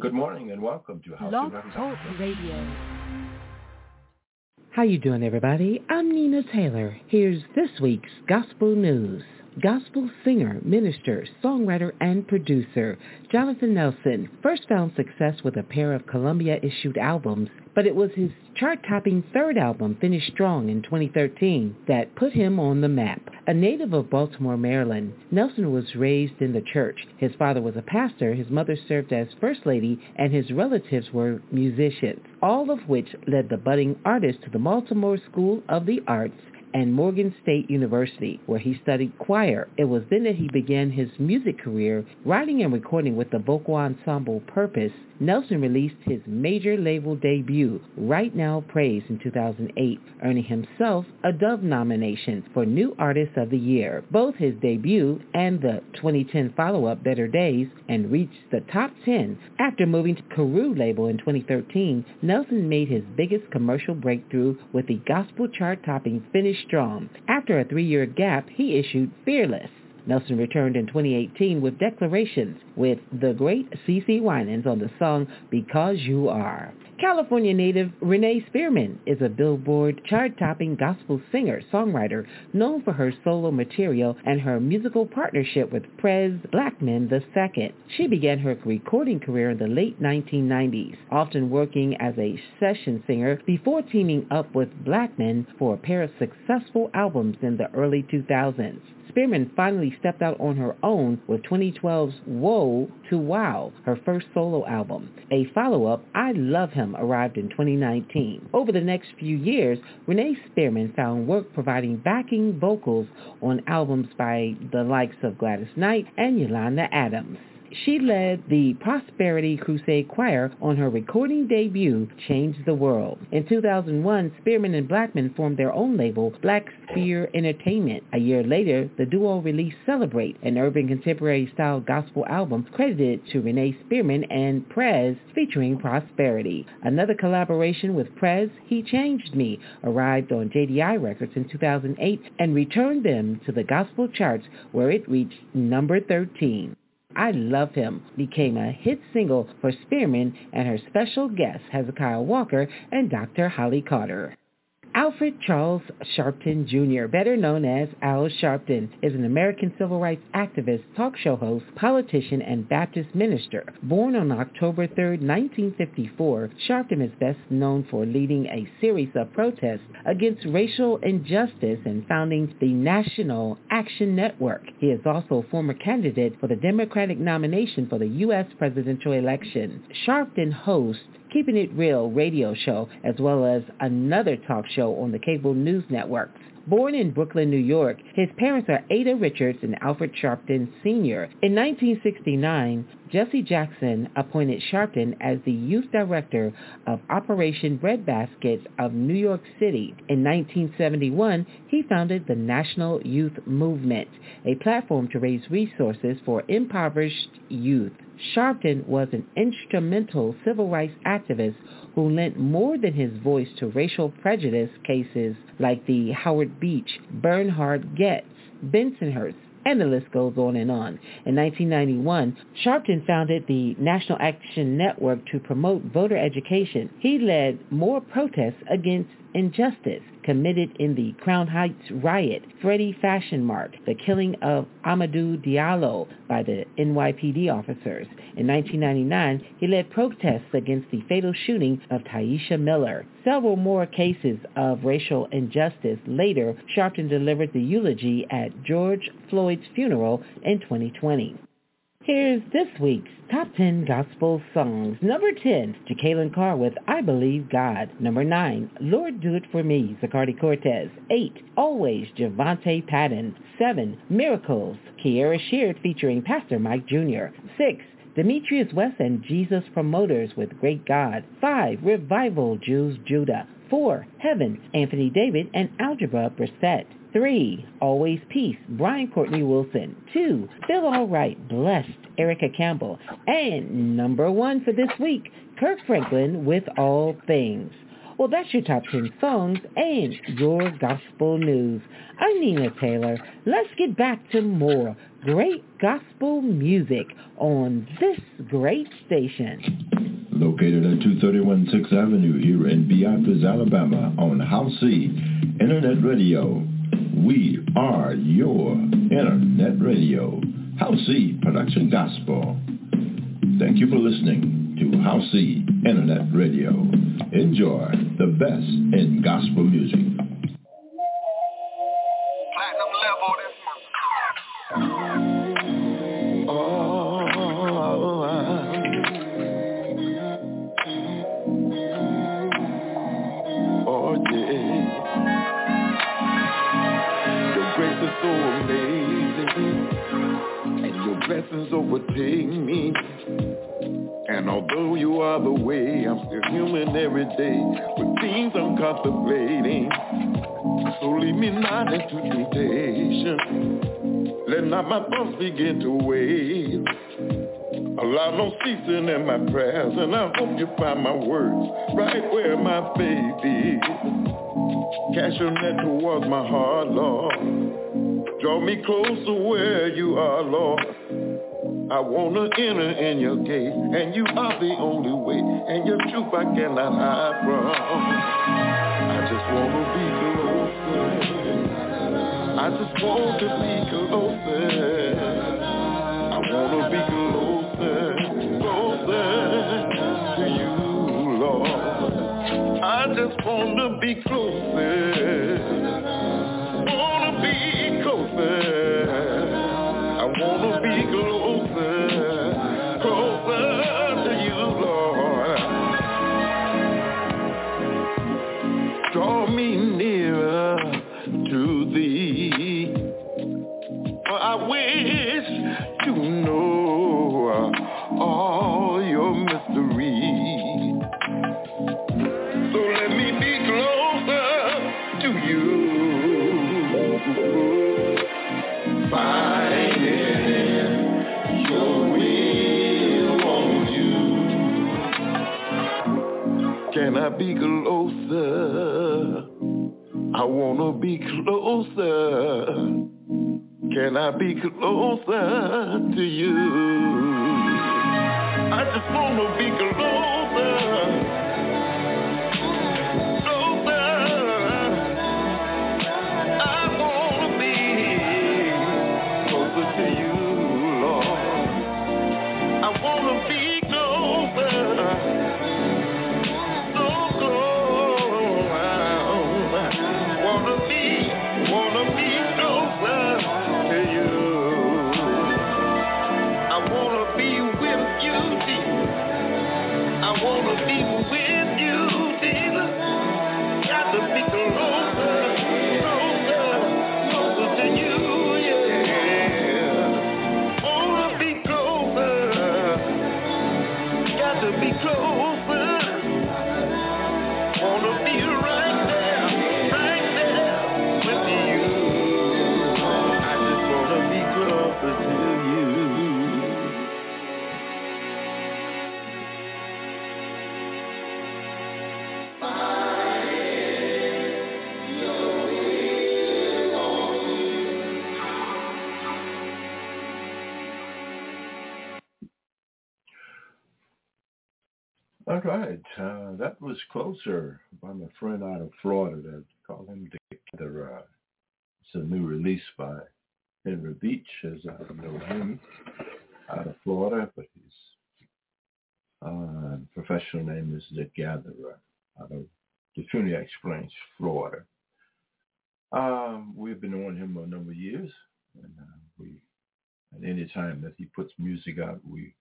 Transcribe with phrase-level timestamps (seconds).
[0.00, 2.72] Good morning and welcome to Howcee Blog Talk Radio.
[4.70, 5.82] How you doing, everybody?
[5.90, 6.96] I'm Nina Taylor.
[7.08, 9.24] Here's this week's Gospel News.
[9.62, 12.96] Gospel singer, minister, songwriter, and producer
[13.32, 18.30] Jonathan Nelson first found success with a pair of Columbia-issued albums, but it was his
[18.54, 23.20] chart-topping third album, Finish Strong, in 2013, that put him on the map.
[23.48, 26.98] A native of Baltimore, Maryland, Nelson was raised in the church.
[27.16, 31.42] His father was a pastor, his mother served as first lady, and his relatives were
[31.50, 36.36] musicians, all of which led the budding artist to the Baltimore School of the Arts
[36.74, 39.68] and Morgan State University, where he studied choir.
[39.76, 43.74] It was then that he began his music career, writing and recording with the vocal
[43.74, 44.92] ensemble Purpose.
[45.20, 51.62] Nelson released his major label debut, Right Now Praise, in 2008, earning himself a Dove
[51.62, 54.04] nomination for New Artist of the Year.
[54.12, 59.38] Both his debut and the 2010 follow-up, Better Days, and reached the top 10.
[59.58, 65.00] After moving to Carew label in 2013, Nelson made his biggest commercial breakthrough with the
[65.08, 67.10] gospel chart-topping Finish Strong.
[67.28, 69.70] After a three-year gap, he issued Fearless.
[70.08, 75.98] Nelson returned in 2018 with Declarations with the great CeCe Winans on the song Because
[75.98, 76.72] You Are.
[76.98, 84.16] California native Renee Spearman is a Billboard chart-topping gospel singer-songwriter known for her solo material
[84.24, 87.74] and her musical partnership with Prez Blackman II.
[87.94, 93.42] She began her recording career in the late 1990s, often working as a session singer
[93.46, 98.80] before teaming up with Blackman for a pair of successful albums in the early 2000s.
[99.18, 104.64] Spearman finally stepped out on her own with 2012's Whoa to Wow, her first solo
[104.64, 105.10] album.
[105.32, 108.50] A follow-up, I Love Him, arrived in 2019.
[108.54, 113.08] Over the next few years, Renee Spearman found work providing backing vocals
[113.42, 117.38] on albums by the likes of Gladys Knight and Yolanda Adams.
[117.84, 123.18] She led the Prosperity Crusade Choir on her recording debut, Change the World.
[123.30, 128.04] In 2001, Spearman and Blackman formed their own label, Black Sphere Entertainment.
[128.14, 133.42] A year later, the duo released Celebrate, an urban contemporary style gospel album credited to
[133.42, 136.66] Renee Spearman and Prez featuring Prosperity.
[136.84, 143.04] Another collaboration with Prez, He Changed Me, arrived on JDI Records in 2008 and returned
[143.04, 146.74] them to the gospel charts where it reached number 13.
[147.18, 152.68] I Love Him became a hit single for Spearman and her special guests Hezekiah Walker
[152.92, 153.48] and Dr.
[153.48, 154.36] Holly Carter.
[154.98, 155.82] Alfred Charles
[156.16, 161.36] Sharpton Jr., better known as Al Sharpton, is an American civil rights activist, talk show
[161.36, 163.64] host, politician, and Baptist minister.
[163.84, 169.86] Born on October 3, 1954, Sharpton is best known for leading a series of protests
[170.04, 174.62] against racial injustice and founding the National Action Network.
[174.80, 178.46] He is also a former candidate for the Democratic nomination for the U.S.
[178.58, 179.80] presidential election.
[180.04, 185.18] Sharpton hosts Keeping It Real radio show, as well as another talk show on the
[185.18, 186.40] cable news networks.
[186.68, 191.30] Born in Brooklyn, New York, his parents are Ada Richards and Alfred Sharpton Sr.
[191.40, 196.52] In 1969, Jesse Jackson appointed Sharpton as the youth director
[196.86, 199.94] of Operation Breadbasket of New York City.
[200.10, 204.08] In 1971, he founded the National Youth Movement,
[204.44, 207.92] a platform to raise resources for impoverished youth.
[208.34, 211.54] Sharpton was an instrumental civil rights activist
[211.98, 217.98] who lent more than his voice to racial prejudice cases like the Howard Beach, Bernhard
[217.98, 218.24] Goetz,
[218.66, 219.34] Bensonhurst,
[219.66, 221.00] and the list goes on and on.
[221.26, 226.88] In 1991, Sharpton founded the National Action Network to promote voter education.
[227.00, 233.74] He led more protests against injustice committed in the Crown Heights riot, Freddie Fashion Mart,
[233.86, 238.06] the killing of Amadou Diallo by the NYPD officers.
[238.36, 243.06] In 1999, he led protests against the fatal shooting of Tyisha Miller.
[243.24, 250.22] Several more cases of racial injustice later, Sharpton delivered the eulogy at George Floyd's funeral
[250.42, 251.38] in 2020.
[252.08, 254.96] Here's this week's Top 10 Gospel Songs.
[255.02, 257.90] Number 10, Jekalyn Carr with I Believe God.
[258.00, 260.88] Number 9, Lord Do It For Me, Zacardi Cortez.
[261.10, 263.36] 8, Always, Javante Patton.
[263.58, 267.26] 7, Miracles, Kierra Sheard featuring Pastor Mike Jr.
[267.58, 267.84] 6,
[268.16, 271.24] Demetrius West and Jesus Promoters with Great God.
[271.42, 273.46] 5, Revival, Jews Judah.
[273.68, 276.86] 4, Heaven, Anthony David and Algebra Blessett.
[277.12, 279.96] Three, Always Peace, Brian Courtney Wilson.
[280.12, 281.88] Two, Feel Alright, Blessed,
[282.18, 282.98] Erica Campbell.
[283.26, 287.72] And number one for this week, Kirk Franklin with All Things.
[288.18, 291.80] Well, that's your top 10 songs and your gospel news.
[292.18, 293.16] I'm Nina Taylor.
[293.46, 297.06] Let's get back to more great gospel music
[297.36, 298.18] on this
[298.48, 299.88] great station.
[300.32, 306.66] located at 231 6th Avenue here in Beatrice, Alabama on Howcee Internet Radio.
[307.24, 310.40] We are your Internet Radio.
[310.80, 312.56] Howcee Production Gospel.
[313.58, 316.70] Thank you for listening to Howcee Internet Radio.
[317.32, 318.68] Enjoy the best
[319.00, 320.27] in gospel music.
[341.72, 342.92] Overtake me.
[344.28, 347.58] And although you are the way, I'm still human every day
[347.96, 349.90] with things I'm contemplating.
[351.00, 353.38] So lead me not into temptation.
[354.48, 356.84] Let not my thoughts begin to wave.
[358.00, 362.56] Allow no ceasing in my prayers, and I hope you find my words right where
[362.56, 363.80] my faith is.
[365.14, 367.34] Cast your net towards my heart, Lord.
[368.40, 370.86] Draw me closer where you are, Lord.
[371.90, 376.34] I wanna enter in your gate, and you are the only way, and your truth
[376.34, 377.66] I cannot hide from.
[379.08, 381.08] I just wanna be closer.
[382.60, 385.16] I just want to be closer.
[386.28, 388.04] I wanna be closer,
[388.60, 389.28] closer
[390.36, 390.72] to you,
[391.40, 391.72] Lord.
[392.84, 394.77] I just wanna be closer.
[441.18, 442.66] Closer.
[443.94, 446.56] Can I be closer to you?
[448.70, 449.68] I just wanna be.
[449.78, 451.47] Closer.
[480.40, 480.87] Wanna
[526.58, 529.40] that was Closer by my friend out of Florida.
[529.42, 531.18] That call him Da' Gatherer.
[531.18, 531.22] Uh,
[532.02, 533.18] it's a new release by
[533.84, 535.80] Henry Beach, as I know him,
[536.70, 537.92] out of Florida, but his
[539.46, 541.98] uh, professional name is Da' Gatherer
[542.40, 542.64] out of
[543.16, 544.82] the Phoenix Springs, Florida.
[546.12, 548.30] Um, we've been on him a number of years,
[548.82, 549.52] and uh, we,
[550.36, 552.54] at any time that he puts music out, we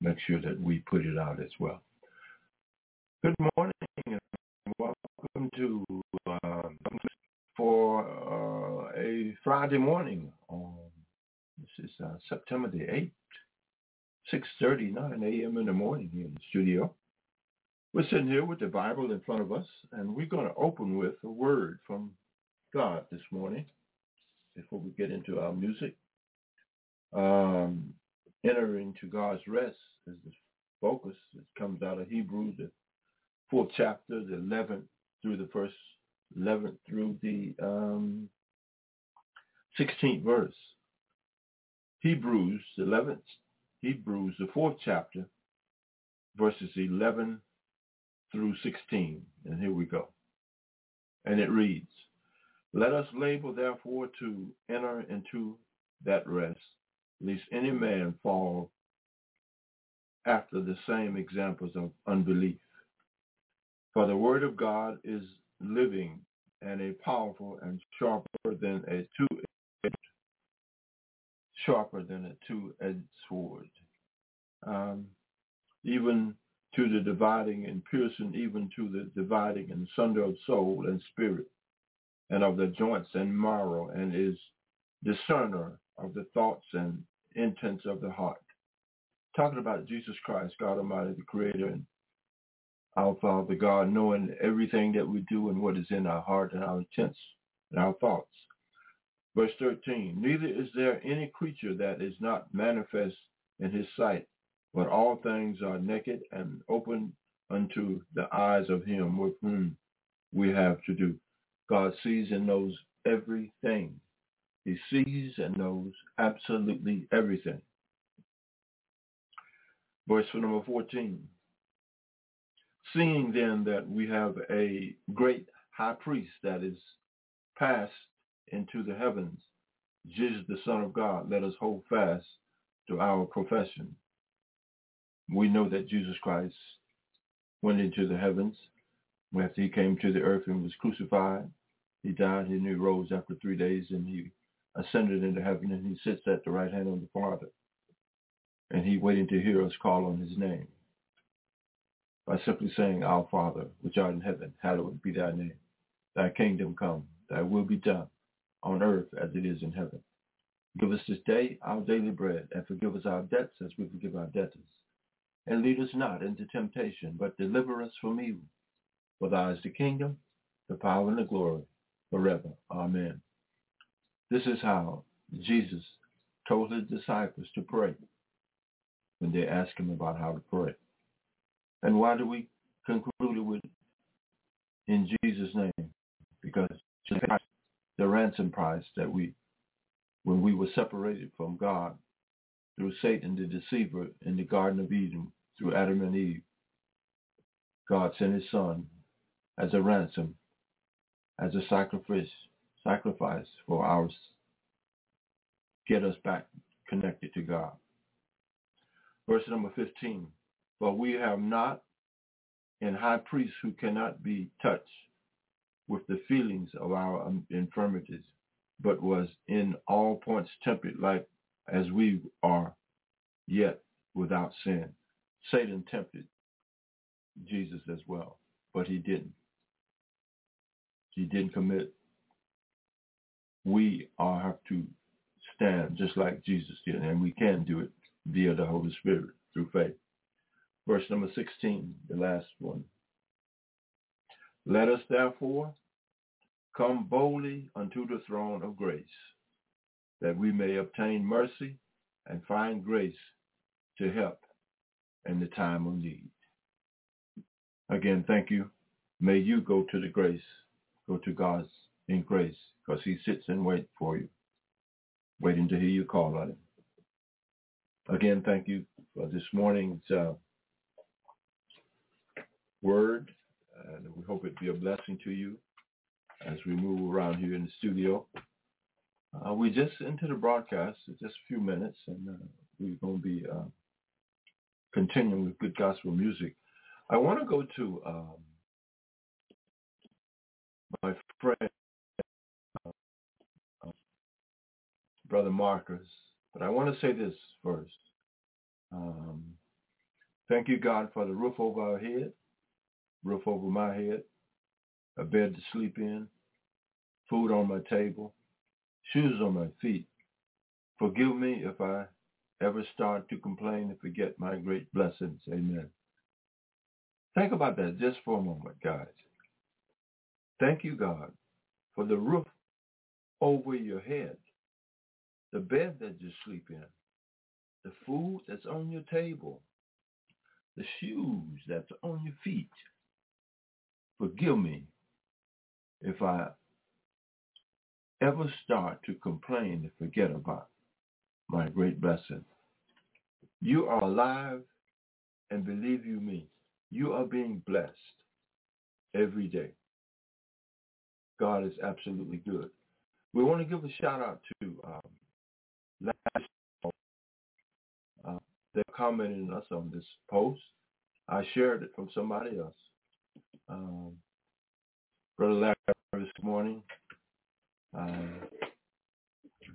[0.00, 1.82] make sure that we put it out as well.
[3.22, 3.72] Good morning
[4.06, 4.20] and
[4.78, 5.84] welcome to
[6.44, 6.78] um,
[7.56, 10.32] for uh, a Friday morning.
[10.48, 10.76] On,
[11.58, 13.12] this is uh, September the 8th,
[14.62, 15.58] 6.39 a.m.
[15.58, 16.94] in the morning here in the studio.
[17.94, 20.98] We're sitting here with the Bible in front of us, and we're going to open
[20.98, 22.12] with a word from
[22.74, 23.66] God this morning
[24.56, 25.96] before we get into our music.
[27.14, 27.94] Um,
[28.44, 30.32] enter into God's rest is the
[30.80, 31.16] focus.
[31.34, 32.70] It comes out of Hebrews, the
[33.50, 34.82] fourth chapter, the 11th
[35.22, 35.74] through the first
[36.38, 38.28] 11th through the um,
[39.78, 40.54] 16th verse.
[42.00, 43.18] Hebrews, the 11th,
[43.82, 45.26] Hebrews, the fourth chapter,
[46.36, 47.40] verses 11
[48.32, 49.22] through 16.
[49.44, 50.08] And here we go.
[51.24, 51.90] And it reads,
[52.72, 55.56] Let us labor therefore to enter into
[56.04, 56.60] that rest,
[57.20, 58.70] lest any man fall
[60.26, 62.56] after the same examples of unbelief.
[63.96, 65.22] For the word of God is
[65.58, 66.20] living
[66.60, 69.96] and a powerful and sharper than a two-edged,
[71.64, 73.70] sharper than a two-edged sword,
[74.66, 75.06] um,
[75.82, 76.34] even
[76.74, 81.46] to the dividing and piercing, even to the dividing and sunder of soul and spirit,
[82.28, 84.36] and of the joints and marrow, and is
[85.04, 87.02] discerner of the thoughts and
[87.34, 88.42] intents of the heart.
[89.34, 91.86] Talking about Jesus Christ, God Almighty, the Creator, and
[92.96, 96.64] our Father God, knowing everything that we do and what is in our heart and
[96.64, 97.18] our intents
[97.70, 98.30] and our thoughts.
[99.34, 103.16] Verse 13, neither is there any creature that is not manifest
[103.60, 104.26] in his sight,
[104.72, 107.12] but all things are naked and open
[107.50, 109.76] unto the eyes of him with whom
[110.32, 111.14] we have to do.
[111.68, 112.72] God sees and knows
[113.06, 114.00] everything.
[114.64, 117.60] He sees and knows absolutely everything.
[120.08, 121.22] Verse number 14.
[122.92, 126.78] Seeing then that we have a great high priest that is
[127.58, 127.92] passed
[128.48, 129.40] into the heavens,
[130.06, 132.26] Jesus the Son of God, let us hold fast
[132.88, 133.96] to our profession.
[135.32, 136.54] We know that Jesus Christ
[137.62, 138.56] went into the heavens
[139.36, 141.50] after he came to the earth and was crucified.
[142.02, 144.30] He died and he rose after three days and he
[144.76, 147.48] ascended into heaven and he sits at the right hand of the Father.
[148.70, 150.68] And he waiting to hear us call on his name
[152.26, 155.54] by simply saying, Our Father, which art in heaven, hallowed be thy name.
[156.14, 158.08] Thy kingdom come, thy will be done
[158.62, 160.00] on earth as it is in heaven.
[160.78, 164.16] Give us this day our daily bread, and forgive us our debts as we forgive
[164.16, 164.58] our debtors.
[165.46, 168.42] And lead us not into temptation, but deliver us from evil.
[169.18, 170.18] For thine is the kingdom,
[170.68, 171.62] the power, and the glory,
[172.10, 172.50] forever.
[172.70, 173.20] Amen.
[174.30, 175.04] This is how
[175.40, 175.84] Jesus
[176.48, 177.94] told his disciples to pray
[179.20, 180.74] when they asked him about how to pray.
[181.86, 182.48] And why do we
[182.84, 183.62] conclude it with
[184.88, 185.90] in Jesus' name?
[186.42, 186.68] Because
[187.96, 189.34] the ransom price that we,
[190.24, 191.96] when we were separated from God
[192.76, 196.42] through Satan the deceiver in the Garden of Eden, through Adam and Eve,
[197.88, 198.86] God sent his son
[199.56, 200.34] as a ransom,
[201.40, 202.26] as a sacrifice,
[202.82, 204.12] sacrifice for ours,
[205.86, 206.48] get us back
[206.88, 207.70] connected to God.
[209.28, 210.26] Verse number 15,
[210.80, 211.82] but we have not
[212.80, 214.84] an high priest who cannot be touched
[215.88, 218.24] with the feelings of our infirmities,
[218.80, 221.26] but was in all points tempted like
[221.72, 222.74] as we are,
[223.46, 223.80] yet
[224.14, 224.88] without sin.
[225.50, 226.24] Satan tempted
[227.44, 228.38] Jesus as well,
[228.74, 229.32] but he didn't.
[231.10, 231.92] He didn't commit.
[233.64, 234.84] We all have to
[235.54, 237.90] stand just like Jesus did, and we can do it
[238.26, 239.94] via the Holy Spirit through faith.
[240.86, 242.84] Verse number 16, the last one.
[244.66, 245.74] Let us therefore
[246.76, 249.04] come boldly unto the throne of grace,
[250.20, 251.78] that we may obtain mercy
[252.26, 253.16] and find grace
[253.98, 254.38] to help
[255.28, 256.28] in the time of need.
[257.90, 258.70] Again, thank you.
[259.20, 260.40] May you go to the grace,
[261.08, 261.68] go to God's
[262.08, 264.28] in grace, because he sits and waits for you,
[265.40, 266.56] waiting to hear you call on him.
[268.08, 270.32] Again, thank you for this morning's uh,
[272.86, 273.32] word,
[273.88, 275.56] and we hope it be a blessing to you
[276.46, 278.24] as we move around here in the studio.
[279.34, 282.44] Uh, we just into the broadcast, just a few minutes, and uh,
[282.78, 283.64] we're going to be uh,
[284.94, 286.54] continuing with good gospel music.
[287.10, 288.36] I want to go to um,
[291.02, 291.70] my friend,
[292.86, 293.90] uh,
[295.28, 296.06] Brother Marcus,
[296.52, 297.92] but I want to say this first.
[298.92, 299.42] Um,
[300.48, 302.32] thank you, God, for the roof over our head,
[303.26, 304.22] roof over my head,
[305.18, 306.28] a bed to sleep in,
[307.28, 308.34] food on my table,
[309.12, 310.06] shoes on my feet.
[310.98, 312.06] Forgive me if I
[312.62, 315.40] ever start to complain and forget my great blessings.
[315.52, 315.88] Amen.
[317.34, 319.06] Think about that just for a moment, guys.
[320.60, 321.32] Thank you, God,
[321.94, 322.46] for the roof
[323.40, 324.36] over your head,
[325.52, 326.84] the bed that you sleep in,
[327.84, 329.60] the food that's on your table,
[330.76, 332.70] the shoes that's on your feet.
[334.18, 334.84] Forgive me
[336.00, 336.48] if I
[338.22, 340.68] ever start to complain and forget about
[341.48, 342.44] my great blessing.
[343.60, 344.62] You are alive
[345.50, 346.48] and believe you me,
[346.90, 347.92] you are being blessed
[349.14, 349.70] every day.
[351.38, 352.70] God is absolutely good.
[353.34, 356.46] We want to give a shout out to um, last
[358.26, 358.38] uh,
[358.74, 360.60] they're commenting us on this post.
[361.28, 362.74] I shared it from somebody else.
[363.68, 364.12] Um,
[365.36, 365.74] Brother Larry
[366.14, 366.82] this morning.
[367.96, 368.40] Um,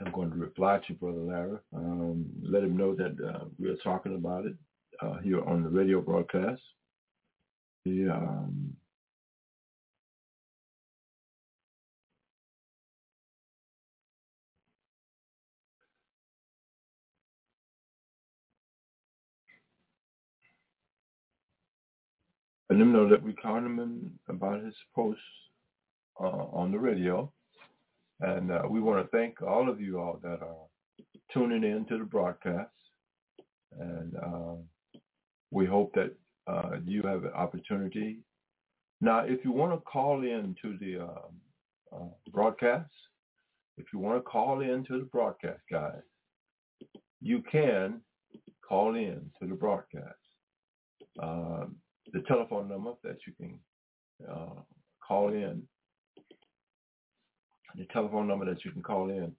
[0.03, 1.57] I'm going to reply to Brother Larry.
[1.75, 4.55] Um, let him know that uh, we are talking about it
[5.01, 6.61] uh, here on the radio broadcast.
[7.85, 8.73] The um,
[22.71, 25.21] let him know that we called him about his posts
[26.21, 27.29] uh, on the radio.
[28.21, 30.67] And uh, we want to thank all of you all that are
[31.33, 32.71] tuning in to the broadcast.
[33.77, 34.55] And uh,
[35.49, 36.15] we hope that
[36.47, 38.19] uh, you have an opportunity.
[39.01, 41.41] Now, if you want to call in to the um,
[41.93, 42.89] uh, broadcast,
[43.79, 45.99] if you want to call in to the broadcast, guys,
[47.21, 47.99] you can
[48.65, 50.15] call in to the broadcast.
[51.21, 51.75] Um,
[52.13, 53.59] the telephone number that you can
[54.29, 54.61] uh,
[55.05, 55.63] call in,
[57.75, 59.31] the telephone number that you can call in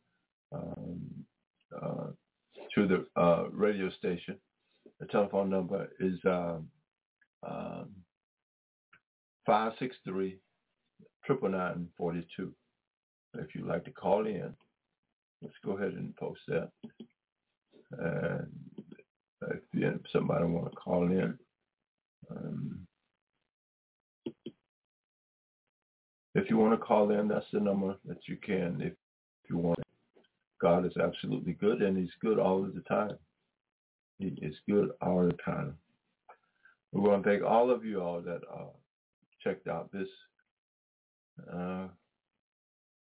[0.52, 1.00] um,
[1.81, 2.07] uh,
[2.75, 4.37] to the uh, radio station.
[5.00, 6.69] The telephone number is um,
[7.47, 7.91] um,
[9.47, 10.38] 563
[11.29, 12.55] 999
[13.35, 14.55] If you'd like to call in,
[15.41, 16.71] let's go ahead and post that.
[17.99, 18.47] And
[19.75, 21.38] if somebody want to call in,
[26.35, 28.93] if you want to call in, that's the number that you can if,
[29.51, 29.79] you want.
[30.61, 33.19] God is absolutely good, and he's good all of the time.
[34.19, 35.75] He is good all the time.
[36.93, 38.71] We want to thank all of you all that uh,
[39.43, 40.09] checked out this
[41.52, 41.89] uh,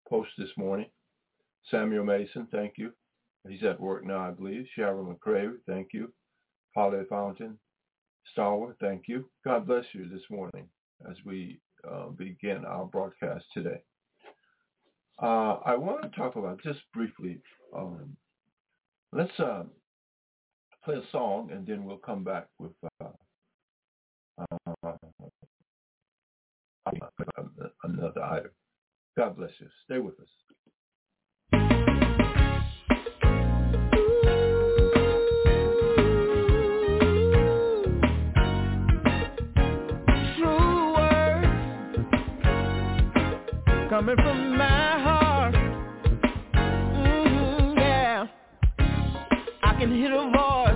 [0.08, 0.86] post this morning.
[1.70, 2.92] Samuel Mason, thank you.
[3.48, 4.66] He's at work now, I believe.
[4.74, 6.12] Sharon McCrae, thank you.
[6.74, 7.58] Polly Fountain,
[8.32, 9.28] Starwood, thank you.
[9.44, 10.66] God bless you this morning
[11.08, 13.82] as we uh, begin our broadcast today.
[15.22, 17.40] Uh, I want to talk about just briefly.
[17.76, 18.16] Um,
[19.12, 19.64] let's uh,
[20.84, 23.08] play a song and then we'll come back with uh,
[24.38, 24.92] uh,
[27.84, 28.50] another item.
[29.16, 29.68] God bless you.
[29.84, 30.28] Stay with us.
[44.04, 45.54] Coming from my heart.
[46.54, 48.26] Mm-hmm, yeah.
[49.62, 50.71] I can hear the voice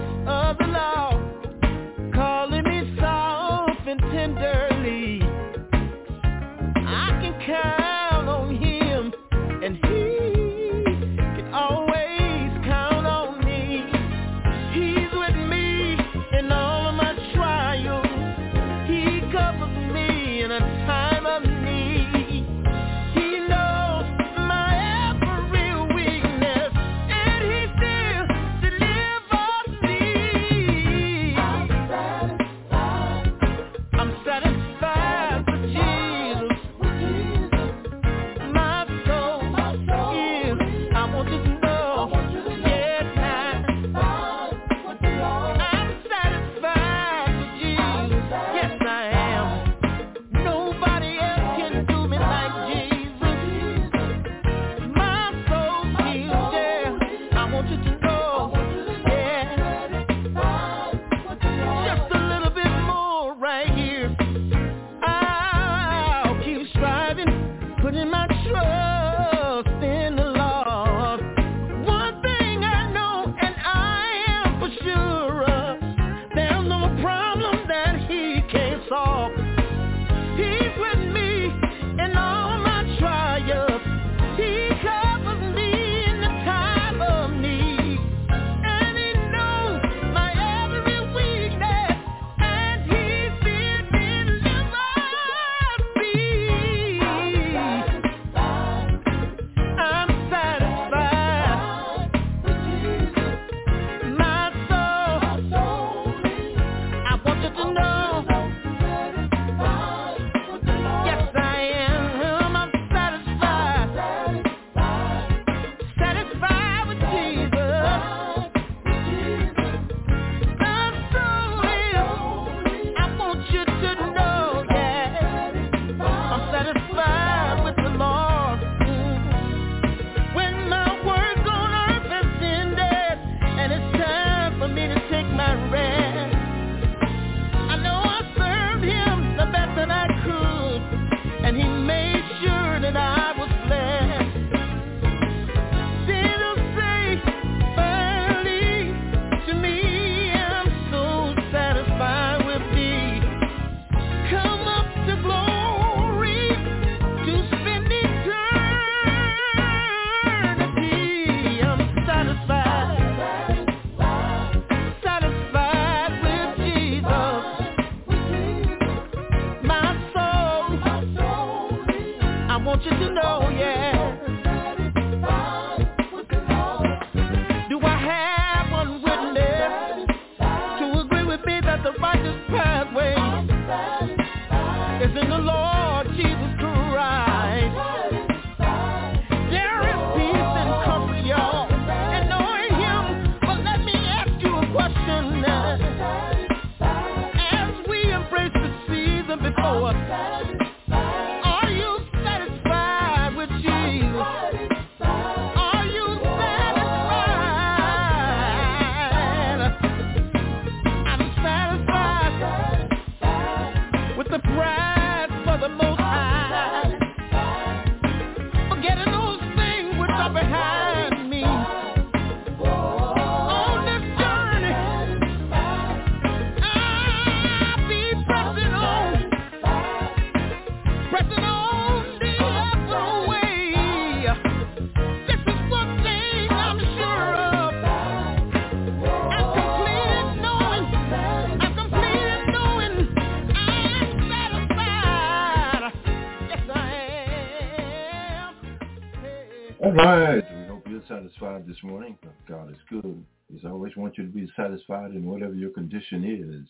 [251.36, 252.16] satisfied this morning.
[252.48, 253.24] God is good.
[253.52, 256.68] He's always want you to be satisfied in whatever your condition is.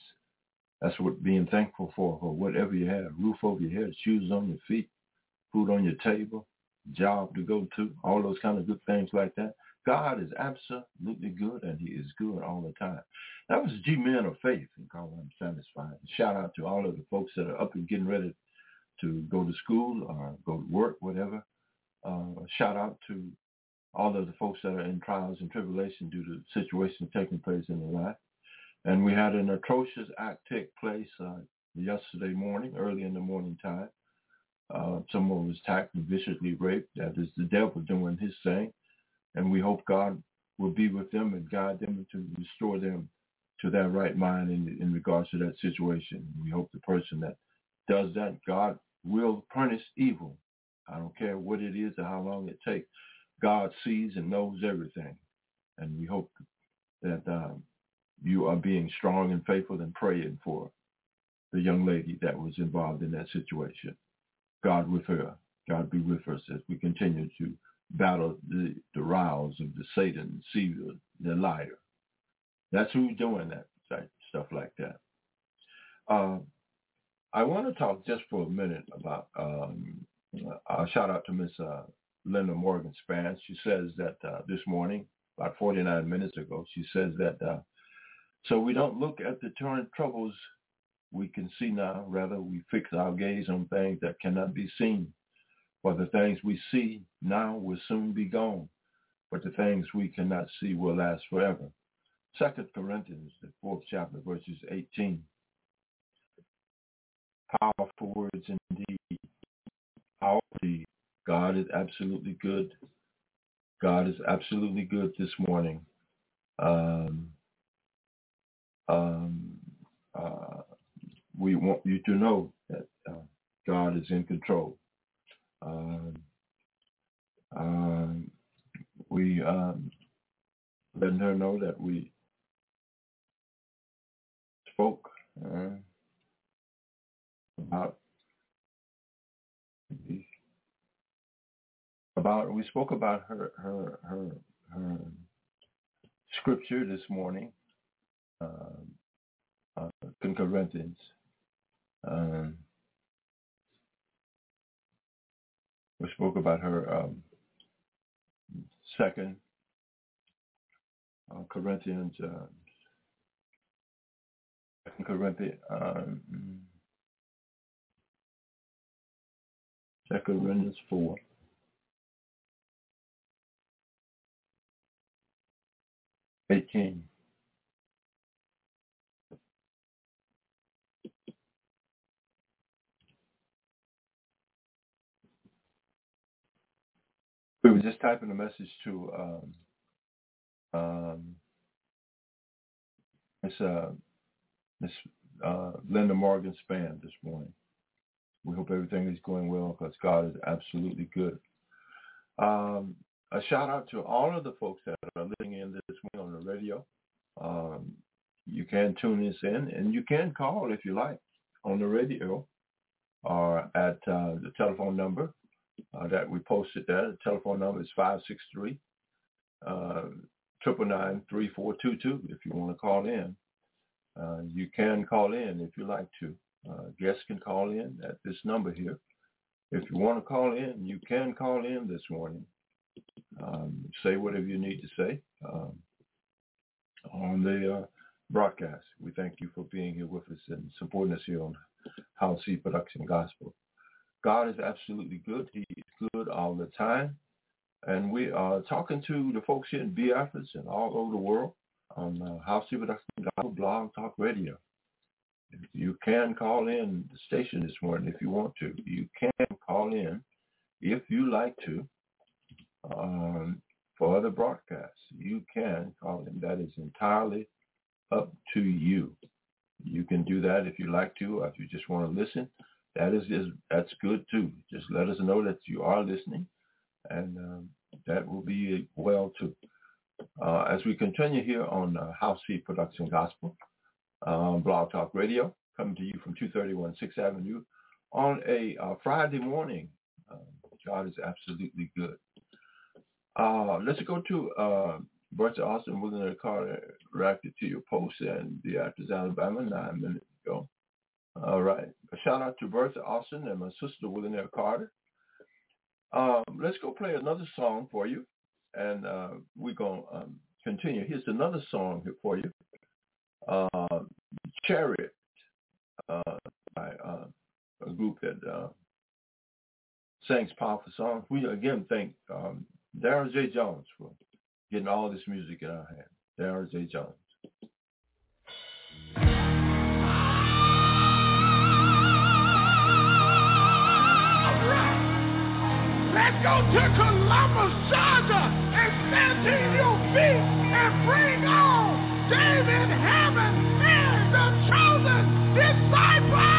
[0.81, 3.13] That's what being thankful for, for whatever you have.
[3.19, 4.89] Roof over your head, shoes on your feet,
[5.53, 6.47] food on your table,
[6.93, 9.55] job to go to, all those kind of good things like that.
[9.87, 13.01] God is absolutely good and he is good all the time.
[13.49, 15.97] That was G Men of Faith and call them satisfied.
[16.17, 18.35] Shout out to all of the folks that are up and getting ready
[19.01, 21.45] to go to school or go to work, whatever.
[22.05, 23.23] Uh, shout out to
[23.97, 27.65] all of the folks that are in trials and tribulation due to situations taking place
[27.71, 28.17] in life.
[28.85, 31.39] And we had an atrocious act take place uh,
[31.75, 33.91] yesterday morning, early in the morning time.
[34.75, 36.91] Uh, someone was attacked and viciously raped.
[36.97, 38.73] That is the devil doing his thing.
[39.37, 40.23] And we hope God
[40.59, 43.09] will be with them and guide them to restore them
[43.63, 46.27] to their right mind in, in regards to that situation.
[46.43, 47.37] We hope the person that
[47.89, 50.37] does that, God will punish evil
[50.89, 52.89] I don't care what it is or how long it takes.
[53.43, 55.17] God sees and knows everything.
[55.79, 56.31] And we hope
[57.03, 57.63] that um,
[58.23, 60.71] you are being strong and faithful and praying for
[61.53, 63.97] the young lady that was involved in that situation.
[64.65, 65.35] God with her.
[65.69, 67.53] God be with us as we continue to
[67.93, 71.79] battle the, the riles of the Satan, deceiver, the liar.
[72.73, 73.67] That's who's doing that,
[74.29, 74.97] stuff like that.
[76.09, 76.39] Uh,
[77.33, 79.85] I want to talk just for a minute about um,
[80.69, 81.83] uh, shout out to Miss uh,
[82.27, 83.37] Linda Morgan Span.
[83.47, 85.07] She says that uh, this morning,
[85.39, 87.59] about 49 minutes ago, she says that uh,
[88.47, 90.35] so we don't look at the current troubles
[91.11, 92.05] we can see now.
[92.09, 95.13] Rather, we fix our gaze on things that cannot be seen.
[95.83, 98.69] For the things we see now will soon be gone,
[99.31, 101.71] but the things we cannot see will last forever.
[102.39, 105.23] Second Corinthians, the fourth chapter, verses 18.
[107.61, 109.19] Powerful words indeed.
[111.27, 112.73] God is absolutely good.
[113.83, 115.83] God is absolutely good this morning.
[116.61, 117.29] Um,
[118.89, 119.53] um,
[120.15, 120.63] uh,
[121.39, 123.15] we want you to know that uh,
[123.67, 124.79] God is in control.
[125.63, 126.17] Um,
[127.57, 128.31] um,
[129.11, 129.91] we um,
[131.01, 132.13] letting her know that we
[134.73, 135.11] spoke
[135.45, 135.71] uh,
[137.61, 137.97] about
[142.17, 144.37] about we spoke about her her her,
[144.75, 144.99] her
[146.41, 147.53] scripture this morning
[148.41, 148.95] um,
[149.77, 149.91] uh,
[150.23, 150.97] in Corinthians.
[152.09, 152.55] Um,
[155.99, 157.23] we spoke about her um,
[158.99, 159.37] second
[161.31, 162.47] uh, Corinthians, uh,
[165.05, 166.21] Corinthians, um,
[170.09, 171.17] second Corinthians four.
[176.51, 177.05] Eighteen.
[187.65, 189.55] We were just typing a message to um,
[190.75, 191.25] um,
[193.43, 193.91] Miss uh,
[194.81, 194.93] Miss
[195.45, 197.53] uh, Linda Morgan Span this morning.
[198.45, 201.39] We hope everything is going well because God is absolutely good.
[202.39, 202.97] Um,
[203.33, 206.45] a shout out to all of the folks that are listening in this morning on
[206.45, 206.85] the radio.
[207.41, 207.93] Um,
[208.47, 211.19] you can tune this in and you can call if you like
[211.65, 212.47] on the radio
[213.25, 215.33] or at uh, the telephone number
[215.99, 217.11] uh, that we posted there.
[217.11, 218.79] The telephone number is 563
[219.67, 220.03] uh,
[220.63, 222.21] triple nine three four two two.
[222.29, 223.37] If you want to call in,
[224.21, 226.35] uh, you can call in if you like to.
[226.69, 228.99] Uh, guests can call in at this number here.
[229.71, 232.45] If you want to call in, you can call in this morning.
[233.43, 235.73] Um, say whatever you need to say um,
[237.13, 237.87] on the uh,
[238.31, 238.85] broadcast.
[239.01, 241.55] We thank you for being here with us and supporting us here on
[242.21, 243.55] Howcee Production Gospel.
[244.25, 245.49] God is absolutely good.
[245.53, 247.17] He is good all the time.
[247.87, 251.53] And we are talking to the folks here in Beatrice and all over the world
[251.97, 254.57] on uh, Howcee Production Gospel Blog Talk Radio.
[255.73, 258.75] You can call in the station this morning if you want to.
[258.85, 260.21] You can call in
[260.81, 261.87] if you like to
[262.95, 263.63] um,
[263.99, 265.01] for other broadcasts.
[265.17, 266.41] You can call in.
[266.41, 267.49] That is entirely
[268.13, 269.17] up to you.
[269.83, 272.49] You can do that if you like to, or if you just want to listen.
[272.97, 274.51] That is, is that's good too.
[274.73, 276.47] Just let us know that you are listening,
[277.11, 277.69] and um,
[278.07, 279.55] that will be well too.
[280.45, 283.57] Uh, as we continue here on uh, Howcee Production Gospel,
[284.27, 287.63] um, Blog Talk Radio, coming to you from 231 6th Avenue
[288.13, 289.89] on a uh, Friday morning.
[290.31, 290.37] Uh,
[290.87, 292.17] God is absolutely good.
[293.39, 294.99] Uh, let's go to uh,
[295.33, 296.79] Bertha Austin within a car
[297.13, 300.67] reacted to your post and the Beatrice, Alabama, nine minutes ago.
[301.45, 301.89] All right.
[302.13, 304.91] A shout out to Bertha Austin and my sister Willinaire Carter.
[306.13, 308.25] Um, let's go play another song for you,
[308.75, 311.07] and uh, we're going to um, continue.
[311.07, 312.51] Here's another song here for you.
[313.47, 314.01] Uh,
[314.65, 315.15] Chariot
[316.09, 316.23] uh,
[316.75, 317.25] by uh,
[317.87, 318.69] a group that uh,
[320.27, 321.25] sings powerful songs.
[321.29, 322.65] We again thank um,
[323.01, 323.49] Darren J.
[323.53, 324.11] Jones for
[324.73, 326.09] getting all this music in our hands.
[326.41, 326.85] Darren J.
[326.85, 327.13] Jones.
[336.15, 343.57] Let's go to Columbus, Georgia, and stand to your feet and bring on David Hammond
[343.85, 346.56] and the chosen disciple.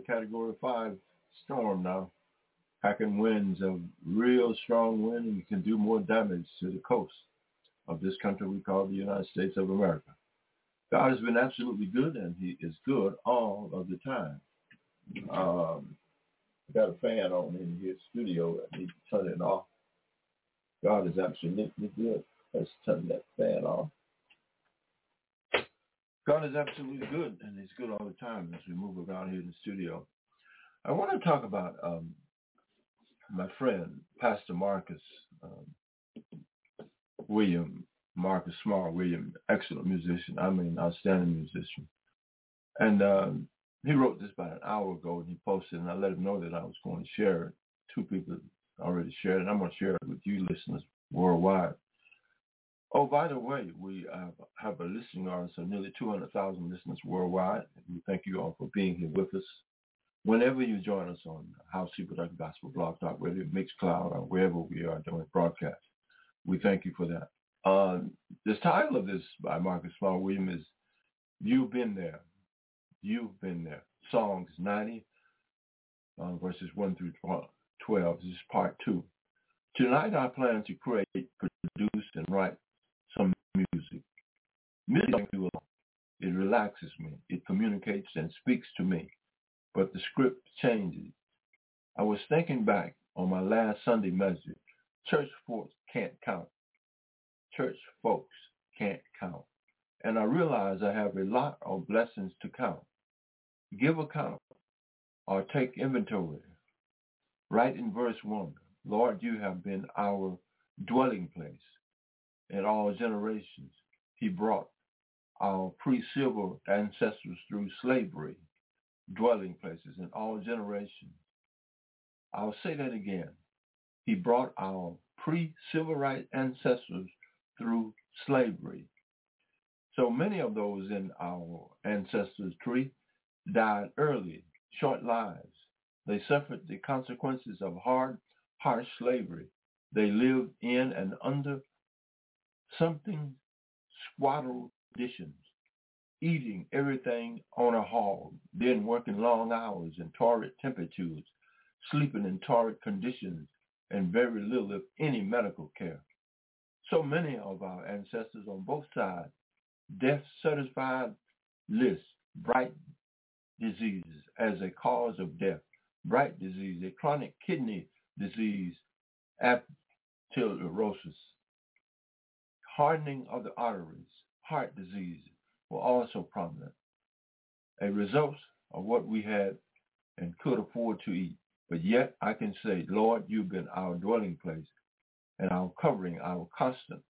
[0.00, 0.96] A category five
[1.44, 2.10] storm now.
[2.82, 7.12] Packing winds of real strong wind and can do more damage to the coast
[7.88, 10.10] of this country we call the United States of America.
[10.90, 14.40] God has been absolutely good and he is good all of the time.
[15.30, 15.86] Um,
[16.68, 18.58] I got a fan on in his studio.
[18.72, 19.64] I need to turn it off.
[20.82, 22.22] God is absolutely good.
[22.54, 23.88] Let's turn that fan off.
[26.30, 29.40] God is absolutely good, and he's good all the time as we move around here
[29.40, 30.06] in the studio.
[30.84, 32.10] I want to talk about um,
[33.34, 35.00] my friend, Pastor Marcus
[35.42, 35.66] um,
[37.26, 40.38] William, Marcus Small William, excellent musician.
[40.38, 41.88] I mean, outstanding musician.
[42.78, 43.48] And um,
[43.84, 46.38] he wrote this about an hour ago, and he posted, and I let him know
[46.38, 47.52] that I was going to share it.
[47.92, 48.36] Two people
[48.80, 49.40] already shared it.
[49.40, 51.74] And I'm going to share it with you listeners worldwide.
[52.92, 57.62] Oh, by the way, we uh, have a listening audience of nearly 200,000 listeners worldwide.
[57.88, 59.44] We thank you all for being here with us.
[60.24, 64.58] Whenever you join us on Howcee Production Gospel Blog Talk, whether it Mixcloud or wherever
[64.58, 65.86] we are doing broadcasts,
[66.44, 67.28] we thank you for that.
[67.64, 68.00] Uh,
[68.44, 70.64] the title of this by Marcus Small William is
[71.40, 72.20] You've Been There.
[73.02, 73.84] You've Been There.
[74.10, 75.04] Psalms 90,
[76.20, 77.12] uh, verses 1 through
[77.86, 78.16] 12.
[78.18, 79.04] This is part two.
[79.76, 82.56] Tonight I plan to create, produce, and write.
[84.92, 87.12] It relaxes me.
[87.28, 89.08] It communicates and speaks to me.
[89.72, 91.12] But the script changes.
[91.96, 94.58] I was thinking back on my last Sunday message.
[95.06, 96.48] Church folks can't count.
[97.56, 98.34] Church folks
[98.76, 99.44] can't count.
[100.02, 102.80] And I realize I have a lot of blessings to count.
[103.78, 104.40] Give account
[105.26, 106.40] or take inventory.
[107.48, 108.52] Right in verse 1,
[108.84, 110.36] Lord, you have been our
[110.86, 111.52] dwelling place
[112.48, 113.72] in all generations.
[114.16, 114.68] He brought
[115.40, 118.36] our pre-civil ancestors through slavery,
[119.14, 121.14] dwelling places in all generations.
[122.34, 123.30] I'll say that again.
[124.04, 127.08] He brought our pre-civil rights ancestors
[127.58, 127.94] through
[128.26, 128.86] slavery.
[129.94, 132.90] So many of those in our ancestors' tree
[133.52, 134.44] died early,
[134.78, 135.54] short lives.
[136.06, 138.18] They suffered the consequences of hard,
[138.58, 139.46] harsh slavery.
[139.92, 141.60] They lived in and under
[142.78, 143.34] something
[144.20, 145.34] squaddled conditions,
[146.20, 151.22] eating everything on a hog, then working long hours in torrid temperatures,
[151.90, 153.48] sleeping in torrid conditions,
[153.90, 156.00] and very little, if any, medical care.
[156.90, 159.32] So many of our ancestors on both sides,
[159.98, 161.14] death-certified
[161.68, 162.04] lists,
[162.36, 162.74] Bright's
[163.58, 164.04] disease
[164.38, 165.60] as a cause of death,
[166.04, 167.88] Bright's disease, a chronic kidney
[168.18, 168.74] disease,
[169.42, 171.16] arteriosclerosis,
[172.76, 174.06] hardening of the arteries,
[174.50, 175.22] heart disease
[175.70, 176.72] were also prominent,
[177.80, 178.34] a result
[178.74, 179.56] of what we had
[180.18, 181.36] and could afford to eat.
[181.70, 184.66] But yet I can say, Lord, you've been our dwelling place
[185.38, 187.00] and our covering, our constant,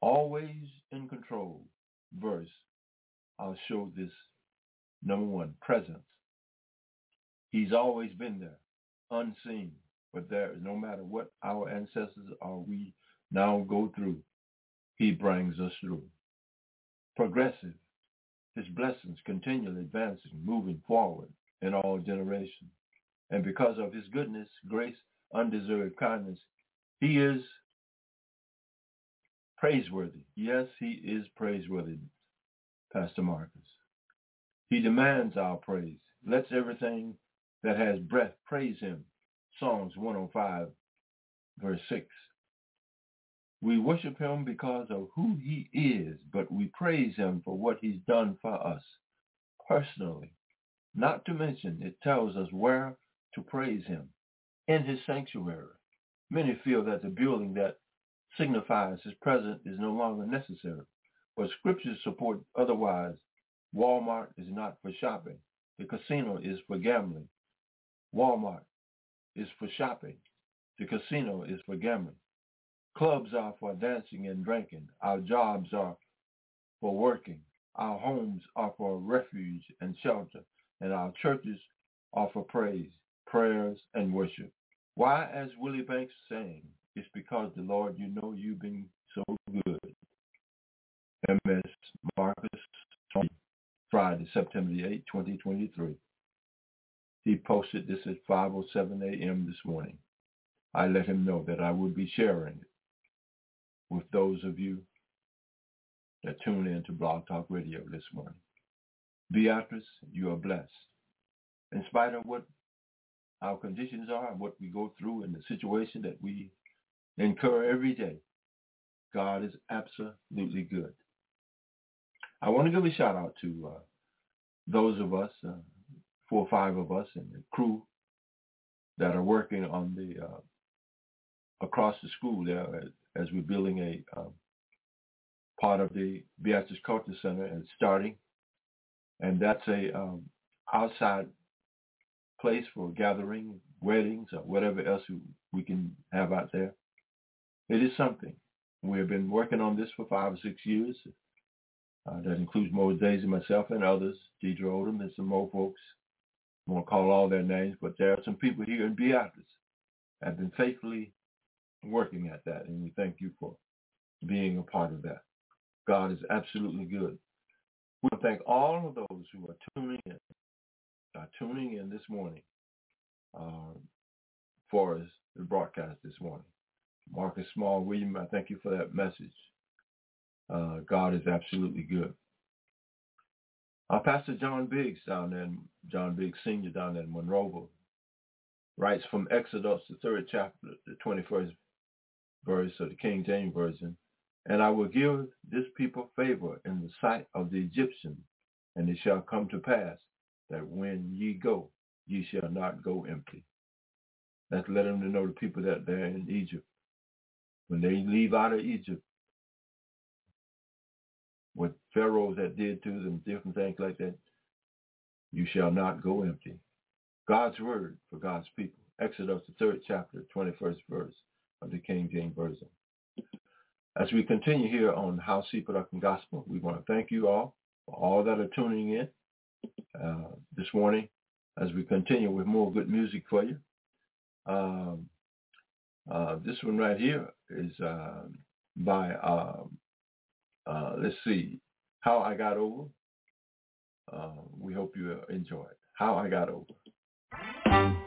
[0.00, 0.56] always
[0.90, 1.60] in control
[2.18, 2.48] verse.
[3.38, 4.10] I'll show this
[5.04, 5.98] number one, presence.
[7.50, 8.58] He's always been there,
[9.10, 9.72] unseen,
[10.14, 12.94] but there, no matter what our ancestors or we
[13.30, 14.16] now go through,
[14.96, 16.02] he brings us through.
[17.16, 17.74] Progressive,
[18.56, 21.28] his blessings continually advancing, moving forward
[21.60, 22.70] in all generations.
[23.30, 24.96] And because of his goodness, grace,
[25.34, 26.38] undeserved kindness,
[27.00, 27.40] he is
[29.56, 30.20] praiseworthy.
[30.36, 31.98] Yes, he is praiseworthy,
[32.92, 33.62] Pastor Marcus.
[34.70, 35.96] He demands our praise.
[36.26, 37.14] Let's everything
[37.62, 39.04] that has breath praise him.
[39.60, 40.68] Psalms 105,
[41.60, 42.06] verse 6.
[43.62, 48.00] We worship him because of who he is, but we praise him for what he's
[48.08, 48.82] done for us
[49.68, 50.34] personally.
[50.96, 52.96] Not to mention, it tells us where
[53.34, 54.08] to praise him,
[54.66, 55.68] in his sanctuary.
[56.30, 57.78] Many feel that the building that
[58.36, 60.84] signifies his presence is no longer necessary,
[61.36, 63.14] but scriptures support otherwise.
[63.74, 65.38] Walmart is not for shopping.
[65.78, 67.28] The casino is for gambling.
[68.14, 68.64] Walmart
[69.36, 70.16] is for shopping.
[70.78, 72.16] The casino is for gambling.
[72.96, 74.88] Clubs are for dancing and drinking.
[75.02, 75.96] Our jobs are
[76.80, 77.40] for working.
[77.76, 80.40] Our homes are for refuge and shelter.
[80.80, 81.58] And our churches
[82.12, 82.90] are for praise,
[83.26, 84.52] prayers, and worship.
[84.94, 86.62] Why, as Willie Banks sang,
[86.94, 88.84] it's because the Lord, you know you've been
[89.14, 89.24] so
[89.64, 89.94] good.
[91.28, 91.62] M.S.
[92.18, 92.60] Marcus,
[93.90, 95.94] Friday, September the 8th, 2023.
[97.24, 99.46] He posted this at 5.07 a.m.
[99.46, 99.96] this morning.
[100.74, 102.71] I let him know that I would be sharing it
[103.92, 104.78] with those of you
[106.24, 108.38] that tune in to Blog Talk Radio this morning.
[109.30, 110.70] Beatrice, you are blessed.
[111.72, 112.46] In spite of what
[113.42, 116.50] our conditions are and what we go through and the situation that we
[117.18, 118.16] incur every day,
[119.12, 120.94] God is absolutely good.
[122.40, 123.80] I want to give a shout out to uh,
[124.66, 125.52] those of us, uh,
[126.30, 127.82] four or five of us and the crew
[128.96, 130.40] that are working on the uh,
[131.60, 134.32] across the school there as we're building a um,
[135.60, 138.16] part of the Beatrice Culture Center and starting,
[139.20, 140.22] and that's a um,
[140.72, 141.26] outside
[142.40, 145.02] place for gathering, weddings, or whatever else
[145.52, 146.74] we can have out there.
[147.68, 148.34] It is something.
[148.82, 150.96] We have been working on this for five or six years.
[152.10, 155.80] Uh, that includes Mo Daisy, myself, and others, Deidre Odom, and some more folks.
[156.68, 159.46] I won't call all their names, but there are some people here in Beatrice
[160.22, 161.12] have been faithfully
[161.84, 163.56] working at that, and we thank you for
[164.26, 165.22] being a part of that.
[165.86, 167.18] God is absolutely good.
[168.02, 170.16] We want to thank all of those who are tuning in,
[171.16, 172.42] are tuning in this morning
[173.38, 173.74] uh,
[174.70, 175.06] for us,
[175.36, 176.46] the broadcast this morning.
[177.12, 179.34] Marcus Small, William, I thank you for that message.
[180.52, 182.14] Uh, God is absolutely good.
[183.90, 185.48] Uh, Pastor John Biggs down there,
[185.90, 186.70] John Biggs Sr.
[186.70, 187.68] down there in Monroeville,
[188.76, 191.54] writes from Exodus, the third chapter, the 21st
[192.44, 193.96] verse of the King James Version,
[194.46, 198.18] and I will give this people favor in the sight of the Egyptians,
[198.76, 199.98] and it shall come to pass
[200.50, 201.70] that when ye go,
[202.06, 203.44] ye shall not go empty.
[204.50, 206.64] That's let them know the people that they're in Egypt.
[207.68, 209.02] When they leave out of Egypt,
[211.54, 214.14] what pharaohs that did to them, different things like that,
[215.32, 216.58] you shall not go empty.
[217.28, 218.80] God's word for God's people.
[219.00, 221.14] Exodus, the third chapter, 21st verse
[221.62, 222.66] of the King James Version.
[224.00, 227.54] As we continue here on Howcee Production Gospel, we want to thank you all
[227.86, 229.08] for all that are tuning in
[230.02, 231.08] uh, this morning
[231.60, 233.56] as we continue with more good music for you.
[234.46, 235.06] Um,
[236.10, 237.72] uh, this one right here is
[238.76, 239.76] by, um,
[240.66, 241.60] uh, let's see,
[242.00, 242.88] How I Got Over.
[244.12, 245.78] Uh, we hope you enjoy it.
[245.94, 248.01] How I Got Over.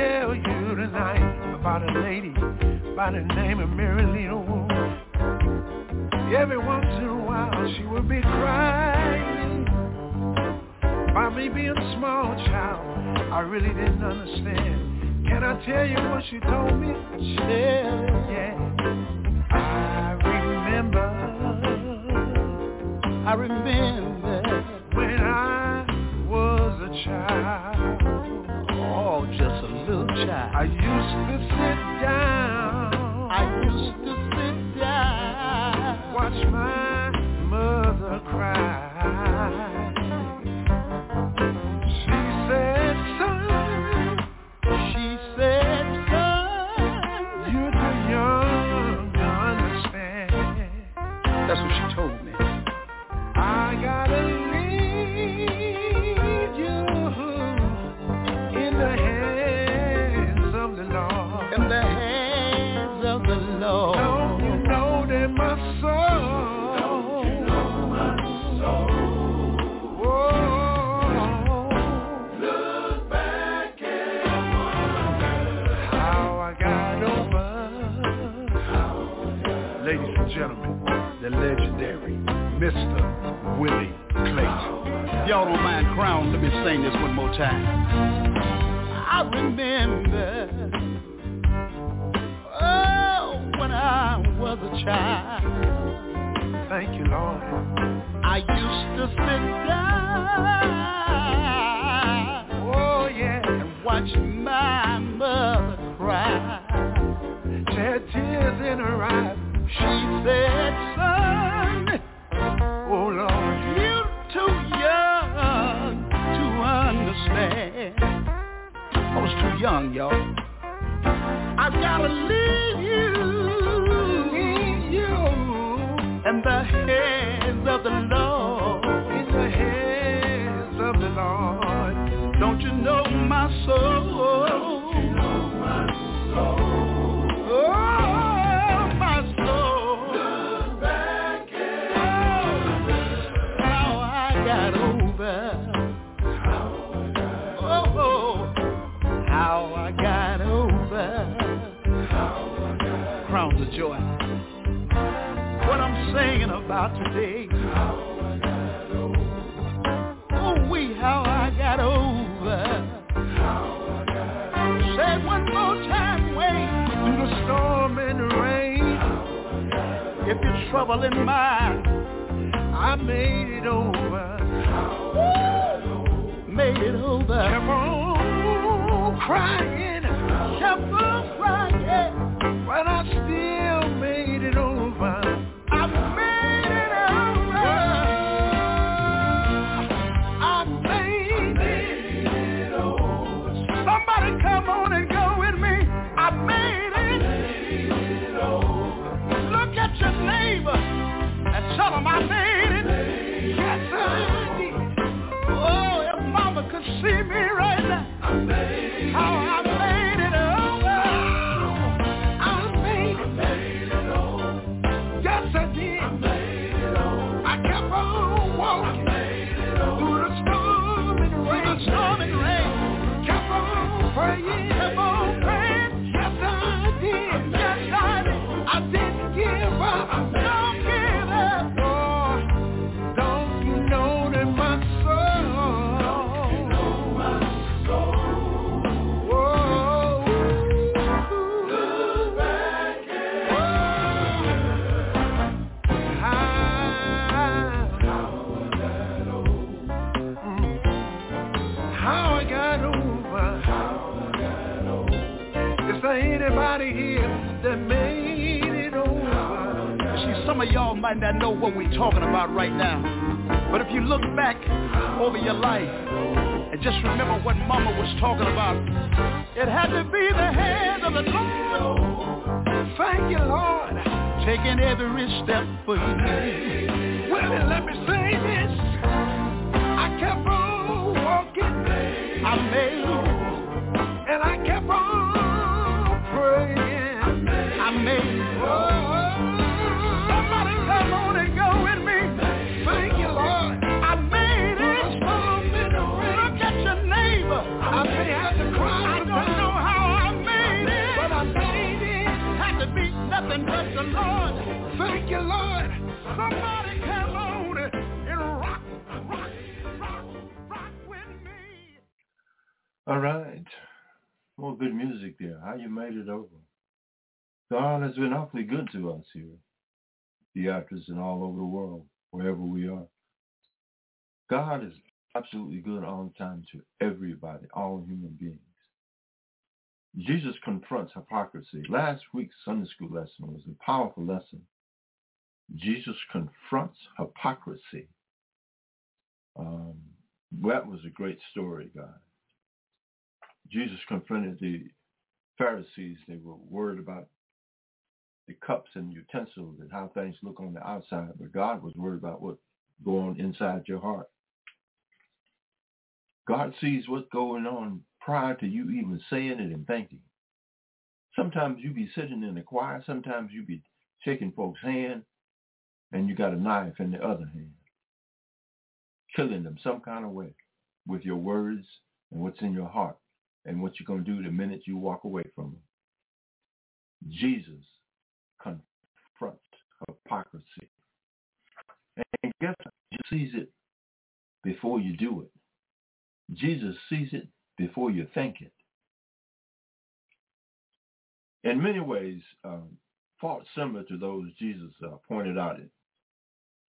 [0.00, 2.32] Tell you tonight about a lady
[2.96, 4.72] by the name of Marilena Wood.
[6.34, 9.66] Every once in a while she would be crying
[11.10, 12.82] about me being a small child.
[13.30, 15.26] I really didn't understand.
[15.28, 16.94] Can I tell you what she told me?
[17.18, 18.56] She said, yeah.
[19.50, 21.08] I remember,
[23.26, 25.84] I remember when I
[26.26, 27.79] was a child.
[30.28, 32.69] I used to sit down.
[81.22, 82.12] The legendary
[82.58, 83.58] Mr.
[83.60, 85.28] Willie Clayton.
[85.28, 87.64] Y'all don't mind crown, let me sing this one more time.
[89.12, 90.48] I remember,
[92.60, 95.42] oh, when I was a child.
[96.70, 97.42] Thank you, Lord.
[98.24, 100.00] I used to sit down
[102.74, 103.42] Oh, yeah.
[103.46, 106.60] and watch my mother cry.
[107.70, 109.36] She had tears in her eyes.
[109.68, 109.90] She
[110.24, 110.72] said,
[119.60, 120.10] young, y'all.
[121.04, 123.12] I gotta leave you,
[124.32, 125.14] Leave you
[126.30, 128.84] in the hands of the Lord.
[129.18, 132.40] in the hands of the Lord.
[132.40, 134.09] Don't you know my soul?
[153.80, 153.96] Enjoy
[155.66, 157.48] what I'm singing about today.
[160.32, 162.64] Oh, we, how I got over.
[164.96, 166.68] Say one more time, wait.
[166.92, 168.98] Through the storm and the rain.
[170.28, 171.86] If you're troubling mind,
[172.74, 174.36] I made it over.
[176.48, 177.24] Made it over.
[177.24, 180.02] Kept on crying.
[180.58, 182.66] Kept on crying.
[182.66, 183.49] But I still
[207.02, 208.79] see me right now.
[260.72, 263.68] Y'all might not know what we're talking about right now.
[263.70, 264.56] But if you look back
[265.20, 268.76] over your life and just remember what mama was talking about,
[269.56, 272.66] it had to be the hand of the Lord.
[272.96, 273.96] Thank you, Lord.
[274.46, 276.99] Taking every step for you.
[313.10, 313.64] All right.
[314.56, 315.60] More good music there.
[315.64, 316.46] How you made it over.
[317.72, 319.56] God has been awfully good to us here.
[320.54, 323.08] Theaters and all over the world, wherever we are.
[324.48, 324.92] God is
[325.34, 328.60] absolutely good all the time to everybody, all human beings.
[330.16, 331.82] Jesus confronts hypocrisy.
[331.88, 334.62] Last week's Sunday school lesson was a powerful lesson.
[335.74, 338.06] Jesus confronts hypocrisy.
[339.58, 339.94] Um,
[340.62, 342.14] that was a great story, God.
[343.70, 344.84] Jesus confronted the
[345.58, 346.16] Pharisees.
[346.26, 347.28] They were worried about
[348.48, 352.18] the cups and utensils and how things look on the outside, but God was worried
[352.18, 352.56] about what
[353.04, 354.28] going on inside your heart.
[356.48, 360.20] God sees what's going on prior to you even saying it and thinking.
[361.36, 363.82] Sometimes you be sitting in the choir, sometimes you be
[364.24, 365.22] shaking folks' hand,
[366.12, 367.70] and you got a knife in the other hand,
[369.36, 370.52] killing them some kind of way
[371.06, 371.86] with your words
[372.32, 373.16] and what's in your heart
[373.66, 375.82] and what you're going to do the minute you walk away from them.
[377.28, 377.84] Jesus
[378.62, 379.62] confronts
[380.08, 380.88] hypocrisy.
[382.42, 382.94] And guess what?
[383.12, 383.70] Jesus sees it
[384.64, 385.50] before you do it.
[386.54, 388.72] Jesus sees it before you think it.
[391.62, 392.88] In many ways, um,
[393.40, 395.90] faults similar to those Jesus uh, pointed out it,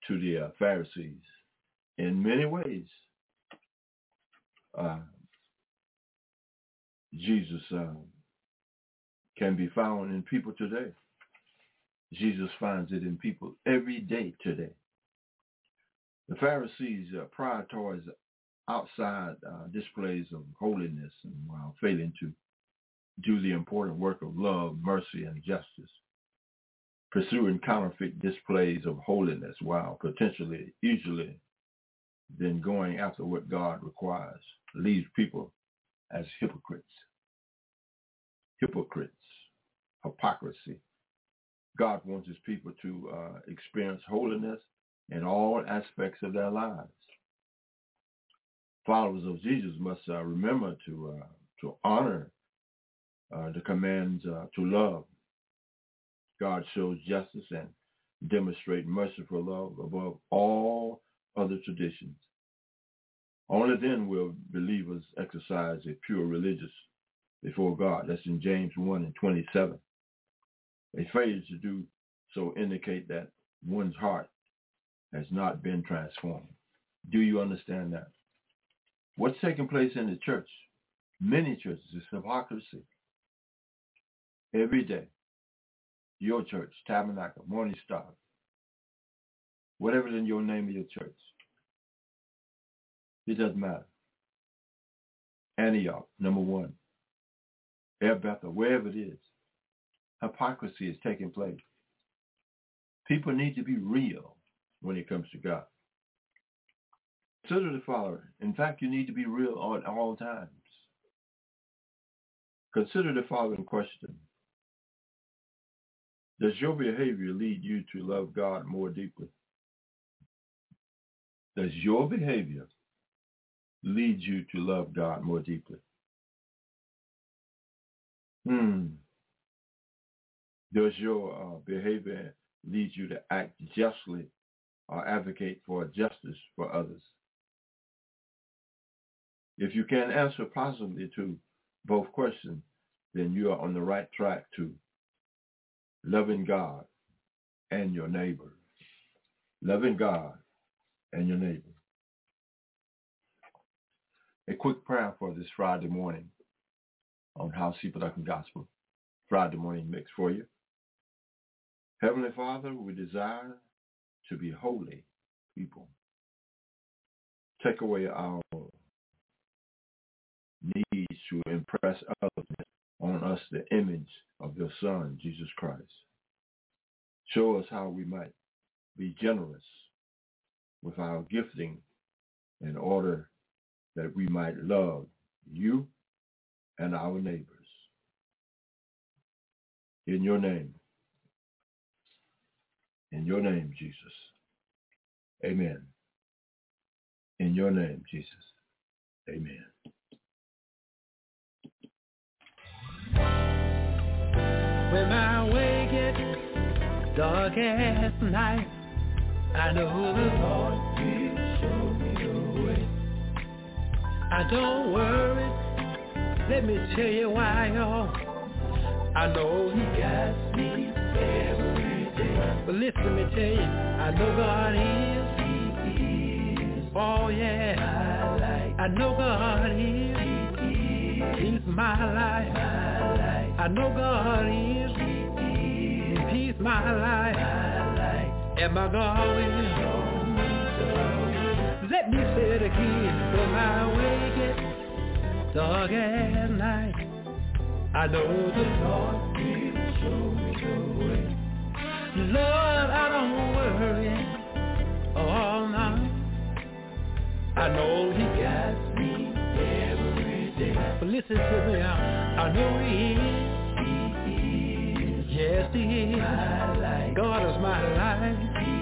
[0.07, 1.21] to the uh, Pharisees.
[1.97, 2.85] In many ways,
[4.77, 4.99] uh,
[7.15, 7.93] Jesus uh,
[9.37, 10.91] can be found in people today.
[12.13, 14.71] Jesus finds it in people every day today.
[16.29, 18.03] The Pharisees uh, prioritize
[18.69, 22.31] outside uh, displays of holiness and while failing to
[23.23, 25.91] do the important work of love, mercy, and justice.
[27.11, 31.37] Pursuing counterfeit displays of holiness while potentially easily
[32.39, 34.41] then going after what God requires
[34.75, 35.53] leaves people
[36.13, 36.85] as hypocrites.
[38.59, 39.13] Hypocrites.
[40.03, 40.79] Hypocrisy.
[41.77, 44.59] God wants his people to uh, experience holiness
[45.09, 46.89] in all aspects of their lives.
[48.85, 51.25] Followers of Jesus must uh, remember to uh,
[51.61, 52.31] to honor
[53.35, 55.05] uh, the commands uh, to love,
[56.39, 57.69] God shows justice and
[58.29, 61.01] demonstrate merciful love above all
[61.37, 62.17] other traditions.
[63.49, 66.71] Only then will believers exercise a pure religious
[67.43, 68.05] before God.
[68.07, 69.77] That's in James 1 and 27.
[70.99, 71.83] A failure to do
[72.33, 73.29] so indicate that
[73.65, 74.29] one's heart
[75.13, 76.47] has not been transformed.
[77.11, 78.07] Do you understand that?
[79.15, 80.49] What's taking place in the church?
[81.19, 82.83] Many churches is hypocrisy.
[84.53, 85.05] Every day.
[86.19, 88.05] Your church, Tabernacle, Morning Star,
[89.79, 91.15] whatever in your name of your church.
[93.27, 93.85] It doesn't matter.
[95.57, 96.73] Antioch, number one.
[98.01, 99.19] Air Bethel, wherever it is.
[100.21, 101.59] Hypocrisy is taking place.
[103.07, 104.35] People need to be real
[104.81, 105.63] when it comes to God.
[107.47, 108.21] Consider the following.
[108.39, 110.49] In fact, you need to be real at all times.
[112.73, 114.15] Consider the following question.
[116.39, 119.27] Does your behavior lead you to love God more deeply?
[121.55, 122.67] Does your behavior
[123.83, 125.77] lead you to love God more deeply?
[128.47, 128.87] Hmm.
[130.73, 132.33] Does your uh, behavior
[132.69, 134.27] lead you to act justly
[134.87, 137.01] or advocate for justice for others?
[139.57, 141.37] If you can answer positively to
[141.85, 142.63] both questions,
[143.13, 144.71] then you are on the right track to
[146.05, 146.85] loving God
[147.69, 148.53] and your neighbor.
[149.61, 150.33] Loving God
[151.13, 151.69] and your neighbor.
[154.51, 156.25] A quick prayer for this Friday morning
[157.39, 158.67] on Howcee Production Gospel.
[159.29, 160.43] Friday morning mix for you.
[162.01, 163.55] Heavenly Father, we desire
[164.27, 165.05] to be holy
[165.57, 165.87] people.
[167.63, 168.41] Take away our
[170.61, 172.47] needs to impress others
[172.99, 175.93] on us the image of your Son, Jesus Christ.
[177.27, 178.33] Show us how we might
[178.97, 179.63] be generous
[180.81, 181.77] with our gifting
[182.59, 183.29] in order
[183.95, 185.05] that we might love
[185.51, 185.87] you
[186.79, 187.47] and our neighbors.
[190.07, 190.73] In your name.
[193.11, 193.95] In your name, Jesus.
[195.45, 195.81] Amen.
[197.39, 198.29] In your name, Jesus.
[199.29, 199.65] Amen.
[204.91, 208.67] When my way gets dark as night,
[209.55, 211.50] I know the Lord will
[214.49, 215.49] Don't worry,
[216.49, 218.09] let me tell you why, y'all.
[219.15, 222.63] I know He guides me every day.
[222.65, 225.27] But listen, let me tell you, I know God is.
[225.85, 226.03] He
[226.59, 226.85] is.
[226.95, 230.17] Oh yeah, I know God is.
[231.39, 232.55] He's my life.
[233.59, 234.91] I know God is.
[236.33, 237.37] He's my life.
[238.57, 240.00] And my God will.
[241.91, 243.15] Let me say it again.
[243.35, 244.61] When my way gets
[245.53, 246.95] dark at night,
[247.93, 251.23] I know the Lord will show me the way.
[252.15, 254.07] Lord, I don't worry
[255.17, 256.11] all night.
[257.57, 260.95] I know He guides me every day.
[260.97, 261.87] But listen to me, I,
[262.39, 263.19] I know He
[265.19, 265.25] is.
[265.29, 265.83] Yes, He
[266.13, 267.15] is.
[267.17, 268.80] God is my life.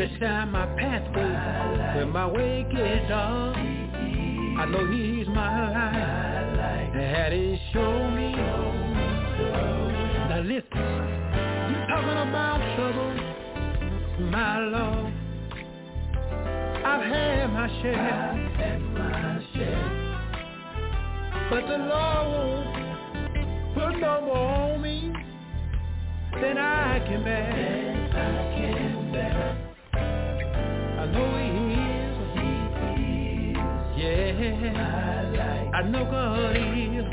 [0.00, 3.54] To shine my pathway when my way gets dark.
[3.54, 6.94] I know He's my life.
[6.94, 8.32] That He show me.
[10.24, 10.70] Now listen,
[11.68, 13.12] you talking about trouble,
[14.30, 15.12] my love.
[16.82, 18.00] I've had my share.
[18.00, 19.88] I've had my share.
[21.50, 25.12] But the Lord won't put no more on me
[26.40, 28.08] than I can bear.
[28.14, 29.69] Than I can bear.
[31.10, 31.50] I know He
[32.00, 32.14] is.
[32.36, 32.46] He
[33.50, 34.74] is.
[35.34, 35.70] Yeah.
[35.74, 36.62] I know God is.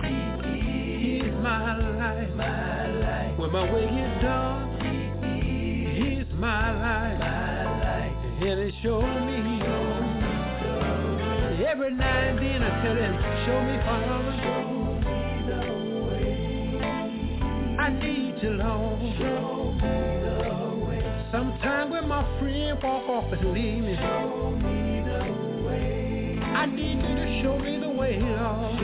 [0.04, 2.30] He He's my life.
[2.36, 3.40] My life.
[3.40, 7.20] When my way is dark, He's my life.
[7.20, 8.14] My life.
[8.44, 9.38] And He show me.
[11.68, 13.14] Every now and then I tell Him,
[13.46, 14.32] show me Father.
[14.44, 14.62] Show
[15.04, 15.18] me
[15.50, 15.60] the
[16.06, 17.78] way.
[17.80, 19.00] I need you, Lord.
[19.18, 20.77] Show me the way.
[21.38, 23.96] Sometime when my friend walk off and leave me.
[23.96, 26.40] Show me the way.
[26.42, 28.18] I need you to show me the way.
[28.18, 28.82] Show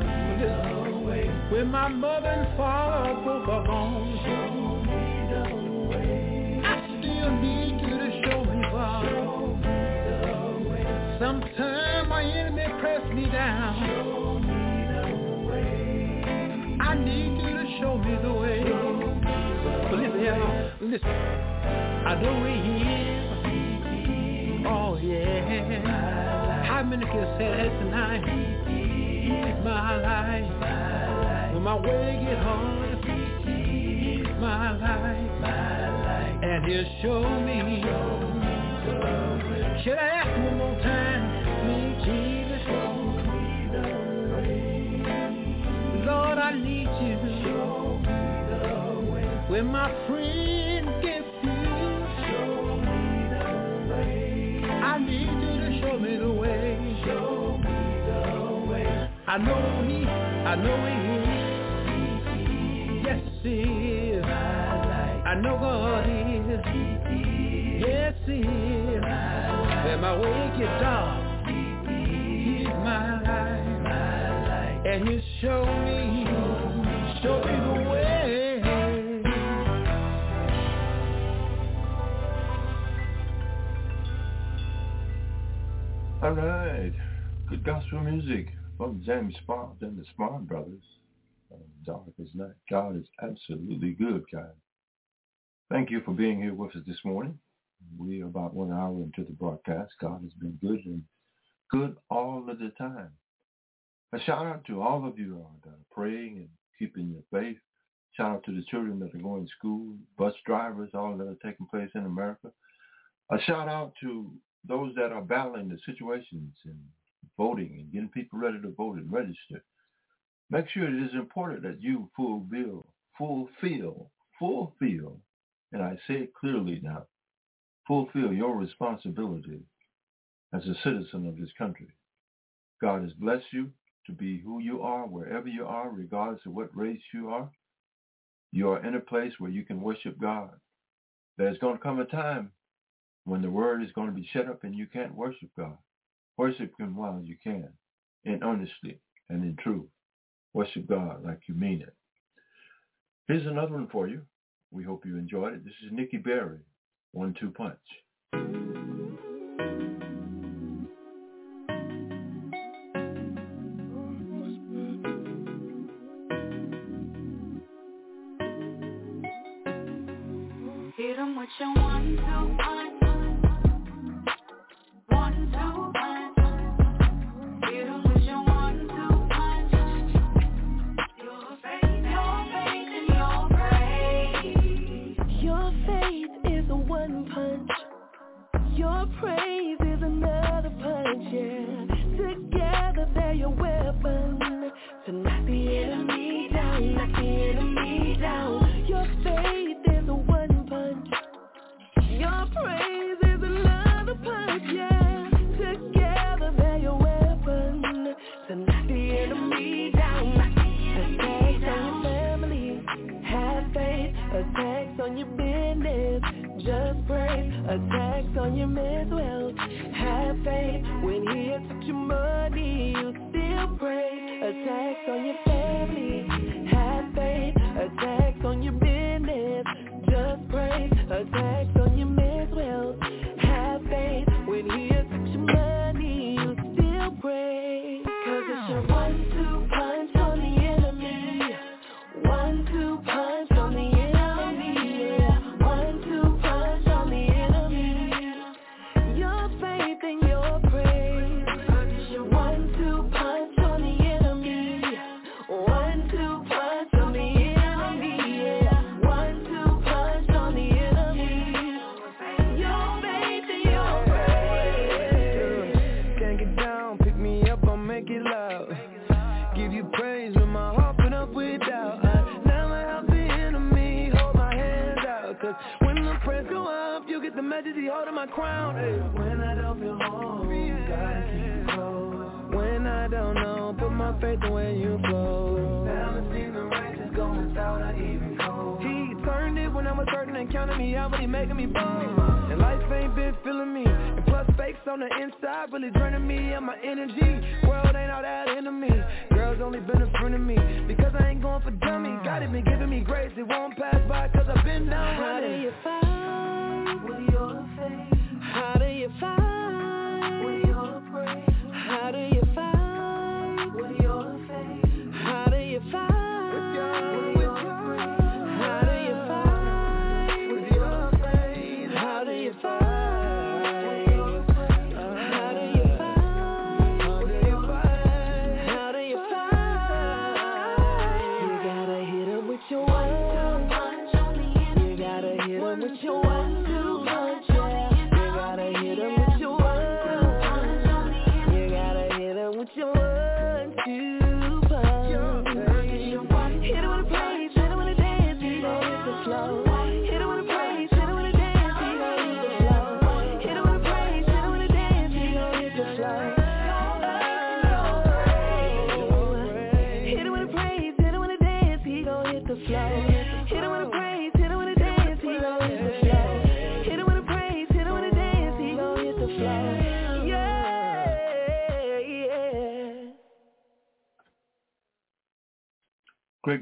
[0.00, 1.30] me the way.
[1.52, 4.18] When my mother and father both are gone.
[4.24, 5.44] Show me the
[5.90, 6.62] way.
[6.64, 9.10] I still need you to show me, Father.
[9.10, 9.76] Show me
[10.16, 11.18] the way.
[11.20, 13.76] Sometimes my enemy press me down.
[13.76, 15.04] Show me the
[15.52, 16.78] way.
[16.80, 19.09] I need you to show me the way.
[19.62, 21.08] But listen here, listen.
[21.08, 22.52] I know he
[22.96, 23.30] is.
[24.66, 26.64] Oh yeah.
[26.64, 28.24] How many can say that tonight?
[28.66, 30.50] He's my life.
[31.52, 33.04] When my way get hard,
[33.44, 35.30] he's my life.
[36.42, 37.84] And he'll show me.
[39.84, 41.40] Should I ask one more time?
[42.04, 42.64] Jesus.
[46.06, 46.79] Lord, I need.
[49.50, 51.50] When my friend gets you,
[52.28, 53.44] show me the
[53.90, 54.62] way.
[54.70, 56.78] I need you to show me the way.
[57.04, 58.20] Show me the
[58.70, 58.88] way.
[59.26, 63.04] I know he, I know he is.
[63.04, 63.56] Yes, he
[64.12, 64.24] is.
[64.24, 66.64] I know God is.
[67.88, 69.02] Yes, he is.
[69.02, 74.82] When my way gets dark, he's my light.
[74.86, 76.24] And you show me,
[77.20, 77.89] show me the way.
[86.22, 86.92] All right.
[87.48, 90.82] Good gospel music from James Smart and the Smart Brothers.
[91.50, 91.56] Uh,
[91.86, 92.50] dark as night.
[92.68, 94.52] God is absolutely good, guys.
[95.70, 97.38] Thank you for being here with us this morning.
[97.96, 99.92] We are about one hour into the broadcast.
[99.98, 101.02] God has been good and
[101.70, 103.12] good all of the time.
[104.12, 106.48] A shout out to all of you that are praying and
[106.78, 107.56] keeping your faith.
[108.14, 111.38] Shout out to the children that are going to school, bus drivers, all that are
[111.42, 112.52] taking place in America.
[113.32, 114.30] A shout out to
[114.66, 116.78] those that are battling the situations and
[117.36, 119.64] voting and getting people ready to vote and register.
[120.50, 122.86] Make sure it is important that you fulfill,
[123.16, 125.20] fulfill, fulfill,
[125.72, 127.06] and I say it clearly now,
[127.86, 129.60] fulfill your responsibility
[130.52, 131.88] as a citizen of this country.
[132.80, 133.70] God has blessed you
[134.06, 137.50] to be who you are, wherever you are, regardless of what race you are.
[138.52, 140.50] You are in a place where you can worship God.
[141.38, 142.50] There's going to come a time
[143.24, 145.76] when the word is going to be shut up and you can't worship God.
[146.36, 147.68] Worship him while you can,
[148.24, 148.98] in honesty
[149.28, 149.88] and in truth.
[150.54, 151.94] Worship God like you mean it.
[153.28, 154.22] Here's another one for you.
[154.72, 155.64] We hope you enjoyed it.
[155.64, 156.60] This is Nikki Berry,
[157.12, 157.76] One Two Punch.
[170.96, 171.74] Hit 'em with your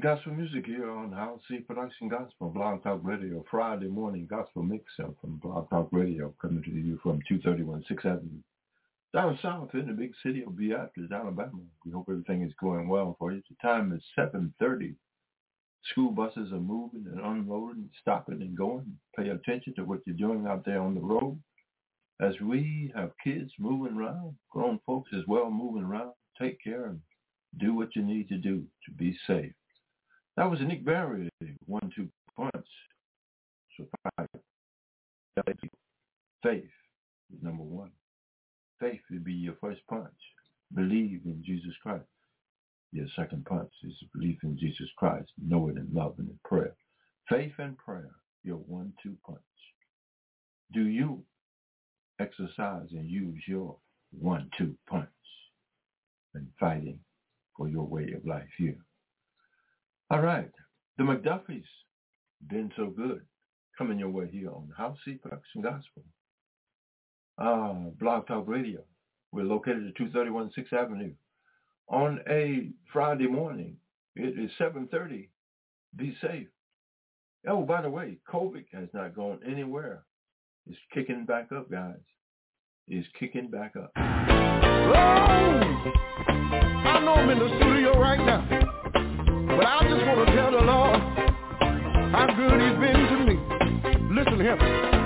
[0.01, 5.37] gospel music here on Howcee Production Gospel, Blog Talk Radio, Friday morning gospel mix from
[5.43, 8.39] Blog Talk Radio, coming to you from 231 6th Avenue,
[9.13, 11.59] down south in the big city of Beatrice, Alabama.
[11.85, 13.41] We hope everything is going well for you.
[13.49, 14.95] The time is 7.30.
[15.91, 18.97] School buses are moving and unloading, stopping and going.
[19.17, 21.37] Pay attention to what you're doing out there on the road.
[22.21, 27.01] As we have kids moving around, grown folks as well moving around, take care and
[27.59, 29.51] do what you need to do to be safe.
[30.39, 31.27] That was a Nick Barry,
[31.65, 32.65] one-two punch.
[33.75, 33.85] So
[34.17, 34.27] five.
[36.41, 36.63] Faith
[37.33, 37.91] is number one.
[38.79, 40.07] Faith would be your first punch.
[40.73, 42.05] Believe in Jesus Christ.
[42.93, 45.29] Your second punch is belief in Jesus Christ.
[45.45, 46.73] knowing and loving and prayer.
[47.27, 49.41] Faith and prayer, your one-two punch.
[50.73, 51.21] Do you
[52.21, 53.75] exercise and use your
[54.17, 55.09] one-two punch
[56.33, 56.99] in fighting
[57.57, 58.77] for your way of life here?
[60.11, 60.49] All right.
[60.97, 61.63] The McDuffies,
[62.49, 63.21] been so good,
[63.77, 66.03] coming your way here on Howcee Production Gospel.
[67.37, 68.81] Uh, Blog Talk Radio.
[69.31, 71.13] We're located at 231 6th Avenue.
[71.89, 73.77] On a Friday morning,
[74.15, 75.29] it is 7.30.
[75.95, 76.47] Be safe.
[77.47, 80.03] Oh, by the way, COVID has not gone anywhere.
[80.67, 81.95] It's kicking back up, guys.
[82.87, 83.91] It's kicking back up.
[83.95, 84.01] Oh,
[86.39, 88.68] I know I'm in the studio right now,
[89.59, 90.99] but I just want to tell the Lord
[92.13, 94.15] how good he's been to me.
[94.15, 94.98] Listen to him.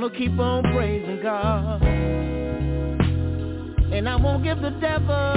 [0.00, 1.82] gonna keep on praising God.
[3.92, 5.27] And I won't give the devil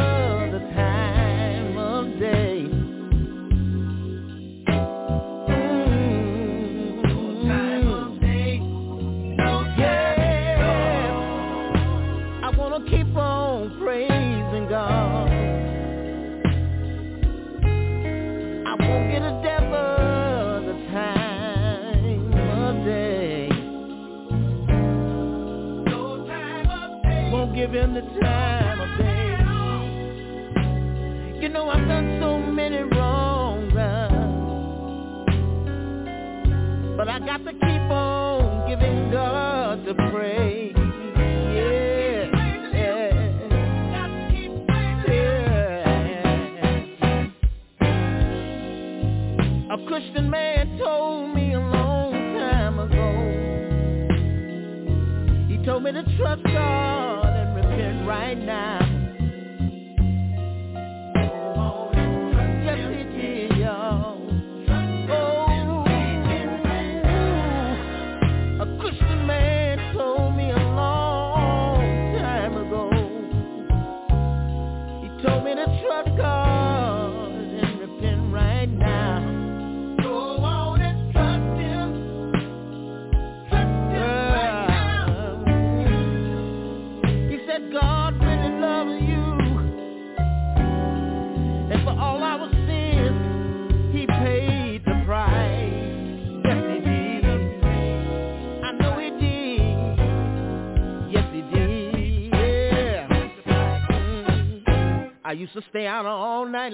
[105.54, 106.74] to stay out all night.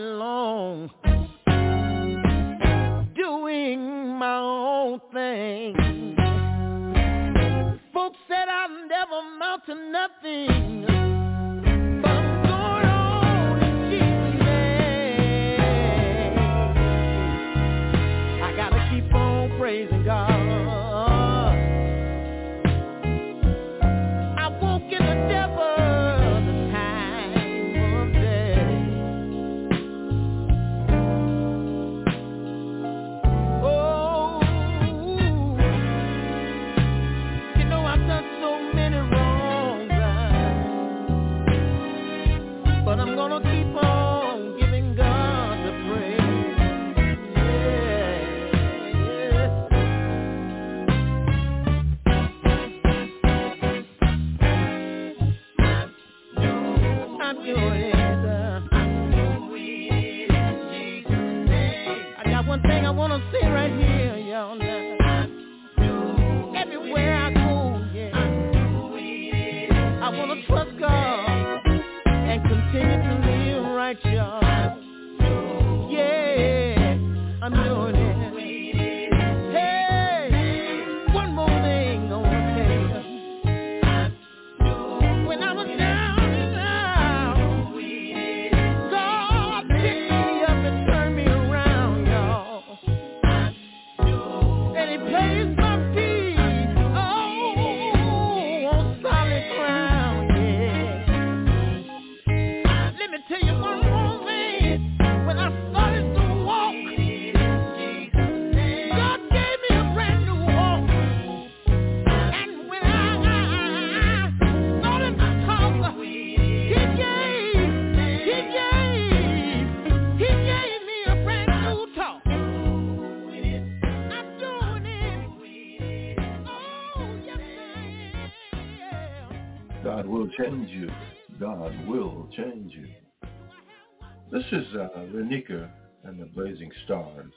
[134.30, 135.69] This is uh, Renika
[136.03, 137.32] and the Blazing Stars.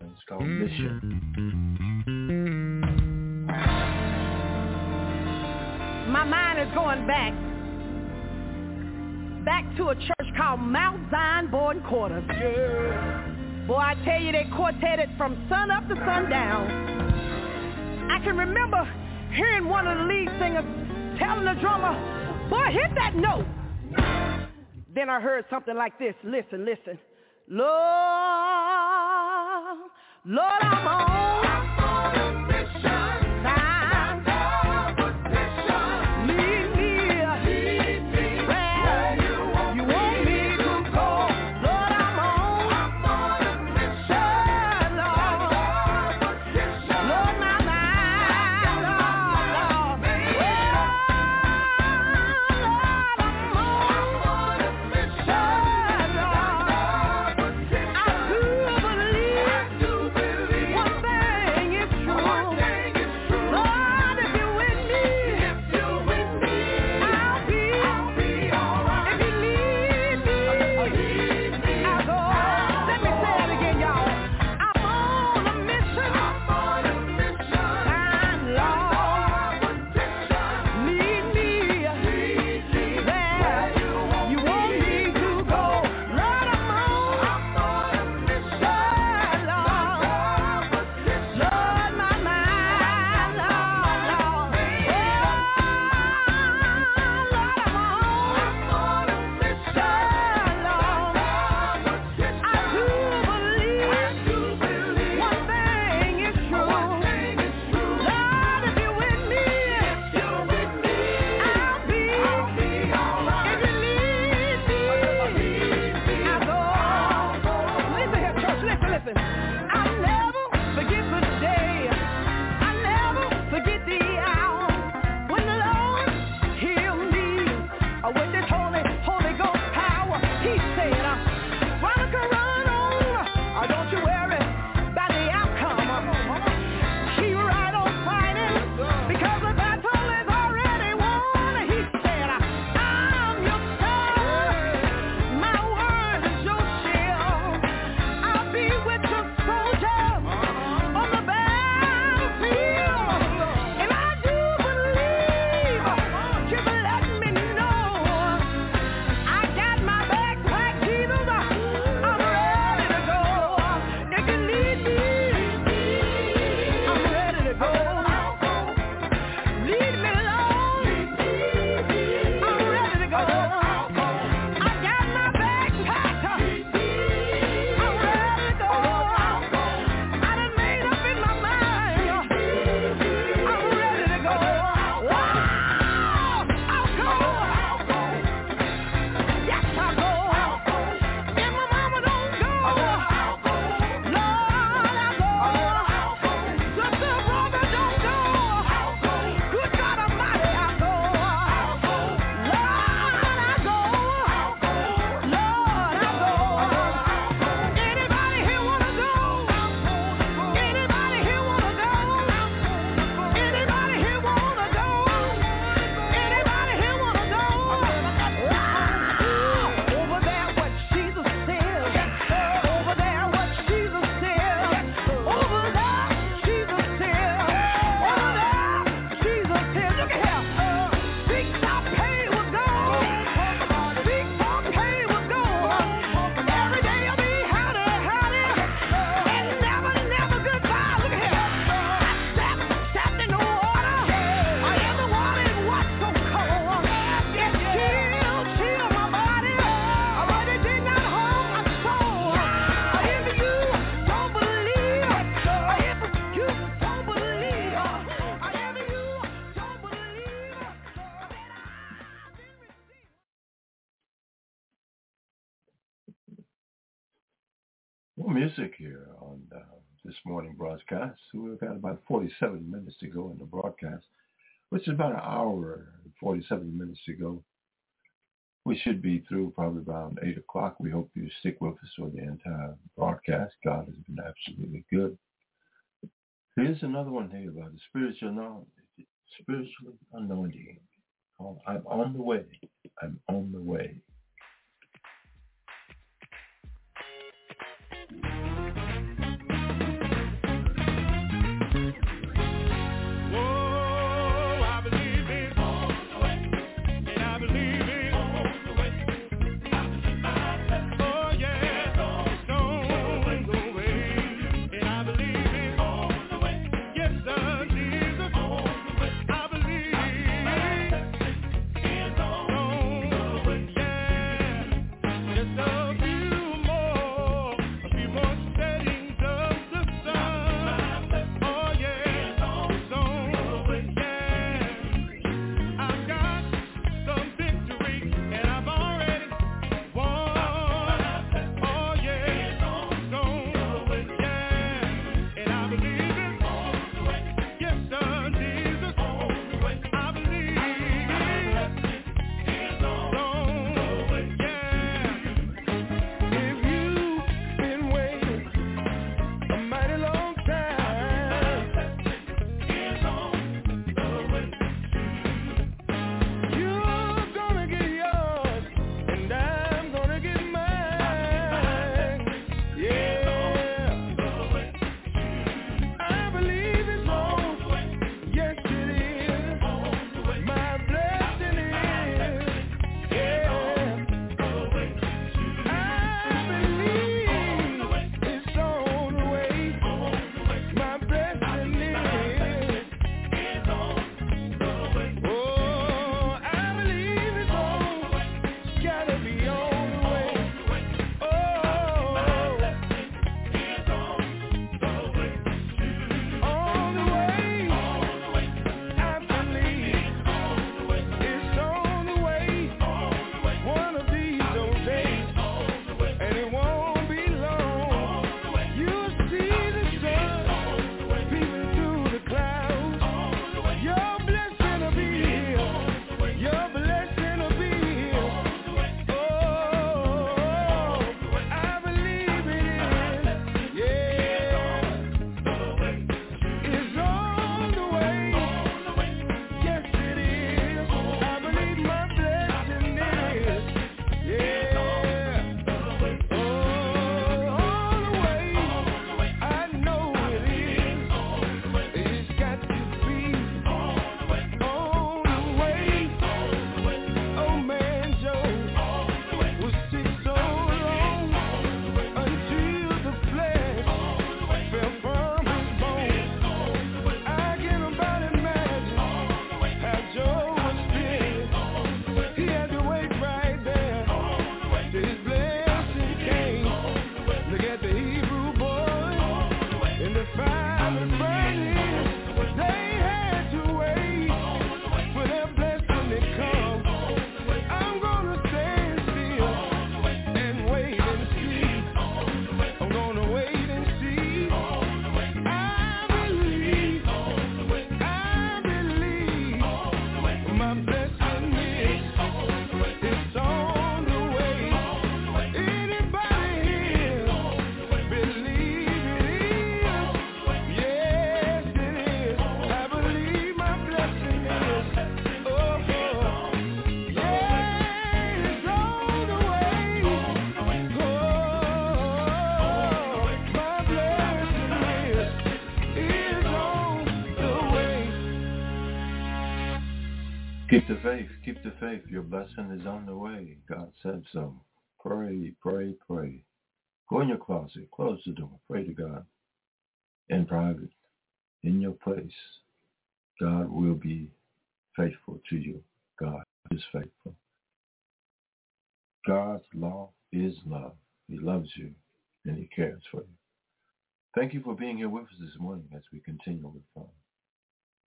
[0.00, 0.64] And it's called mm-hmm.
[0.64, 1.22] Mission.
[6.08, 7.32] My mind is going back.
[9.44, 12.24] Back to a church called Mount Zion Boarding Quarters.
[12.28, 13.30] Yeah.
[13.68, 16.66] Boy, I tell you, they quartetted from sun up to sundown.
[18.10, 18.84] I can remember
[19.34, 20.64] hearing one of the lead singers
[21.20, 21.94] telling the drummer,
[22.50, 23.46] boy, hit that note.
[24.94, 26.14] Then I heard something like this.
[26.22, 26.98] Listen, listen.
[27.48, 27.68] Lord,
[30.24, 31.13] Lord, I'm on.
[271.54, 274.04] We've got about 47 minutes to go in the broadcast,
[274.70, 277.44] which is about an hour and 47 minutes to go.
[278.64, 280.80] We should be through probably around 8 o'clock.
[280.80, 283.54] We hope you stick with us for the entire broadcast.
[283.64, 285.16] God has been absolutely good.
[286.56, 288.66] Here's another one here about the spiritual anointing.
[289.40, 290.80] Spiritual anointing.
[291.68, 292.46] I'm on the way.
[293.00, 293.94] I'm on the way.
[554.94, 557.02] Being here with us this morning as we continue with uh,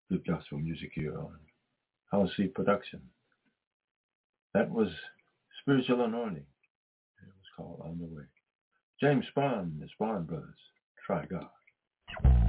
[0.09, 1.35] good gospel music here on
[2.15, 3.01] Howcee Production.
[4.55, 4.87] That was
[5.63, 6.47] Spiritual Anointing.
[6.47, 8.23] It was called On the Way.
[9.01, 10.55] James Bond, the Bond Brothers.
[11.05, 12.46] Try God.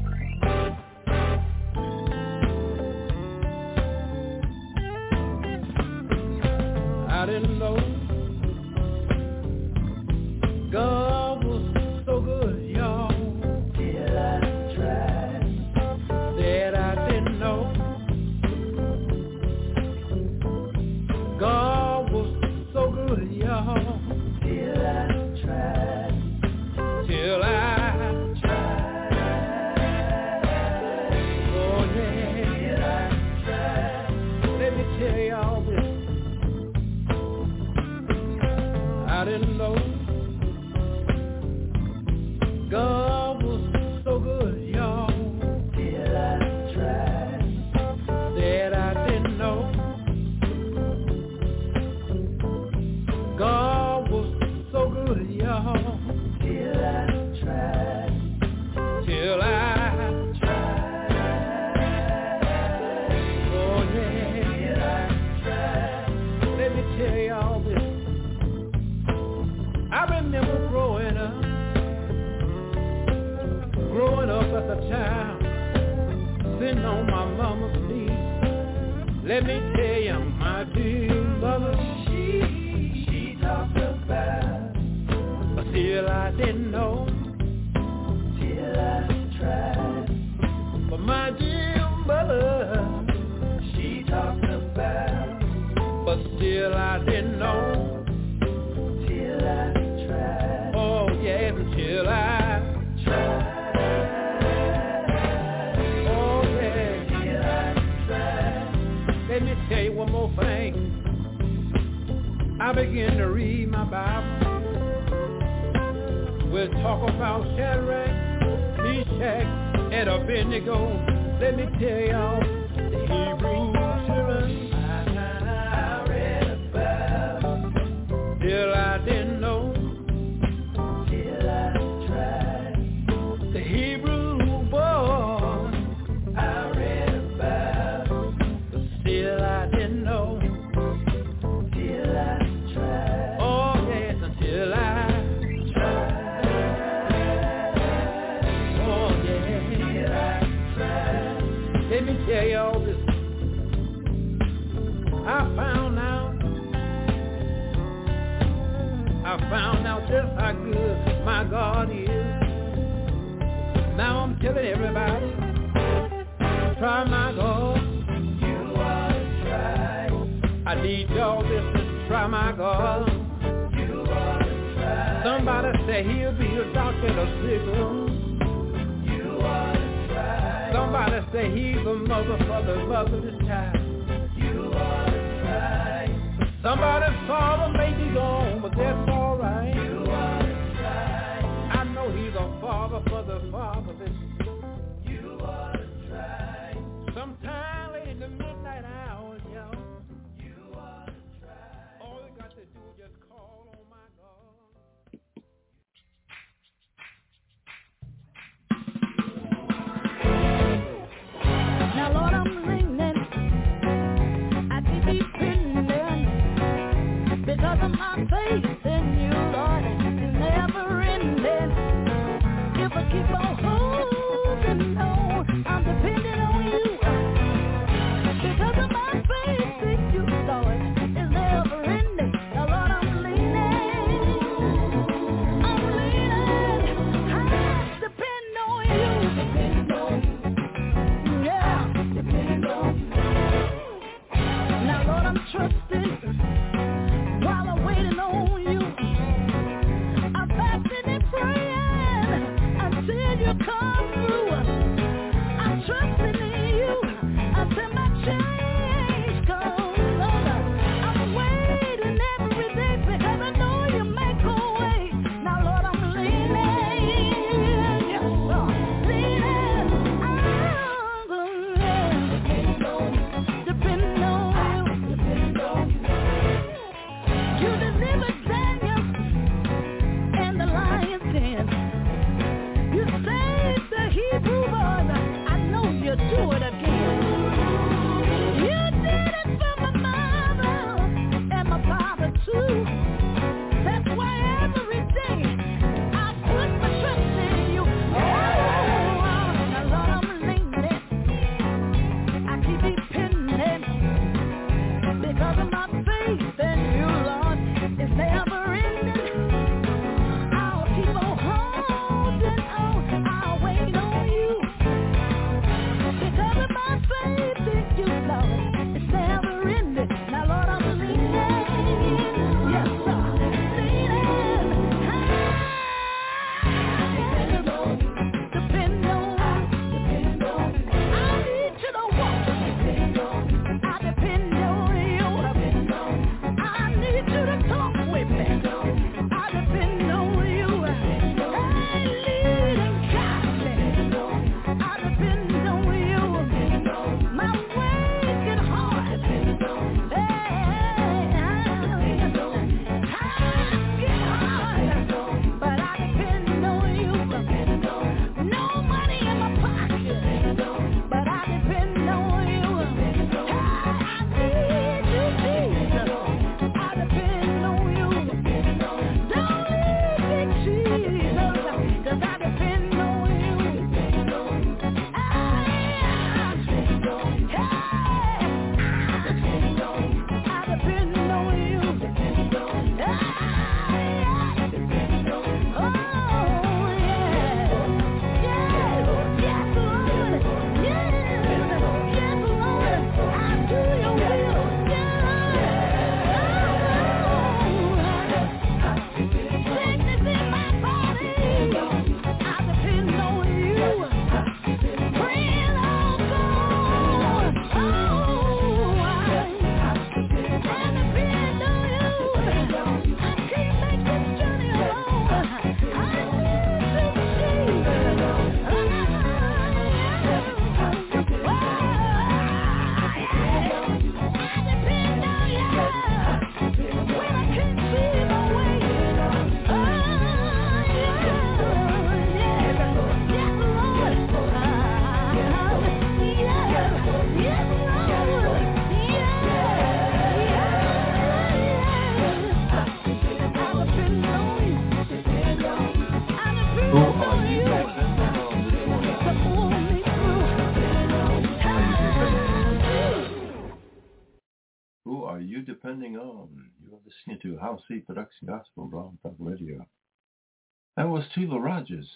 [461.37, 462.07] Sheila Rogers.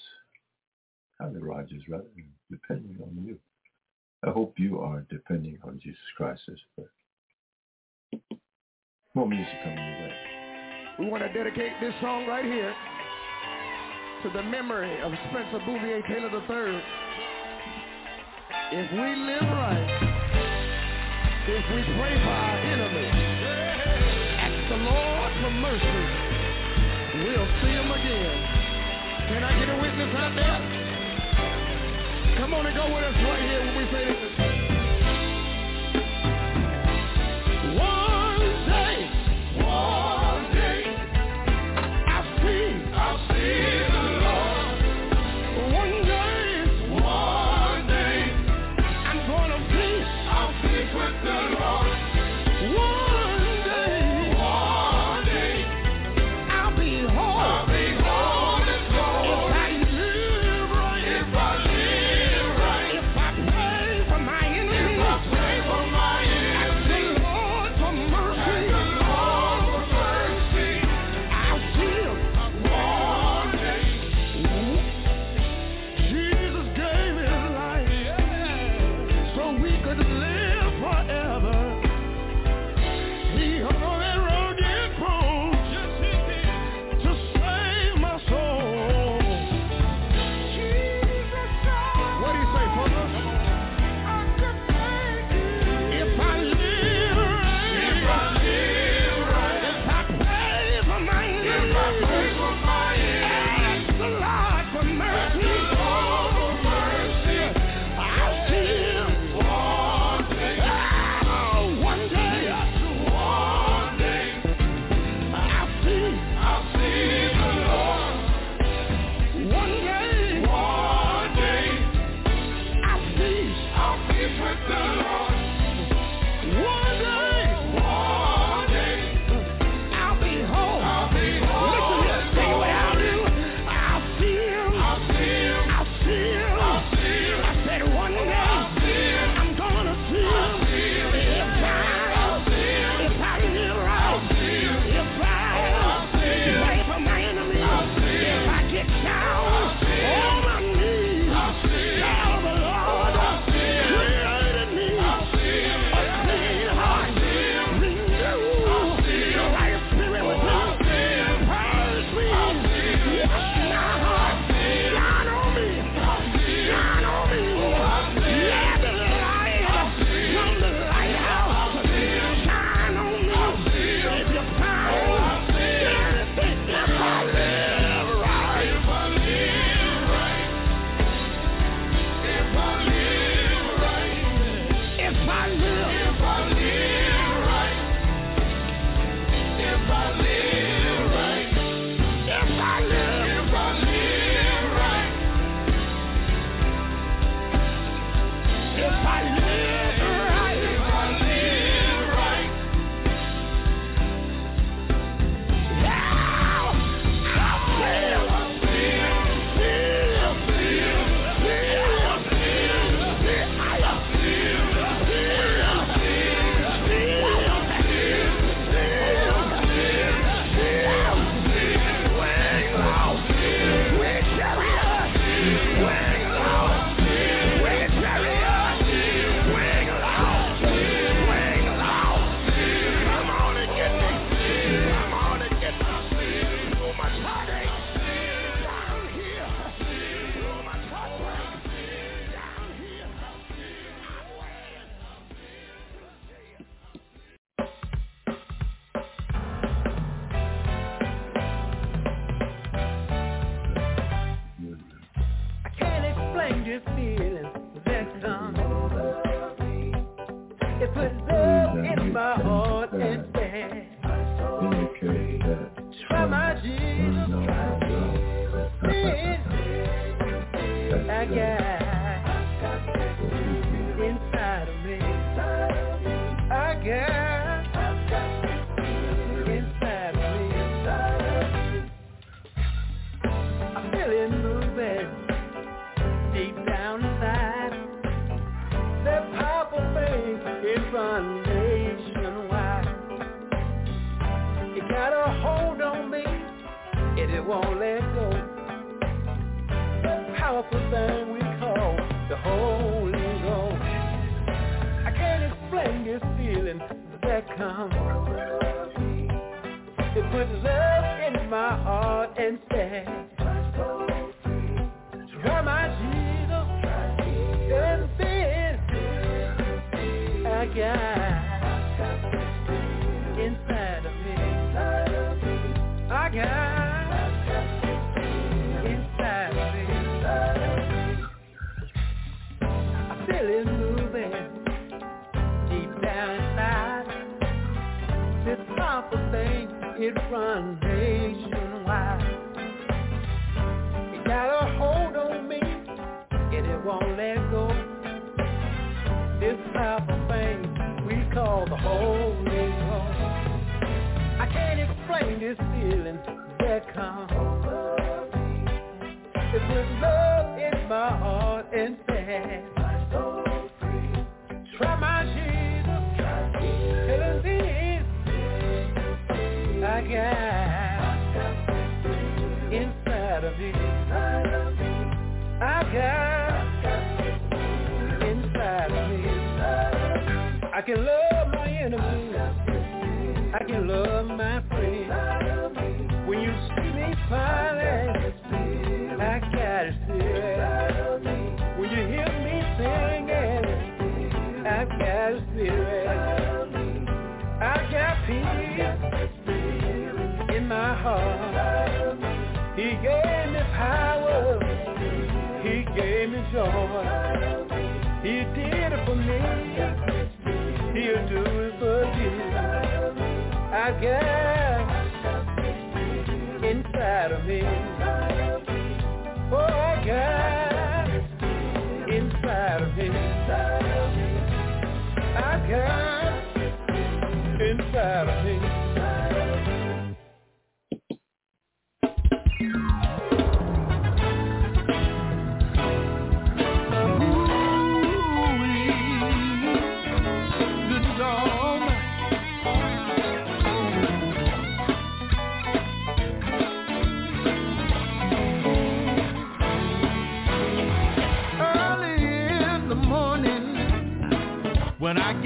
[1.19, 2.05] Holly Rogers, rather,
[2.49, 3.37] depending on you.
[4.25, 6.87] I hope you are depending on Jesus Christ as well.
[9.13, 10.13] More music coming your way.
[10.99, 12.73] We want to dedicate this song right here
[14.23, 16.81] to the memory of Spencer Bouvier Taylor III.
[18.73, 19.89] If we live right,
[21.47, 23.13] if we pray for our enemies,
[24.39, 26.05] ask the Lord for mercy,
[27.23, 28.60] we'll see him again.
[29.31, 30.59] Can I get a witness out there?
[32.37, 34.40] Come on and go with us right here when we say this.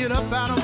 [0.07, 0.54] Get up out of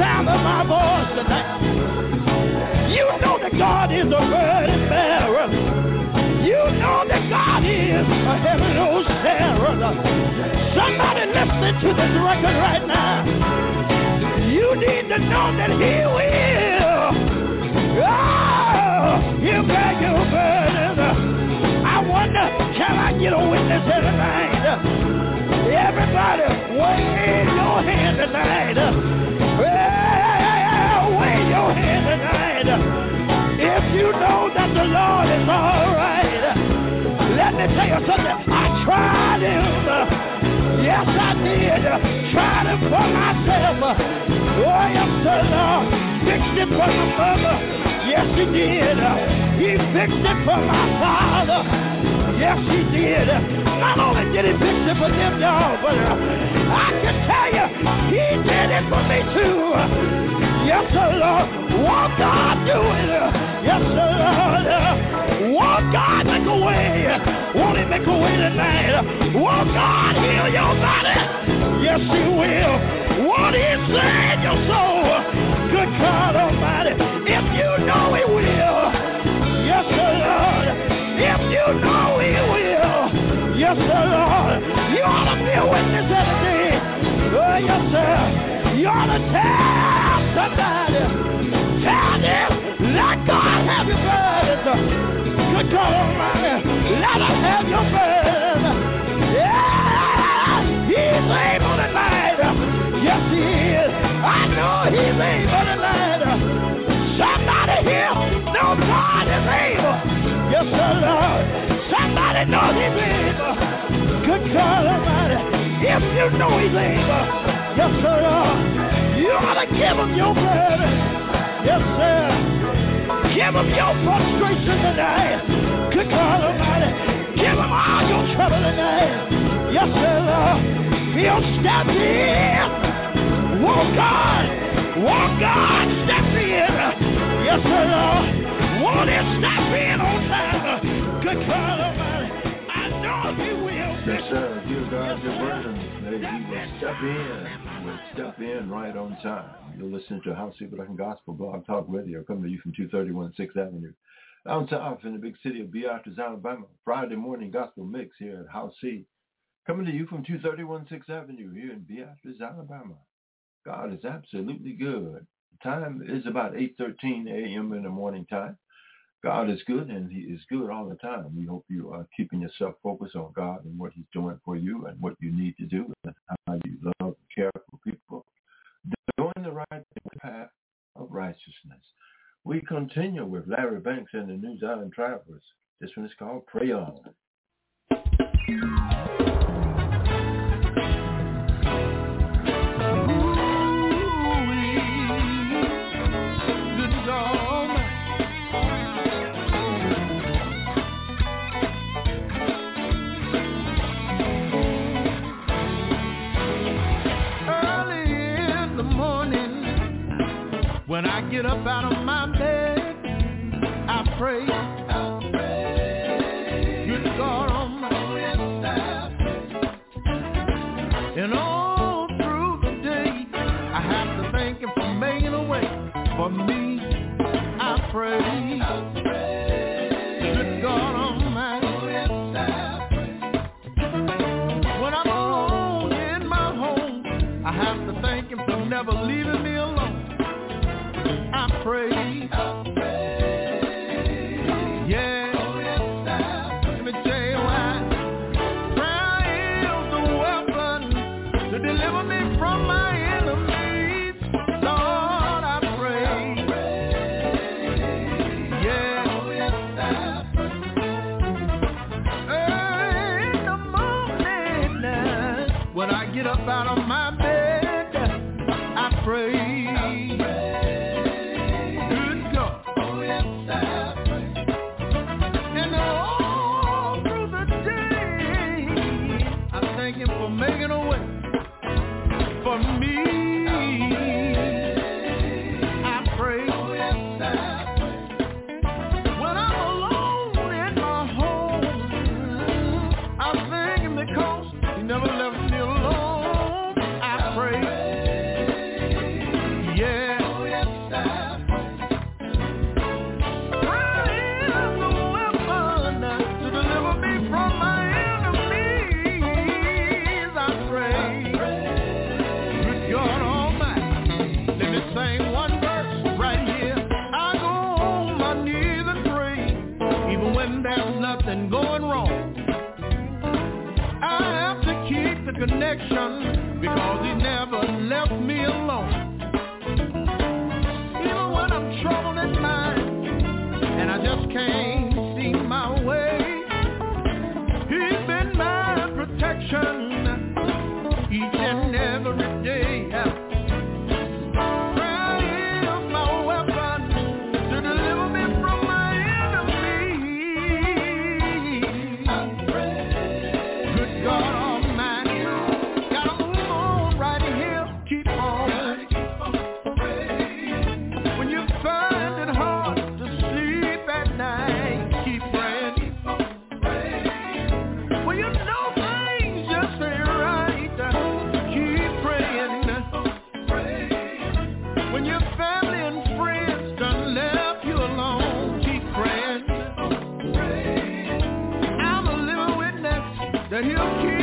[0.00, 1.60] sound of my voice tonight.
[2.88, 5.44] You know that God is a burden bearer.
[6.40, 9.92] You know that God is a heaven on Sarah.
[10.72, 13.28] Somebody listening to this record right now.
[14.48, 17.04] You need to know that he will.
[18.00, 20.96] Oh, you got your burden.
[21.84, 24.64] I wonder, can I get a witness here tonight?
[25.68, 29.39] Everybody, wave your hand tonight.
[33.60, 36.42] If you know that the Lord is all right,
[37.36, 38.36] let me tell you something.
[38.48, 39.64] I tried him.
[40.84, 41.82] Yes, I did.
[42.32, 43.76] Tried him for myself.
[43.84, 45.84] Oh, yes, the Lord
[46.24, 47.56] fixed it for my mother.
[48.08, 48.98] Yes, he did.
[49.60, 51.60] He fixed it for my father.
[52.38, 53.69] Yes, he did.
[53.80, 57.64] Only did he fix it for them, y'all, but uh, I can tell you,
[58.12, 59.72] he did it for me too.
[60.68, 61.48] Yes, sir, Lord.
[61.80, 63.08] Won't God do it?
[63.64, 64.70] Yes, sir, Lord.
[65.56, 67.08] Won't God make a way?
[67.56, 69.00] Won't he make a way tonight?
[69.34, 71.16] Won't God heal your body?
[71.80, 72.76] Yes, he will.
[73.24, 75.08] Won't he save your soul?
[75.72, 76.92] Good God Almighty.
[77.32, 78.99] If you know he will.
[83.70, 84.66] Yes, sir, Lord.
[84.90, 86.74] You ought to be a witness every day.
[87.38, 88.74] Oh, yes, sir.
[88.74, 91.06] You ought to tell somebody.
[91.86, 92.50] Tell them,
[92.98, 94.74] let God have your burden.
[95.54, 96.66] Good God Almighty,
[96.98, 98.74] let him have your burden.
[99.38, 102.42] Yeah, he's able tonight.
[103.06, 103.86] Yes, he is.
[103.86, 105.49] I know he's able
[110.60, 111.44] Yes, sir, Lord.
[111.88, 113.56] Somebody knows he's able.
[114.28, 115.40] Good God Almighty,
[115.88, 117.24] if you know he's able.
[117.80, 118.60] Yes, sir, Lord.
[119.16, 120.92] You ought to give him your burden.
[121.64, 122.20] Yes, sir.
[123.32, 125.40] Give him your frustration tonight.
[125.96, 126.92] Good God Almighty.
[127.40, 129.72] Give him all your trouble tonight.
[129.72, 130.60] Yes, sir, Lord.
[131.16, 133.64] He'll step in.
[133.64, 134.44] Won't God?
[135.08, 136.68] Won't God step in?
[137.48, 138.50] Yes, sir, Lord.
[138.90, 141.22] Step in on time?
[141.22, 142.32] Good God Almighty.
[142.68, 144.10] I know he.
[144.10, 144.64] Yes, sir.
[144.66, 146.02] Give God your burdens.
[146.02, 147.46] May he will step in.
[147.62, 149.78] He will step in right on time.
[149.78, 153.32] You're listening to House People Like Gospel Blog Talk Radio coming to you from 231
[153.38, 153.92] 6th Avenue.
[154.44, 156.66] Downtown in the big city of Beatrice, Alabama.
[156.84, 159.04] Friday morning gospel mix here at Howcee.
[159.68, 162.96] Coming to you from 231 6th Avenue here in Beatrice, Alabama.
[163.64, 165.24] God is absolutely good.
[165.52, 167.72] The time is about 8.13 a.m.
[167.72, 168.58] in the morning time.
[169.22, 171.36] God is good and he is good all the time.
[171.36, 174.86] We hope you are keeping yourself focused on God and what he's doing for you
[174.86, 176.14] and what you need to do and
[176.46, 178.24] how you love and care for people.
[179.18, 179.84] Doing the right
[180.22, 180.48] path
[180.96, 181.84] of righteousness.
[182.44, 185.42] We continue with Larry Banks and the New Zion Travelers.
[185.80, 186.98] This one is called Pray On.
[210.90, 212.80] When I get up out of my bed,
[213.88, 214.44] I pray.
[216.84, 218.24] Good God Almighty.
[221.20, 225.62] And all through the day, I have to thank Him for making a way
[226.16, 226.80] for me.
[227.60, 228.18] I pray.
[230.34, 231.66] Good God Almighty.
[234.82, 237.04] When I'm alone in my home,
[237.46, 239.39] I have to thank Him for never leaving.
[241.62, 241.99] I
[325.76, 326.09] keep
[383.62, 384.19] that he'll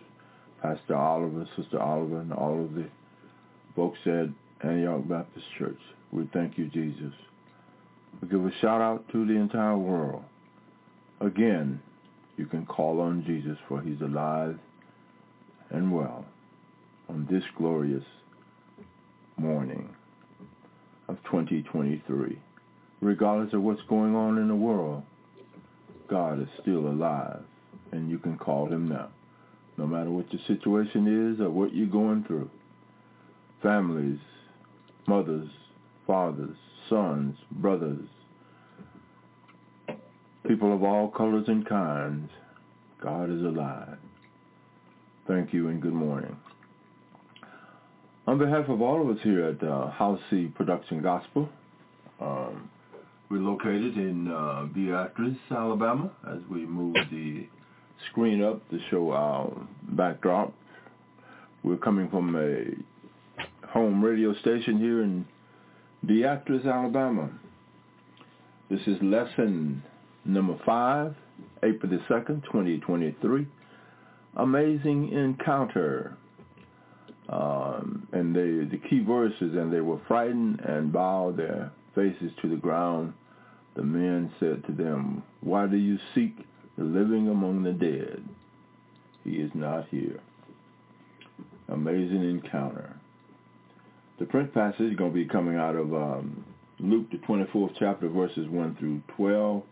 [0.61, 2.87] Pastor Oliver, Sister Oliver, and all of the
[3.75, 4.29] folks at
[4.65, 5.79] Antioch Baptist Church.
[6.11, 7.13] We thank you, Jesus.
[8.21, 10.23] We give a shout out to the entire world.
[11.19, 11.81] Again,
[12.37, 14.57] you can call on Jesus for he's alive
[15.69, 16.25] and well
[17.09, 18.03] on this glorious
[19.37, 19.89] morning
[21.09, 22.39] of 2023.
[23.01, 25.03] Regardless of what's going on in the world,
[26.09, 27.43] God is still alive
[27.95, 29.09] and you can call him now.
[29.77, 32.49] No matter what your situation is or what you're going through.
[33.61, 34.19] Families,
[35.07, 35.49] mothers,
[36.05, 36.55] fathers,
[36.89, 38.07] sons, brothers,
[40.47, 42.29] people of all colors and kinds,
[43.01, 43.97] God is alive.
[45.27, 46.35] Thank you and good morning.
[48.27, 51.49] On behalf of all of us here at uh, House C Production Gospel,
[52.19, 52.69] um,
[53.29, 57.47] we're located in uh, Beatrice, Alabama, as we move the
[58.11, 59.51] screen up to show our
[59.89, 60.53] backdrop.
[61.63, 65.25] We're coming from a home radio station here in
[66.05, 67.29] Beatrice, Alabama.
[68.69, 69.83] This is lesson
[70.23, 71.15] number five,
[71.63, 73.47] April the 2nd, 2023.
[74.37, 76.17] Amazing encounter.
[77.29, 82.49] Um, and they, the key verses, and they were frightened and bowed their faces to
[82.49, 83.13] the ground.
[83.75, 86.35] The men said to them, Why do you seek
[86.77, 88.23] living among the dead?
[89.23, 90.19] He is not here.
[91.69, 92.95] Amazing encounter.
[94.19, 96.45] The print passage is going to be coming out of um,
[96.79, 99.63] Luke, the 24th chapter, verses 1 through 12.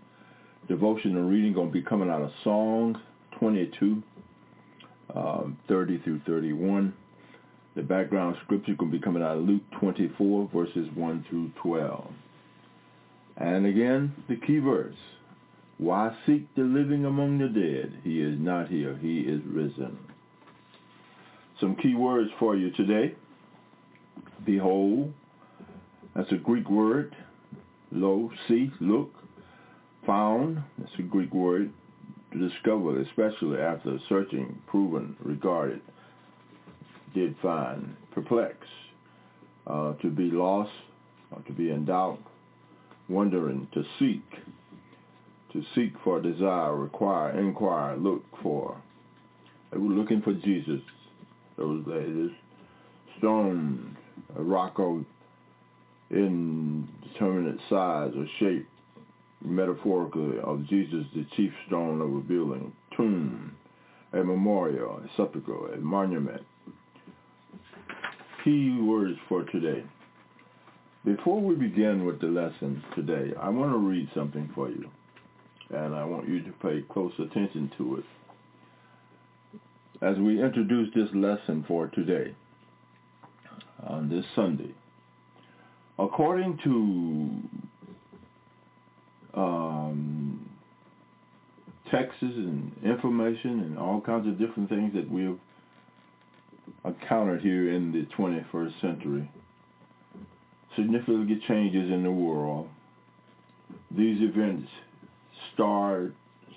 [0.67, 2.97] Devotional reading going to be coming out of Psalms
[3.39, 4.01] 22,
[5.15, 6.93] um, 30 through 31.
[7.75, 12.11] The background scripture going to be coming out of Luke 24, verses 1 through 12.
[13.37, 14.95] And again, the key verse.
[15.83, 17.99] Why seek the living among the dead?
[18.05, 18.97] He is not here.
[19.01, 19.97] He is risen.
[21.59, 23.15] Some key words for you today.
[24.45, 25.13] Behold,
[26.15, 27.13] that's a Greek word.
[27.91, 29.13] Lo, see, look.
[30.05, 31.69] Found, that's a Greek word.
[32.31, 35.81] To discover, especially after searching, proven, regarded,
[37.13, 37.93] did find.
[38.13, 38.55] Perplex,
[39.67, 40.71] uh, to be lost,
[41.31, 42.19] or to be in doubt.
[43.09, 44.23] Wondering, to seek.
[45.53, 48.75] To seek for, desire, require, inquire, look for.
[49.71, 50.81] They were looking for Jesus.
[51.57, 52.31] Those days.
[53.19, 53.95] Stone,
[54.35, 55.05] a rock of
[56.09, 58.67] indeterminate size or shape,
[59.43, 62.73] metaphorically, of Jesus, the chief stone of a building.
[62.97, 63.55] Tomb,
[64.13, 66.41] a memorial, a sepulchre, a monument.
[68.43, 69.83] Key words for today.
[71.05, 74.89] Before we begin with the lesson today, I want to read something for you,
[75.73, 78.05] and I want you to pay close attention to it.
[80.01, 82.35] As we introduce this lesson for today,
[83.87, 84.73] on this Sunday,
[85.97, 87.31] according to
[89.39, 90.49] um,
[91.91, 95.37] texts and information and all kinds of different things that we have
[96.85, 99.29] encountered here in the 21st century,
[100.75, 102.67] significant changes in the world.
[103.95, 104.69] These events
[105.53, 106.13] start,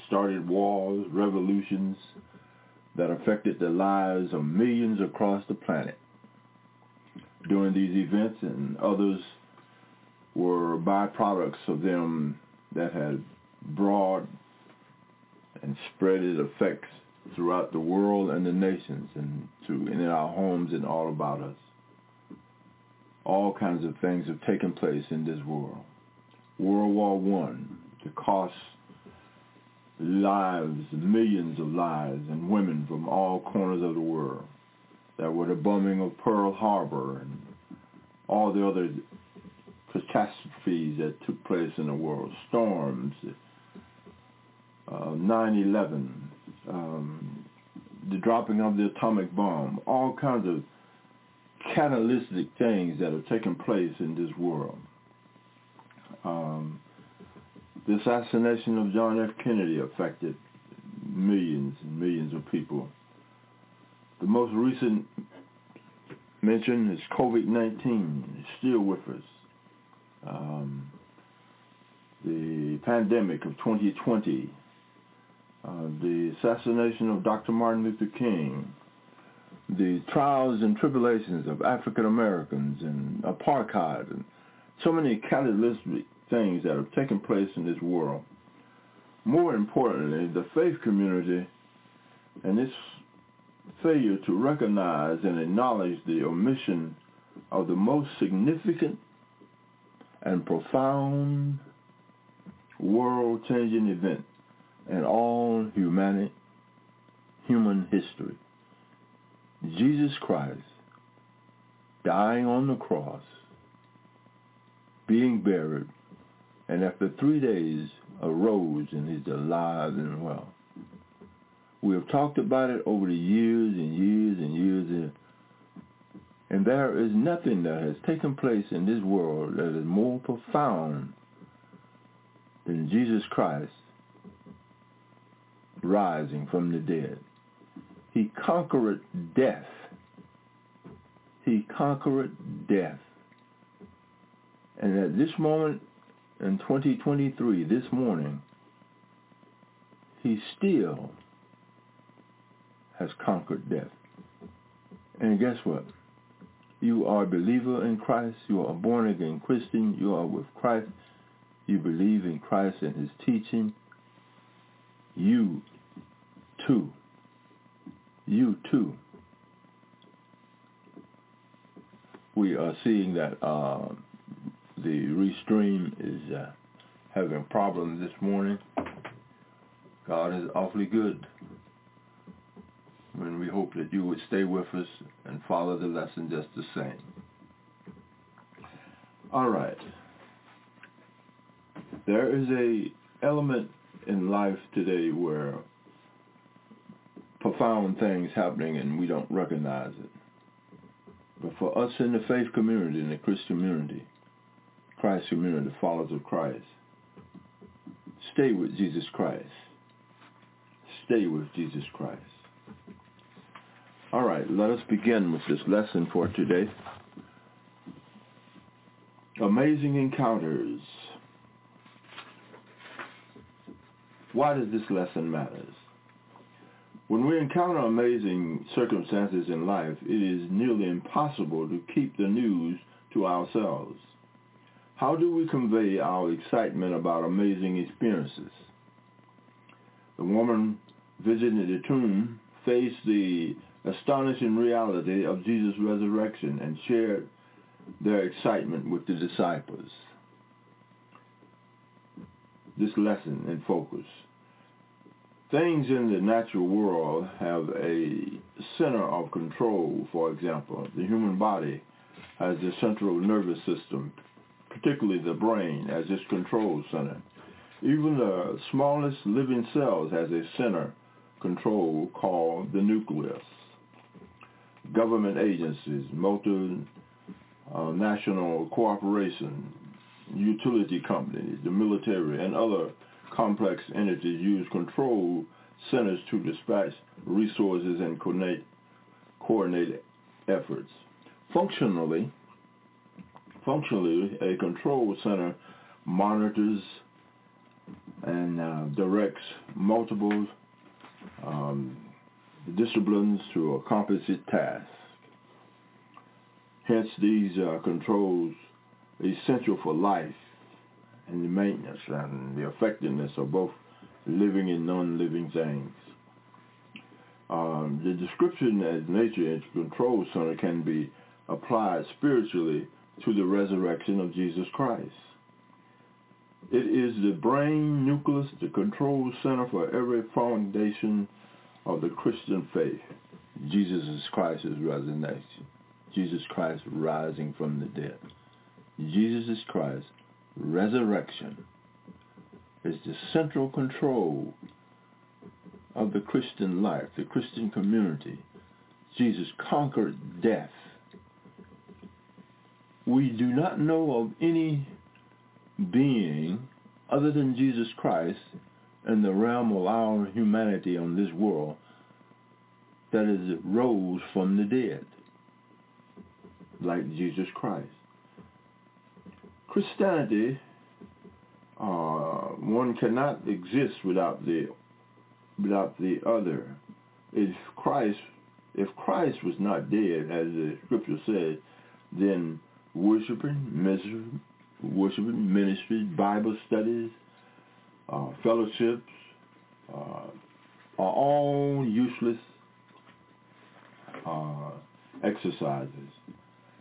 [0.07, 1.97] started wars, revolutions
[2.97, 5.99] that affected the lives of millions across the planet.
[7.49, 9.21] During these events and others
[10.35, 12.39] were byproducts of them
[12.75, 13.23] that had
[13.63, 14.27] broad
[15.63, 16.89] and spreaded effects
[17.35, 21.41] throughout the world and the nations and to and in our homes and all about
[21.41, 21.57] us.
[23.25, 25.85] All kinds of things have taken place in this world.
[26.59, 28.55] World War One, the cost
[29.99, 34.45] lives, millions of lives and women from all corners of the world.
[35.19, 37.41] That were the bombing of Pearl Harbor and
[38.29, 38.91] all the other
[39.93, 43.15] catastrophes that took place in the world, storms,
[44.89, 46.11] uh, 9-11,
[46.69, 47.45] um,
[48.11, 50.63] the dropping of the atomic bomb, all kinds of
[51.75, 54.79] catalytic things that have taken place in this world.
[56.25, 56.81] Um,
[57.87, 59.31] the assassination of John F.
[59.43, 60.35] Kennedy affected
[61.09, 62.89] millions and millions of people.
[64.21, 65.07] The most recent
[66.43, 68.39] mention is COVID-19.
[68.39, 69.23] It's still with us.
[70.27, 70.91] Um,
[72.25, 74.51] the pandemic of 2020,
[75.65, 75.71] uh,
[76.03, 77.53] the assassination of Dr.
[77.53, 78.73] Martin Luther King,
[79.69, 84.25] the trials and tribulations of African Americans and apartheid and
[84.85, 88.23] so many catalytic things that have taken place in this world.
[89.25, 91.47] More importantly, the faith community
[92.45, 92.73] and its
[93.83, 96.95] failure to recognize and acknowledge the omission
[97.51, 98.99] of the most significant
[100.23, 101.59] and profound
[102.79, 104.25] world-changing event
[104.91, 106.33] in all humanity,
[107.47, 108.37] human history.
[109.77, 110.61] Jesus Christ
[112.05, 113.23] dying on the cross,
[115.09, 115.89] being buried,
[116.69, 117.89] and after three days
[118.23, 120.49] arose and is alive and well.
[121.83, 125.13] We have talked about it over the years and years and years, and,
[126.51, 131.13] and there is nothing that has taken place in this world that is more profound
[132.67, 133.71] than Jesus Christ
[135.83, 137.19] rising from the dead.
[138.13, 139.01] He conquered
[139.37, 139.67] death.
[141.45, 142.35] He conquered
[142.67, 142.99] death.
[144.79, 145.81] And at this moment
[146.41, 148.43] in 2023, this morning,
[150.23, 151.11] he still
[152.99, 153.89] has conquered death.
[155.21, 155.85] And guess what?
[156.81, 158.37] You are a believer in Christ.
[158.49, 159.97] You are a born again Christian.
[159.99, 160.89] You are with Christ.
[161.67, 163.73] You believe in Christ and his teaching.
[165.15, 165.63] You
[166.67, 166.91] too.
[168.27, 168.93] You too.
[172.35, 173.89] We are seeing that uh,
[174.87, 176.51] the restream is uh,
[177.13, 178.57] having problems this morning.
[180.07, 181.27] God is awfully good.
[183.19, 184.87] And we hope that you would stay with us
[185.25, 187.03] and follow the lesson just the same.
[189.33, 189.77] All right.
[192.07, 193.69] There is a element
[194.07, 195.57] in life today where
[197.41, 200.11] profound things happening and we don't recognize it.
[201.43, 204.07] But for us in the faith community, in the Christian community,
[204.99, 206.65] Christ community, the followers of Christ,
[208.33, 209.45] stay with Jesus Christ.
[211.05, 212.21] Stay with Jesus Christ.
[214.13, 216.71] All right, let us begin with this lesson for today.
[219.43, 220.81] Amazing encounters.
[224.33, 225.63] Why does this lesson matter?
[227.09, 232.79] When we encounter amazing circumstances in life, it is nearly impossible to keep the news
[233.13, 233.99] to ourselves.
[234.97, 238.51] How do we convey our excitement about amazing experiences?
[240.17, 240.79] The woman
[241.21, 243.55] visiting the tomb faced the
[243.85, 247.29] astonishing reality of Jesus' resurrection and shared
[248.01, 249.89] their excitement with the disciples.
[252.79, 254.05] This lesson in focus.
[255.51, 258.41] Things in the natural world have a
[258.79, 260.89] center of control, for example.
[260.97, 261.83] The human body
[262.39, 264.13] has the central nervous system,
[264.81, 267.21] particularly the brain, as its control center.
[267.83, 270.93] Even the smallest living cells has a center
[271.41, 273.43] control called the nucleus.
[274.95, 276.87] Government agencies, multinational
[278.71, 279.73] cooperation,
[280.35, 282.91] utility companies, the military, and other
[283.35, 285.45] complex entities use control
[285.91, 286.93] centers to dispatch
[287.27, 288.65] resources and coordinate,
[289.41, 290.03] coordinate
[290.49, 290.91] efforts.
[291.53, 292.33] Functionally,
[293.67, 295.55] functionally, a control center
[296.07, 296.81] monitors
[298.23, 299.43] and uh, directs
[299.75, 300.47] multiple
[301.47, 301.97] um,
[302.77, 304.87] disciplines to accomplish its task.
[306.85, 308.55] Hence, these uh, controls
[309.21, 310.35] are essential for life
[311.29, 313.73] and the maintenance and the effectiveness of both
[314.27, 315.91] living and non-living things.
[317.51, 321.11] Um, the description as nature and control center can be
[321.49, 322.87] applied spiritually
[323.25, 325.11] to the resurrection of Jesus Christ.
[326.73, 331.29] It is the brain nucleus, the control center for every foundation
[331.85, 333.01] of the Christian faith.
[333.69, 335.67] Jesus Christ's resurrection.
[336.15, 338.19] Jesus Christ rising from the dead.
[338.99, 340.07] Jesus Christ
[340.57, 341.59] resurrection
[342.85, 344.55] is the central control
[345.95, 348.39] of the Christian life, the Christian community.
[349.17, 350.71] Jesus conquered death.
[353.07, 354.87] We do not know of any
[355.93, 356.69] being
[357.09, 358.39] other than Jesus Christ
[359.07, 361.77] in the realm of our humanity on this world
[363.13, 365.05] that is rose from the dead
[366.81, 367.87] like Jesus Christ.
[369.69, 370.59] Christianity,
[371.79, 374.69] uh, one cannot exist without the
[375.63, 376.77] without the other.
[377.33, 378.19] If Christ,
[378.75, 381.59] if Christ was not dead, as the scripture said,
[382.13, 382.61] then
[382.97, 384.25] worshiping, ministry,
[384.83, 387.11] worshiping, ministry, Bible studies,
[388.09, 389.03] uh, fellowships
[389.93, 390.27] uh,
[390.99, 392.39] are all useless
[394.25, 394.71] uh,
[395.23, 395.91] exercises.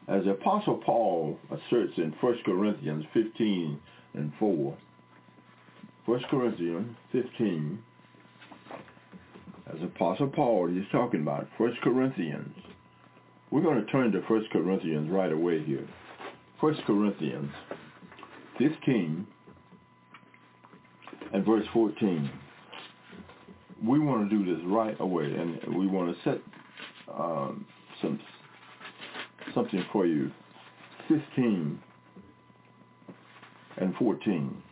[0.07, 3.79] As the Apostle Paul asserts in 1 Corinthians 15
[4.13, 4.77] and 4,
[6.05, 7.79] 1 Corinthians 15,
[9.73, 12.55] as Apostle Paul is talking about 1 Corinthians
[13.51, 15.87] We're going to turn to 1 Corinthians right away here.
[16.59, 17.51] 1 Corinthians
[18.57, 19.27] 15
[21.33, 22.29] and verse 14.
[23.83, 26.39] We want to do this right away, and we want to set
[27.13, 27.65] um,
[28.01, 28.19] some
[29.53, 30.31] something for you.
[31.07, 31.79] 15
[33.77, 34.63] and 14.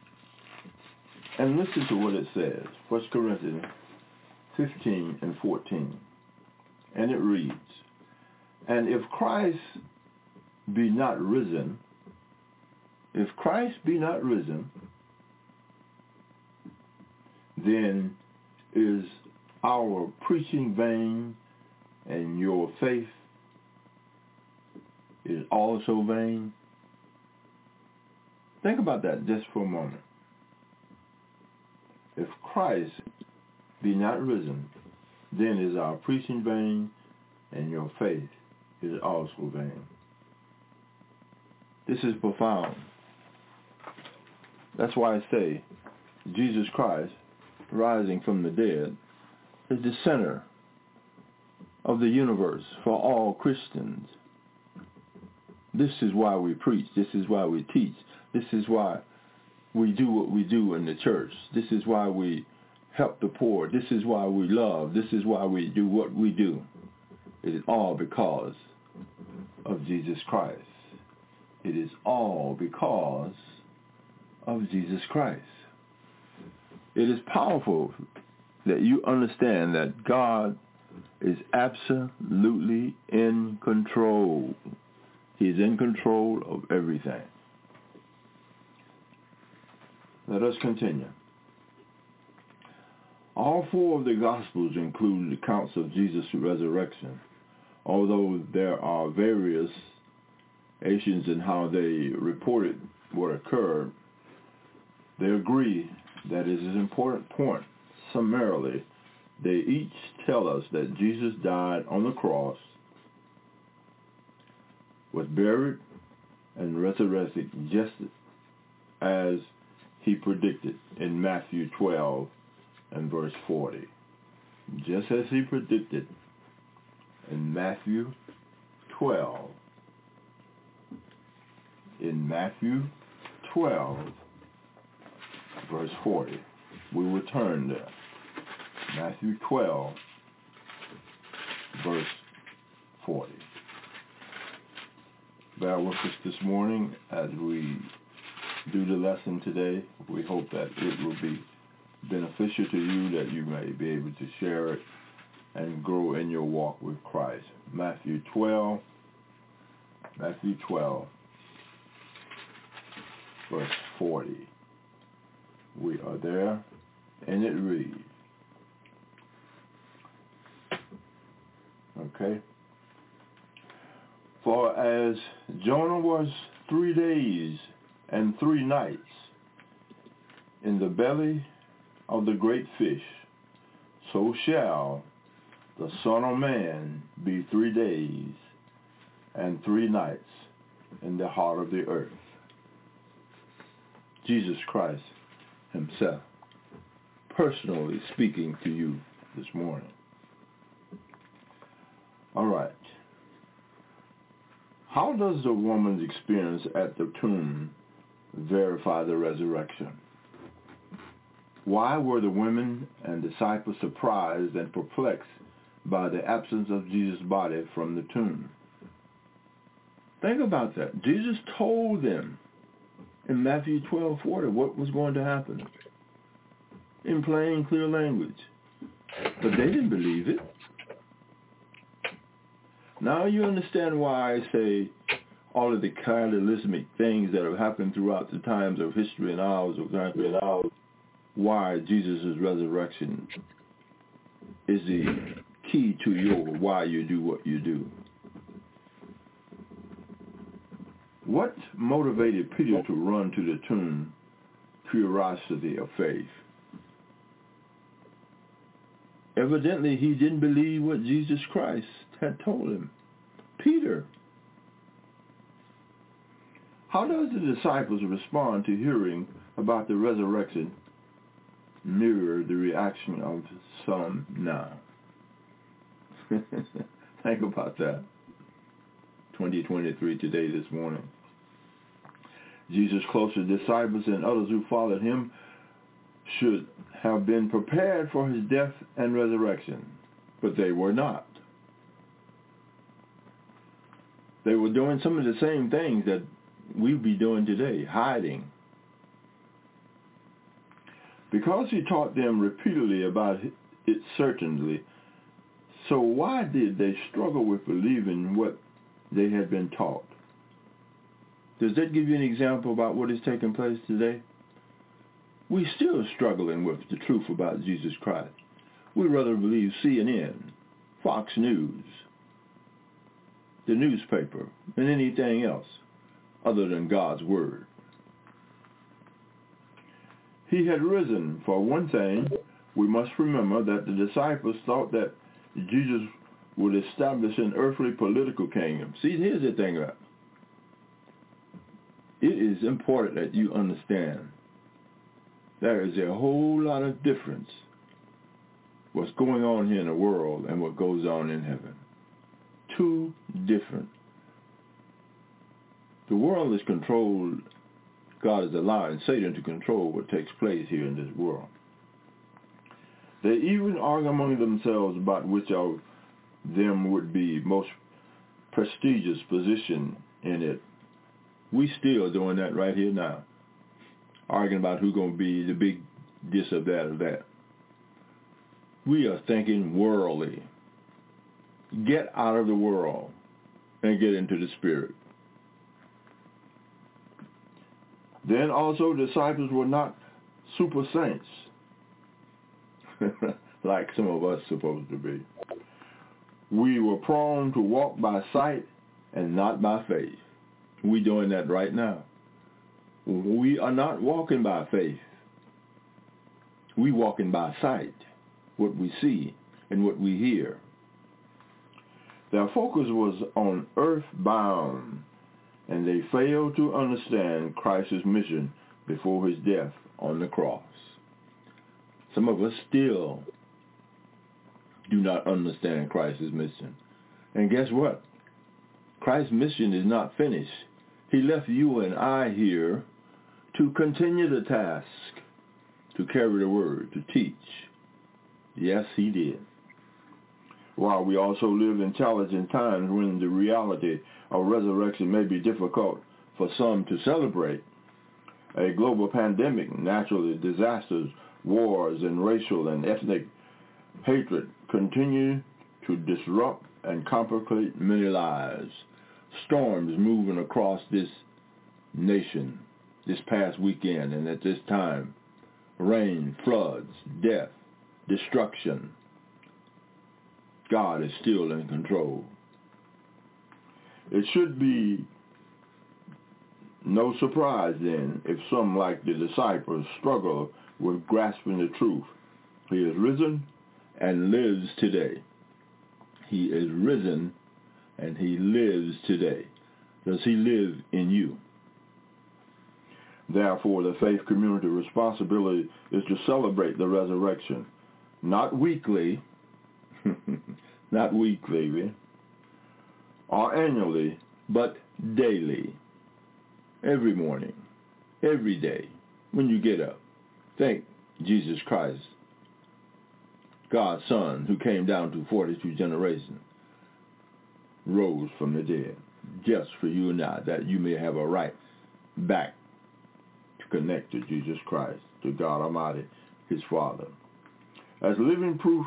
[1.39, 2.65] And listen to what it says.
[2.89, 3.63] 1 Corinthians
[4.57, 5.99] 15 and 14.
[6.95, 7.53] And it reads,
[8.67, 9.57] And if Christ
[10.71, 11.79] be not risen,
[13.13, 14.69] if Christ be not risen,
[17.57, 18.15] then
[18.73, 19.05] is
[19.63, 21.35] our preaching vain
[22.09, 23.07] and your faith
[25.25, 26.53] is also vain?
[28.61, 30.01] Think about that just for a moment.
[32.15, 32.91] If Christ
[33.81, 34.69] be not risen,
[35.31, 36.89] then is our preaching vain
[37.51, 38.29] and your faith
[38.81, 39.71] is also vain.
[41.87, 42.75] This is profound.
[44.77, 45.63] That's why I say
[46.33, 47.13] Jesus Christ
[47.71, 48.95] rising from the dead
[49.69, 50.43] is the center
[51.85, 54.07] of the universe for all Christians.
[55.73, 56.85] This is why we preach.
[56.95, 57.95] This is why we teach.
[58.33, 58.99] This is why
[59.73, 61.31] we do what we do in the church.
[61.53, 62.45] This is why we
[62.95, 63.69] help the poor.
[63.69, 64.93] This is why we love.
[64.93, 66.61] This is why we do what we do.
[67.41, 68.53] It is all because
[69.65, 70.61] of Jesus Christ.
[71.63, 73.33] It is all because
[74.45, 75.41] of Jesus Christ.
[76.95, 77.93] It is powerful
[78.65, 80.57] that you understand that God
[81.21, 84.53] is absolutely in control.
[85.37, 87.21] He is in control of everything.
[90.27, 91.07] Let us continue.
[93.35, 97.19] All four of the Gospels include accounts of Jesus' resurrection,
[97.85, 99.71] although there are various
[100.83, 102.79] Asians in how they reported
[103.13, 103.91] what occurred.
[105.19, 105.89] They agree
[106.29, 107.63] that it is an important point.
[108.11, 108.83] Summarily,
[109.43, 109.91] they each
[110.25, 112.57] tell us that Jesus died on the cross,
[115.11, 115.79] was buried,
[116.55, 117.93] and resurrected just
[119.01, 119.39] as
[120.01, 122.27] he predicted in Matthew 12
[122.91, 123.87] and verse 40.
[124.85, 126.07] Just as he predicted
[127.31, 128.13] in Matthew
[128.97, 129.49] 12.
[132.03, 132.83] In Matthew
[133.53, 133.97] 12,
[135.71, 136.37] verse 40.
[136.93, 137.87] We return there.
[138.97, 139.93] Matthew 12,
[141.85, 142.05] verse
[143.05, 143.31] 40.
[145.61, 147.77] Bear with us this morning as we
[148.73, 149.85] do the lesson today.
[150.09, 151.41] We hope that it will be
[152.09, 154.79] beneficial to you, that you may be able to share it
[155.55, 157.45] and grow in your walk with Christ.
[157.71, 158.81] Matthew 12,
[160.19, 161.07] Matthew 12,
[163.53, 164.47] verse 40.
[165.79, 166.63] We are there,
[167.27, 167.97] and it reads,
[171.99, 172.39] okay,
[174.43, 175.15] for as
[175.63, 176.27] Jonah was
[176.69, 177.57] three days
[178.09, 178.97] and three nights
[180.63, 181.45] in the belly
[182.09, 183.01] of the great fish,
[184.11, 185.03] so shall
[185.79, 188.33] the Son of Man be three days
[189.35, 190.19] and three nights
[191.01, 192.11] in the heart of the earth.
[194.25, 195.03] Jesus Christ
[195.71, 196.21] himself
[197.35, 198.95] personally speaking to you
[199.35, 199.89] this morning.
[202.35, 202.71] All right.
[204.89, 207.71] How does the woman's experience at the tomb
[208.35, 209.91] verify the resurrection?
[211.65, 215.29] Why were the women and disciples surprised and perplexed
[215.85, 218.49] by the absence of Jesus' body from the tomb?
[220.21, 221.01] Think about that.
[221.03, 222.37] Jesus told them
[223.29, 225.65] in Matthew 12:40 what was going to happen
[227.05, 228.35] in plain, clear language.
[229.41, 230.39] But they didn't believe it.
[233.01, 234.89] Now you understand why I say
[235.53, 239.77] all of the cataclysmic things that have happened throughout the times of history and ours
[239.77, 240.65] of history and ours,
[241.35, 243.27] why Jesus' resurrection
[244.67, 245.35] is the
[245.71, 247.85] key to your why you do what you do.
[251.33, 254.13] What motivated Peter to run to the tomb?
[254.91, 256.27] Curiosity of faith.
[259.35, 261.87] Evidently, he didn't believe what Jesus Christ
[262.21, 262.91] had told him.
[263.57, 264.05] Peter.
[266.89, 269.27] How does the disciples respond to hearing
[269.57, 270.71] about the resurrection
[271.83, 273.41] mirror the reaction of
[273.87, 274.73] some now?
[276.29, 278.03] Think about that.
[279.33, 281.01] 2023 today, this morning.
[282.71, 285.31] Jesus' closest disciples and others who followed him
[286.39, 286.67] should
[287.01, 289.85] have been prepared for his death and resurrection,
[290.41, 291.27] but they were not.
[294.45, 296.23] They were doing some of the same things that
[296.77, 298.45] we be doing today, hiding.
[301.31, 303.39] Because he taught them repeatedly about
[303.85, 304.83] it certainly,
[305.89, 308.57] so why did they struggle with believing what
[309.11, 310.05] they had been taught?
[311.59, 314.21] Does that give you an example about what is taking place today?
[315.49, 318.33] We're still struggling with the truth about Jesus Christ.
[318.95, 320.51] We rather believe CNN,
[321.03, 321.83] Fox News,
[323.67, 325.65] the newspaper, than anything else
[326.45, 327.65] other than God's Word.
[330.47, 331.41] He had risen.
[331.45, 332.29] For one thing,
[332.75, 335.13] we must remember that the disciples thought that
[335.67, 336.01] Jesus
[336.57, 338.93] would establish an earthly political kingdom.
[339.01, 339.97] See, here's the thing about it.
[342.23, 344.29] It is important that you understand
[345.61, 347.49] there is a whole lot of difference
[348.93, 351.75] what's going on here in the world and what goes on in heaven.
[352.77, 353.13] Two
[353.45, 353.89] different.
[356.09, 357.41] The world is controlled,
[358.21, 361.47] God is allowing Satan to control what takes place here in this world.
[363.23, 365.79] They even argue among themselves about which of
[366.45, 367.69] them would be most
[368.51, 370.61] prestigious position in it.
[371.53, 373.23] We still doing that right here now.
[374.29, 375.81] Arguing about who's going to be the big
[376.31, 377.25] this or that or that.
[378.85, 380.41] We are thinking worldly.
[381.85, 383.11] Get out of the world
[383.83, 384.91] and get into the spirit.
[388.27, 389.95] Then also disciples were not
[390.57, 391.25] super saints
[393.63, 395.21] like some of us supposed to be.
[396.51, 398.65] We were prone to walk by sight
[399.13, 400.15] and not by faith.
[400.83, 402.03] We doing that right now.
[403.05, 404.99] We are not walking by faith.
[406.77, 407.95] We walking by sight,
[408.57, 409.35] what we see
[409.69, 410.57] and what we hear.
[412.31, 415.03] Their focus was on earth-bound,
[415.69, 418.51] and they failed to understand Christ's mission
[418.87, 420.63] before his death on the cross.
[422.15, 423.23] Some of us still
[424.89, 426.75] do not understand Christ's mission.
[427.35, 428.03] And guess what?
[428.99, 430.51] Christ's mission is not finished.
[431.13, 432.83] He left you and I here
[433.57, 434.87] to continue the task,
[435.95, 437.35] to carry the word, to teach.
[438.55, 439.39] Yes, he did.
[440.75, 443.99] While we also live in challenging times when the reality
[444.31, 446.01] of resurrection may be difficult
[446.35, 447.63] for some to celebrate,
[448.55, 451.11] a global pandemic, natural disasters,
[451.43, 453.27] wars, and racial and ethnic
[454.03, 455.43] hatred continue
[455.85, 458.71] to disrupt and complicate many lives.
[459.45, 461.09] Storms moving across this
[461.93, 462.59] nation
[463.05, 465.13] this past weekend and at this time.
[465.77, 467.49] Rain, floods, death,
[468.07, 468.91] destruction.
[470.69, 472.23] God is still in control.
[474.11, 475.05] It should be
[476.85, 482.03] no surprise then if some like the disciples struggle with grasping the truth.
[482.69, 483.45] He is risen
[483.99, 485.21] and lives today.
[486.27, 487.33] He is risen
[487.97, 489.45] and he lives today.
[490.05, 491.37] Does he live in you?
[493.29, 497.65] Therefore, the faith community responsibility is to celebrate the resurrection,
[498.21, 499.21] not weekly,
[500.91, 501.93] not weekly,
[503.29, 504.77] or annually, but
[505.15, 505.73] daily,
[506.83, 507.53] every morning,
[508.21, 508.89] every day,
[509.31, 509.99] when you get up.
[510.57, 510.83] Thank
[511.23, 512.01] Jesus Christ,
[513.71, 516.39] God's Son, who came down to 42 generations,
[517.85, 518.95] rose from the dead,
[519.45, 521.53] just for you and I, that you may have a right
[522.17, 522.55] back
[523.59, 526.05] to connect to Jesus Christ, to God Almighty,
[526.49, 527.07] his Father.
[528.01, 528.85] As living proof,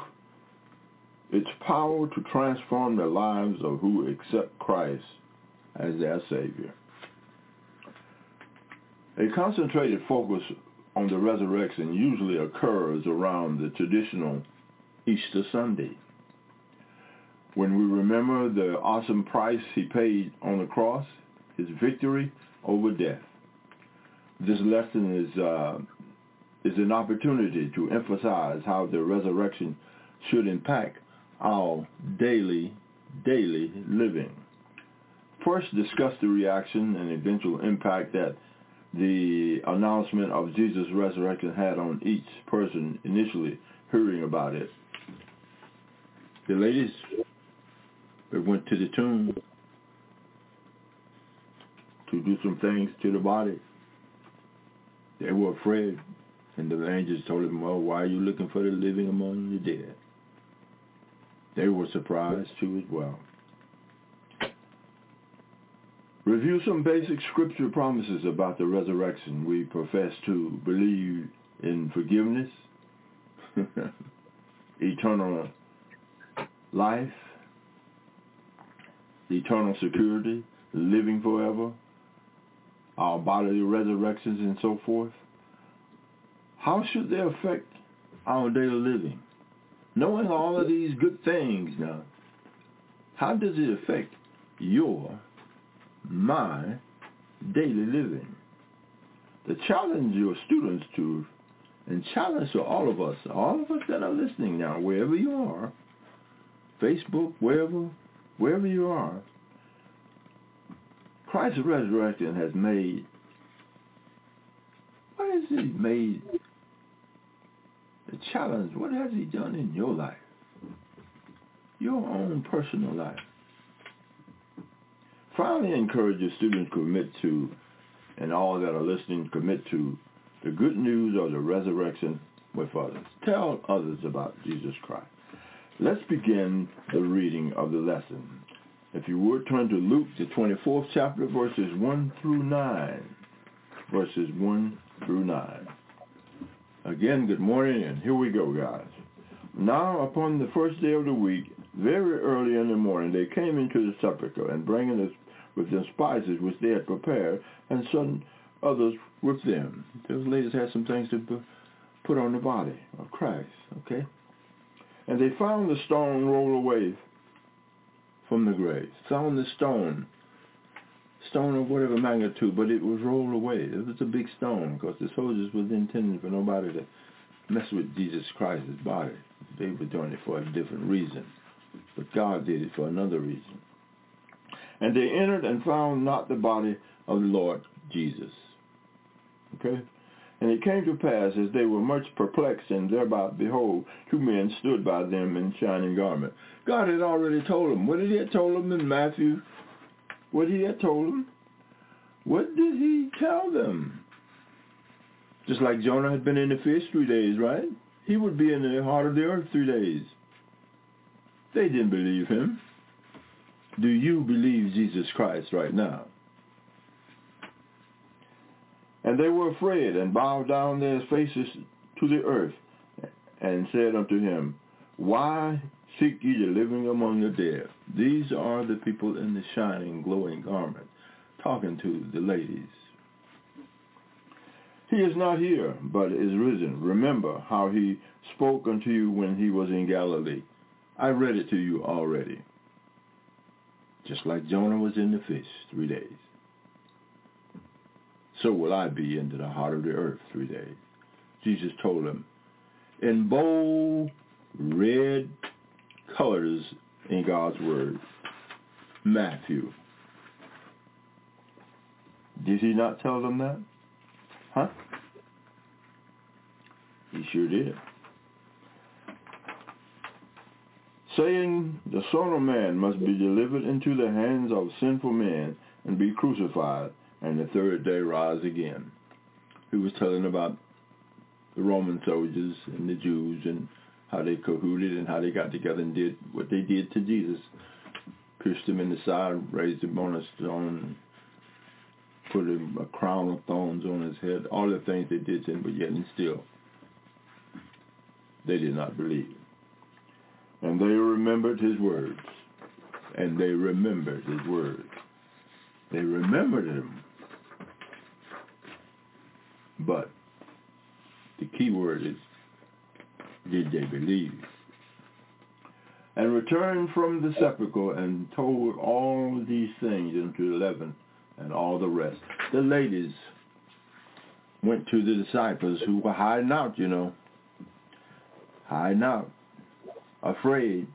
[1.33, 5.05] its power to transform the lives of who accept Christ
[5.76, 6.73] as their Savior.
[9.18, 10.42] A concentrated focus
[10.94, 14.42] on the resurrection usually occurs around the traditional
[15.07, 15.97] Easter Sunday.
[17.56, 21.06] When we remember the awesome price he paid on the cross,
[21.56, 22.30] his victory
[22.62, 23.22] over death.
[24.40, 25.78] This lesson is uh,
[26.66, 29.74] is an opportunity to emphasize how the resurrection
[30.30, 30.98] should impact
[31.40, 32.74] our daily
[33.24, 34.30] daily living.
[35.42, 38.36] First, discuss the reaction and eventual impact that
[38.92, 43.58] the announcement of Jesus' resurrection had on each person initially
[43.90, 44.68] hearing about it.
[46.48, 46.90] The ladies
[48.32, 49.36] that went to the tomb
[52.10, 53.58] to do some things to the body.
[55.20, 55.98] They were afraid.
[56.56, 59.58] And the angels told them, well, why are you looking for the living among the
[59.58, 59.94] dead?
[61.55, 63.18] They were surprised too as well.
[66.24, 69.44] Review some basic scripture promises about the resurrection.
[69.44, 71.28] We profess to believe
[71.62, 72.50] in forgiveness,
[74.80, 75.48] eternal
[76.72, 77.12] life,
[79.30, 81.72] eternal security, living forever,
[82.98, 85.12] our bodily resurrections and so forth.
[86.58, 87.66] How should they affect
[88.26, 89.20] our daily living?
[89.94, 92.02] Knowing all of these good things now,
[93.14, 94.12] how does it affect
[94.58, 95.18] your,
[96.08, 96.74] my
[97.55, 98.34] daily living?
[99.48, 101.24] The challenge your students to,
[101.86, 105.32] and challenge to all of us, all of us that are listening now, wherever you
[105.32, 105.72] are,
[106.82, 107.88] Facebook, wherever,
[108.39, 109.20] wherever you are,
[111.26, 113.05] Christ's resurrection has made,
[115.16, 116.23] what has he made
[118.10, 120.16] the challenge, what has he done in your life?
[121.78, 123.18] Your own personal life.
[125.36, 127.50] Finally, encourage your students to commit to,
[128.16, 129.98] and all that are listening, commit to
[130.44, 132.18] the good news of the resurrection
[132.55, 133.05] with others.
[133.24, 135.06] Tell others about Jesus Christ.
[135.78, 138.40] Let's begin the reading of the lesson.
[138.94, 143.16] If you would turn to Luke, the 24th chapter, verses 1 through 9.
[143.92, 145.68] Verses 1 through 9.
[146.86, 148.86] Again, good morning, and here we go, guys.
[149.52, 153.58] Now, upon the first day of the week, very early in the morning, they came
[153.58, 155.14] into the sepulchre, and bringing
[155.56, 158.22] with them spices which they had prepared, and some
[158.62, 159.84] others with them.
[160.08, 161.42] Those ladies had some things to
[162.05, 163.50] put on the body of Christ,
[163.84, 164.06] okay?
[165.08, 166.94] And they found the stone rolled away
[168.28, 168.90] from the grave.
[169.08, 170.06] Found the stone,
[171.30, 173.56] stone of whatever magnitude, but it was rolled away.
[173.56, 176.86] It was a big stone because the soldiers was intending for nobody to
[177.48, 179.14] mess with Jesus Christ's body.
[179.58, 181.24] They were doing it for a different reason,
[181.96, 183.60] but God did it for another reason.
[184.80, 186.76] And they entered and found not the body
[187.06, 187.62] of the Lord
[187.92, 188.30] Jesus.
[189.54, 189.80] Okay?
[190.40, 194.55] And it came to pass, as they were much perplexed, and thereby, behold, two men
[194.60, 196.36] stood by them in shining garments.
[196.66, 197.86] God had already told them.
[197.86, 199.40] What did he have told them in Matthew?
[200.32, 201.26] What did he have told them?
[202.24, 204.05] What did he tell them?
[205.48, 207.68] Just like Jonah had been in the fish three days, right?
[208.05, 210.02] He would be in the heart of the earth three days.
[211.55, 212.60] They didn't believe him.
[213.81, 216.06] Do you believe Jesus Christ right now?
[219.06, 221.46] And they were afraid and bowed down their faces
[222.00, 222.54] to the earth
[223.40, 224.58] and said unto him,
[224.96, 225.62] Why
[225.98, 227.68] seek ye the living among the dead?
[227.96, 230.88] These are the people in the shining, glowing garment,
[231.40, 232.66] talking to the ladies.
[234.90, 236.80] He is not here, but is risen.
[236.80, 238.00] Remember how he
[238.34, 240.42] spoke unto you when he was in Galilee.
[240.98, 242.42] I read it to you already.
[244.06, 246.25] Just like Jonah was in the fish three days
[248.42, 250.74] so will I be into the heart of the earth three days.
[251.44, 252.24] Jesus told him
[253.02, 254.10] in bold
[254.58, 255.28] red
[256.16, 256.62] colors
[257.10, 257.98] in God's word.
[259.05, 259.73] Matthew.
[262.44, 263.60] Did he not tell them that?
[264.52, 264.68] Huh?
[267.12, 267.74] He sure did.
[271.16, 275.98] Saying, the Son of Man must be delivered into the hands of sinful men and
[275.98, 276.90] be crucified,
[277.22, 278.90] and the third day rise again.
[279.70, 280.56] He was telling about
[281.56, 283.68] the Roman soldiers and the Jews and
[284.08, 287.40] how they cahooted and how they got together and did what they did to Jesus.
[288.38, 290.96] Pushed him in the side, raised him on a stone,
[292.32, 295.52] put him a crown of thorns on his head, all the things they did to
[295.52, 296.44] him, but yet and still
[298.46, 299.34] they did not believe.
[300.62, 302.18] And they remembered his words.
[303.16, 304.82] And they remembered his words.
[305.90, 307.02] They remembered him.
[309.80, 310.10] But
[311.38, 312.16] the key word is,
[313.50, 314.32] did they believe?
[316.16, 320.94] And returned from the sepulchre and told all these things unto eleven
[321.38, 322.16] and all the rest.
[322.52, 323.12] The ladies
[324.62, 327.12] went to the disciples who were hiding out, you know,
[328.66, 329.30] hiding out,
[330.22, 330.86] afraid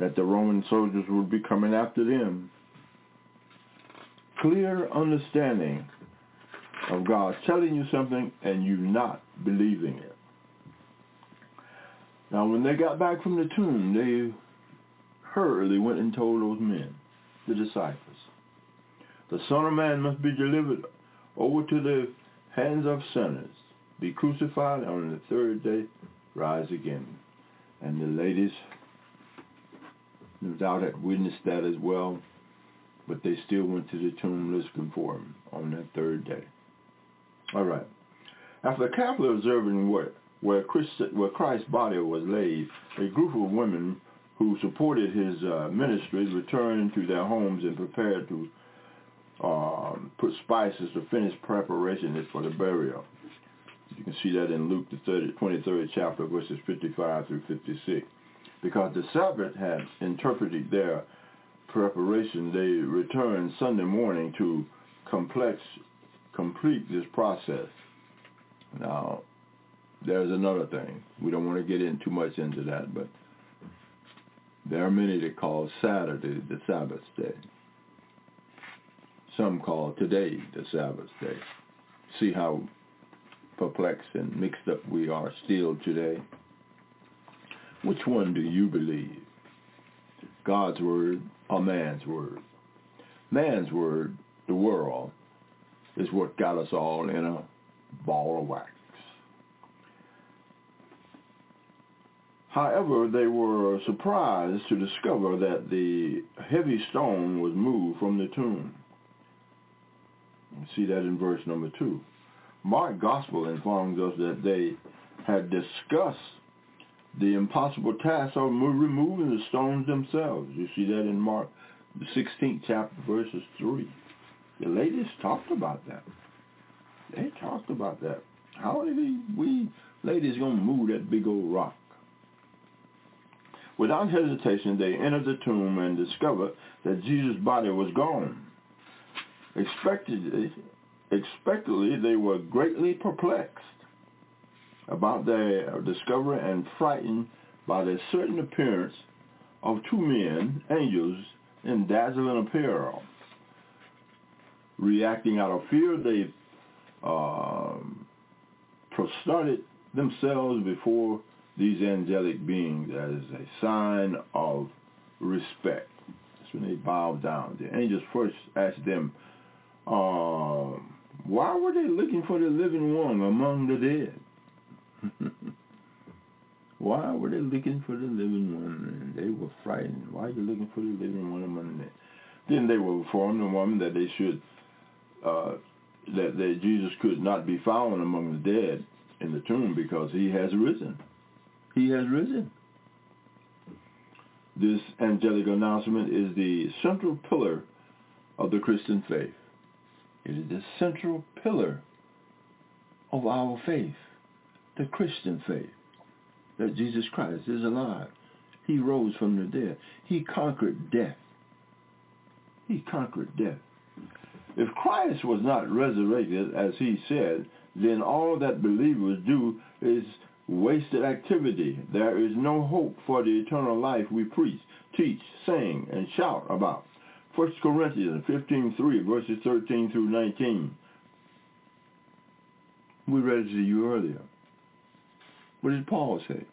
[0.00, 2.50] that the Roman soldiers would be coming after them.
[4.40, 5.86] Clear understanding
[6.90, 10.16] of God telling you something and you not believing it.
[12.30, 14.34] Now, when they got back from the tomb, they
[15.28, 16.94] hurriedly went and told those men,
[17.46, 18.16] the disciples.
[19.30, 20.84] The Son of Man must be delivered
[21.36, 22.08] over to the
[22.54, 23.50] hands of sinners,
[24.00, 25.84] be crucified, and on the third day
[26.34, 27.06] rise again.
[27.80, 28.50] And the ladies,
[30.40, 32.18] no doubt, had witnessed that as well,
[33.06, 36.44] but they still went to the tomb looking for him on that third day.
[37.54, 37.86] All right.
[38.64, 40.10] After carefully observing where,
[40.40, 42.68] where, Christ, where Christ's body was laid,
[42.98, 44.00] a group of women
[44.38, 48.48] who supported his uh, ministry returned to their homes and prepared to
[49.42, 53.04] um, put spices to finish preparation for the burial.
[53.96, 58.06] You can see that in Luke, the 30, 23rd chapter, verses 55 through 56.
[58.62, 61.04] Because the Sabbath had interpreted their
[61.68, 64.64] preparation, they returned Sunday morning to
[65.10, 65.60] complex,
[66.38, 67.66] complete this process.
[68.78, 69.22] Now,
[70.06, 71.02] there's another thing.
[71.20, 73.08] We don't want to get in too much into that, but
[74.70, 77.34] there are many that call Saturday the Sabbath day.
[79.36, 81.36] Some call today the Sabbath day.
[82.20, 82.60] See how
[83.56, 86.22] perplexed and mixed up we are still today?
[87.82, 89.22] Which one do you believe?
[90.44, 92.38] God's word or man's word?
[93.32, 95.10] Man's word, the world,
[95.98, 97.42] is what got us all in a
[98.06, 98.70] ball of wax.
[102.50, 108.74] However, they were surprised to discover that the heavy stone was moved from the tomb.
[110.58, 112.00] You see that in verse number two.
[112.64, 114.72] Mark Gospel informs us that they
[115.24, 116.18] had discussed
[117.20, 120.50] the impossible task of removing the stones themselves.
[120.54, 121.48] You see that in Mark,
[121.98, 123.88] the 16th chapter, verses 3.
[124.60, 126.02] The ladies talked about that.
[127.14, 128.22] They talked about that.
[128.54, 129.68] How are we,
[130.02, 131.74] ladies going to move that big old rock?
[133.78, 136.52] Without hesitation, they entered the tomb and discovered
[136.84, 138.44] that Jesus' body was gone.
[139.54, 140.52] Expectedly,
[141.12, 143.64] expectedly, they were greatly perplexed
[144.88, 147.28] about their discovery and frightened
[147.68, 148.94] by the certain appearance
[149.62, 151.24] of two men, angels,
[151.64, 153.02] in dazzling apparel.
[154.78, 156.32] Reacting out of fear, they
[157.02, 158.06] um,
[158.90, 159.60] prostrated
[159.94, 161.20] themselves before
[161.56, 164.68] these angelic beings as a sign of
[165.20, 165.90] respect.
[166.40, 167.58] That's when they bowed down.
[167.60, 169.12] The angels first asked them,
[169.86, 170.78] uh,
[171.24, 173.76] why were they looking for the living one among the
[175.20, 175.30] dead?
[176.78, 179.14] why were they looking for the living one?
[179.16, 180.08] And they were frightened.
[180.10, 181.92] Why are you looking for the living one among the dead?
[182.48, 184.40] Then they were informed the woman that they should,
[185.24, 185.52] uh,
[186.14, 188.84] that, that Jesus could not be found among the dead
[189.20, 190.98] in the tomb because he has risen.
[191.74, 192.50] He has risen.
[194.56, 197.62] This angelic announcement is the central pillar
[198.38, 199.34] of the Christian faith.
[200.24, 201.80] It is the central pillar
[203.12, 203.94] of our faith,
[204.76, 205.70] the Christian faith,
[206.58, 208.08] that Jesus Christ is alive.
[208.66, 209.78] He rose from the dead.
[210.04, 211.16] He conquered death.
[212.66, 213.58] He conquered death.
[214.58, 217.46] If Christ was not resurrected, as he said,
[217.76, 220.02] then all that believers do is
[220.48, 221.78] wasted activity.
[221.92, 224.60] There is no hope for the eternal life we preach,
[224.96, 226.84] teach, sing, and shout about.
[227.36, 230.76] 1 Corinthians 15.3, verses 13 through 19.
[233.06, 234.20] We read it to you earlier.
[235.60, 236.44] What did Paul say?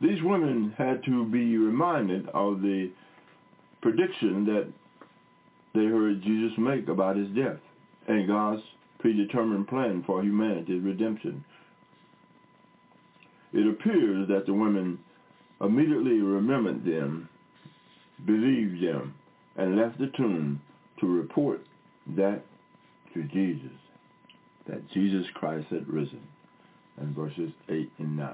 [0.00, 2.90] These women had to be reminded of the
[3.80, 4.66] prediction that
[5.74, 7.58] they heard Jesus make about his death
[8.08, 8.62] and God's
[8.98, 11.44] predetermined plan for humanity's redemption.
[13.52, 14.98] It appears that the women
[15.60, 17.28] immediately remembered them,
[18.24, 19.14] believed them,
[19.56, 20.60] and left the tomb
[21.00, 21.60] to report
[22.16, 22.42] that
[23.14, 23.76] to Jesus,
[24.66, 26.22] that Jesus Christ had risen.
[26.98, 28.28] And verses 8 and 9.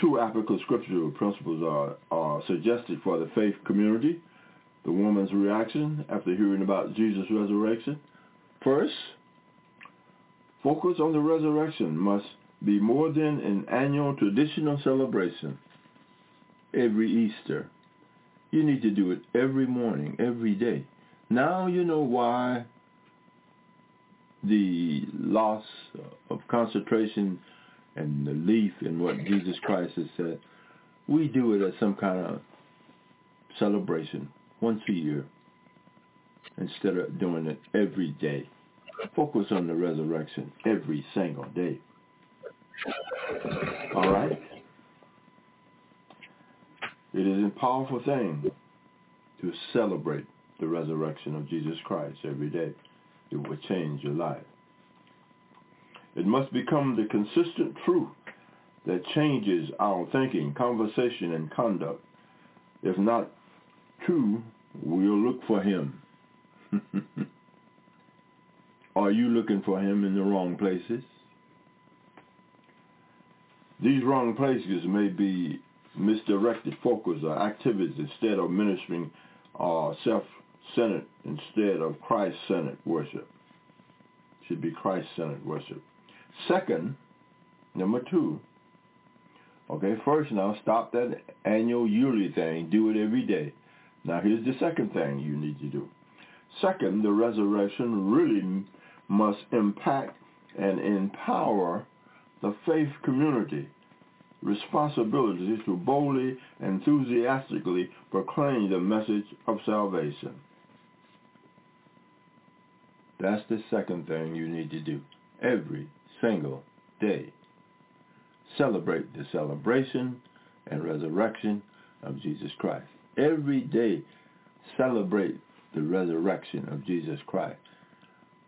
[0.00, 4.20] Two applicable scriptural principles are, are suggested for the faith community.
[4.84, 8.00] The woman's reaction after hearing about Jesus' resurrection.
[8.64, 8.94] First,
[10.62, 12.26] focus on the resurrection must
[12.64, 15.58] be more than an annual traditional celebration
[16.74, 17.68] every Easter.
[18.50, 20.84] You need to do it every morning, every day.
[21.28, 22.64] Now you know why
[24.42, 25.64] the loss
[26.30, 27.38] of concentration
[27.96, 30.38] and the belief in what Jesus Christ has said.
[31.08, 32.40] We do it as some kind of
[33.58, 34.28] celebration
[34.60, 35.24] once a year
[36.58, 38.48] instead of doing it every day.
[39.16, 41.78] Focus on the resurrection every single day.
[43.94, 44.40] All right?
[47.12, 48.50] It is a powerful thing
[49.40, 50.26] to celebrate
[50.60, 52.72] the resurrection of Jesus Christ every day.
[53.30, 54.44] It will change your life.
[56.20, 58.10] It must become the consistent truth
[58.84, 62.04] that changes our thinking, conversation, and conduct.
[62.82, 63.30] If not
[64.04, 64.42] true,
[64.82, 66.02] we'll look for him.
[68.96, 71.02] Are you looking for him in the wrong places?
[73.82, 75.58] These wrong places may be
[75.96, 79.10] misdirected focus or activities instead of ministering
[79.58, 83.26] uh, self-centered instead of Christ-centered worship.
[84.48, 85.82] Should be Christ-centered worship.
[86.48, 86.96] Second,
[87.74, 88.40] number two,
[89.68, 92.70] okay, first now stop that annual yearly thing.
[92.70, 93.52] Do it every day.
[94.04, 95.88] Now here's the second thing you need to do.
[96.60, 98.64] Second, the resurrection really
[99.08, 100.16] must impact
[100.58, 101.86] and empower
[102.42, 103.68] the faith community
[104.42, 110.34] responsibility to boldly enthusiastically proclaim the message of salvation.
[113.20, 115.02] That's the second thing you need to do
[115.42, 115.88] every
[116.20, 116.62] single
[117.00, 117.32] day.
[118.58, 120.20] Celebrate the celebration
[120.66, 121.62] and resurrection
[122.02, 122.86] of Jesus Christ.
[123.16, 124.02] Every day,
[124.76, 125.40] celebrate
[125.74, 127.58] the resurrection of Jesus Christ.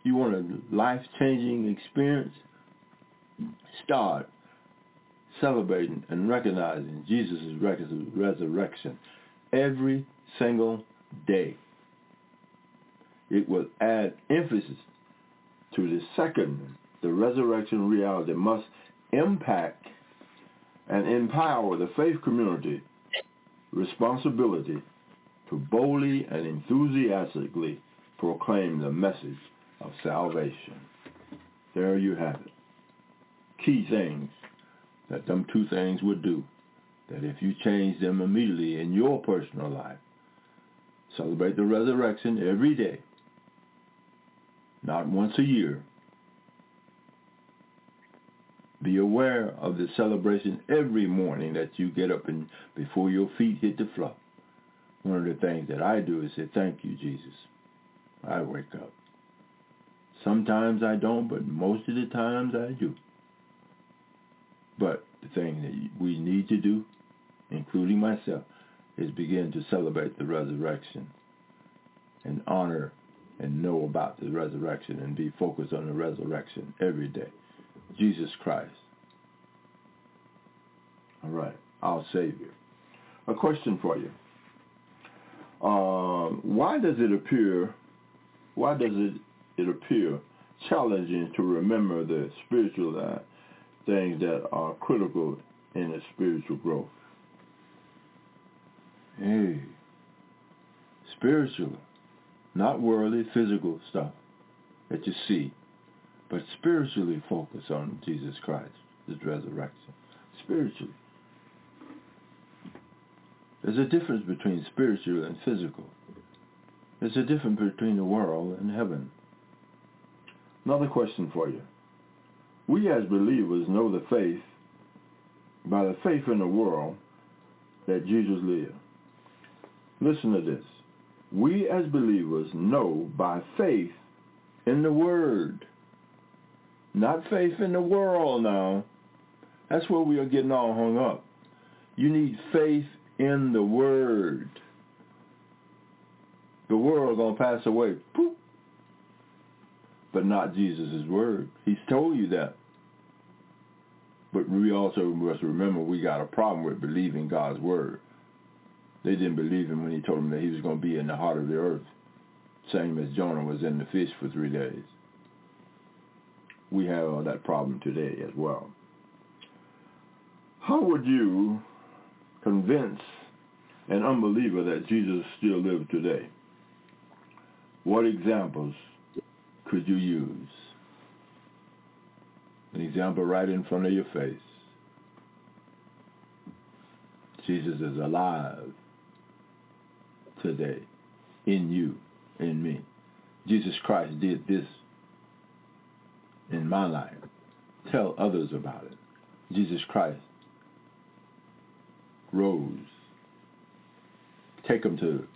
[0.03, 2.35] You want a life-changing experience?
[3.85, 4.29] Start
[5.41, 7.41] celebrating and recognizing Jesus'
[8.15, 8.99] resurrection
[9.53, 10.07] every
[10.39, 10.85] single
[11.27, 11.57] day.
[13.31, 14.77] It will add emphasis
[15.77, 18.67] to the second, the resurrection reality must
[19.13, 19.87] impact
[20.89, 22.83] and empower the faith community
[23.73, 24.83] responsibility
[25.49, 27.81] to boldly and enthusiastically
[28.19, 29.39] proclaim the message
[29.81, 30.81] of salvation.
[31.75, 32.53] There you have it.
[33.65, 34.31] Key things
[35.11, 36.43] that them two things would do.
[37.11, 39.99] That if you change them immediately in your personal life,
[41.17, 43.01] celebrate the resurrection every day,
[44.83, 45.83] not once a year.
[48.83, 53.59] Be aware of the celebration every morning that you get up and before your feet
[53.61, 54.15] hit the floor.
[55.03, 57.35] One of the things that I do is say, thank you, Jesus.
[58.27, 58.91] I wake up.
[60.25, 62.95] Sometimes I don't, but most of the times I do.
[64.79, 66.85] But the thing that we need to do,
[67.51, 68.43] including myself,
[68.97, 71.09] is begin to celebrate the resurrection
[72.25, 72.93] and honor
[73.39, 77.29] and know about the resurrection and be focused on the resurrection every day.
[77.99, 78.73] Jesus Christ.
[81.25, 82.51] All right, our Savior.
[83.29, 84.11] A question for you.
[85.63, 87.73] Uh, why does it appear,
[88.57, 89.15] why does it,
[89.57, 90.19] it appear
[90.69, 93.19] challenging to remember the spiritual uh,
[93.87, 95.37] things that are critical
[95.75, 96.87] in a spiritual growth.
[99.19, 99.61] Hey,
[101.17, 101.73] spiritual,
[102.55, 104.13] not worldly, physical stuff
[104.91, 105.53] that you see,
[106.33, 108.73] but spiritually focus on Jesus Christ,
[109.07, 109.93] His resurrection.
[110.43, 110.95] Spiritually.
[113.63, 115.85] There's a difference between spiritual and physical.
[117.01, 119.11] There's a difference between the world and heaven.
[120.65, 121.61] Another question for you.
[122.67, 124.43] We as believers know the faith
[125.67, 126.97] by the faith in the world
[127.87, 128.73] that Jesus lived.
[130.01, 130.65] Listen to this.
[131.31, 133.91] We as believers know by faith
[134.65, 135.67] in the Word,
[136.95, 138.85] not faith in the world now.
[139.69, 141.25] That's where we are getting all hung up.
[141.97, 142.87] You need faith
[143.19, 144.49] in the Word.
[146.69, 147.97] The world to pass away.
[148.15, 148.33] Poof
[150.13, 151.49] but not Jesus' word.
[151.65, 152.55] He's told you that.
[154.33, 158.01] But we also must remember we got a problem with believing God's word.
[159.05, 161.07] They didn't believe him when he told them that he was going to be in
[161.07, 161.83] the heart of the earth,
[162.73, 164.85] same as Jonah was in the fish for three days.
[166.73, 168.71] We have that problem today as well.
[170.61, 171.61] How would you
[172.43, 173.01] convince
[173.89, 176.29] an unbeliever that Jesus still lives today?
[177.85, 178.75] What examples
[179.67, 180.49] could you use?
[182.73, 184.35] An example right in front of your face.
[187.47, 188.73] Jesus is alive
[190.41, 190.79] today
[191.45, 191.97] in you,
[192.39, 192.81] in me.
[193.47, 194.65] Jesus Christ did this
[196.53, 197.15] in my life.
[197.91, 198.97] Tell others about it.
[199.53, 200.21] Jesus Christ
[202.33, 202.79] rose.
[204.67, 205.27] Take them to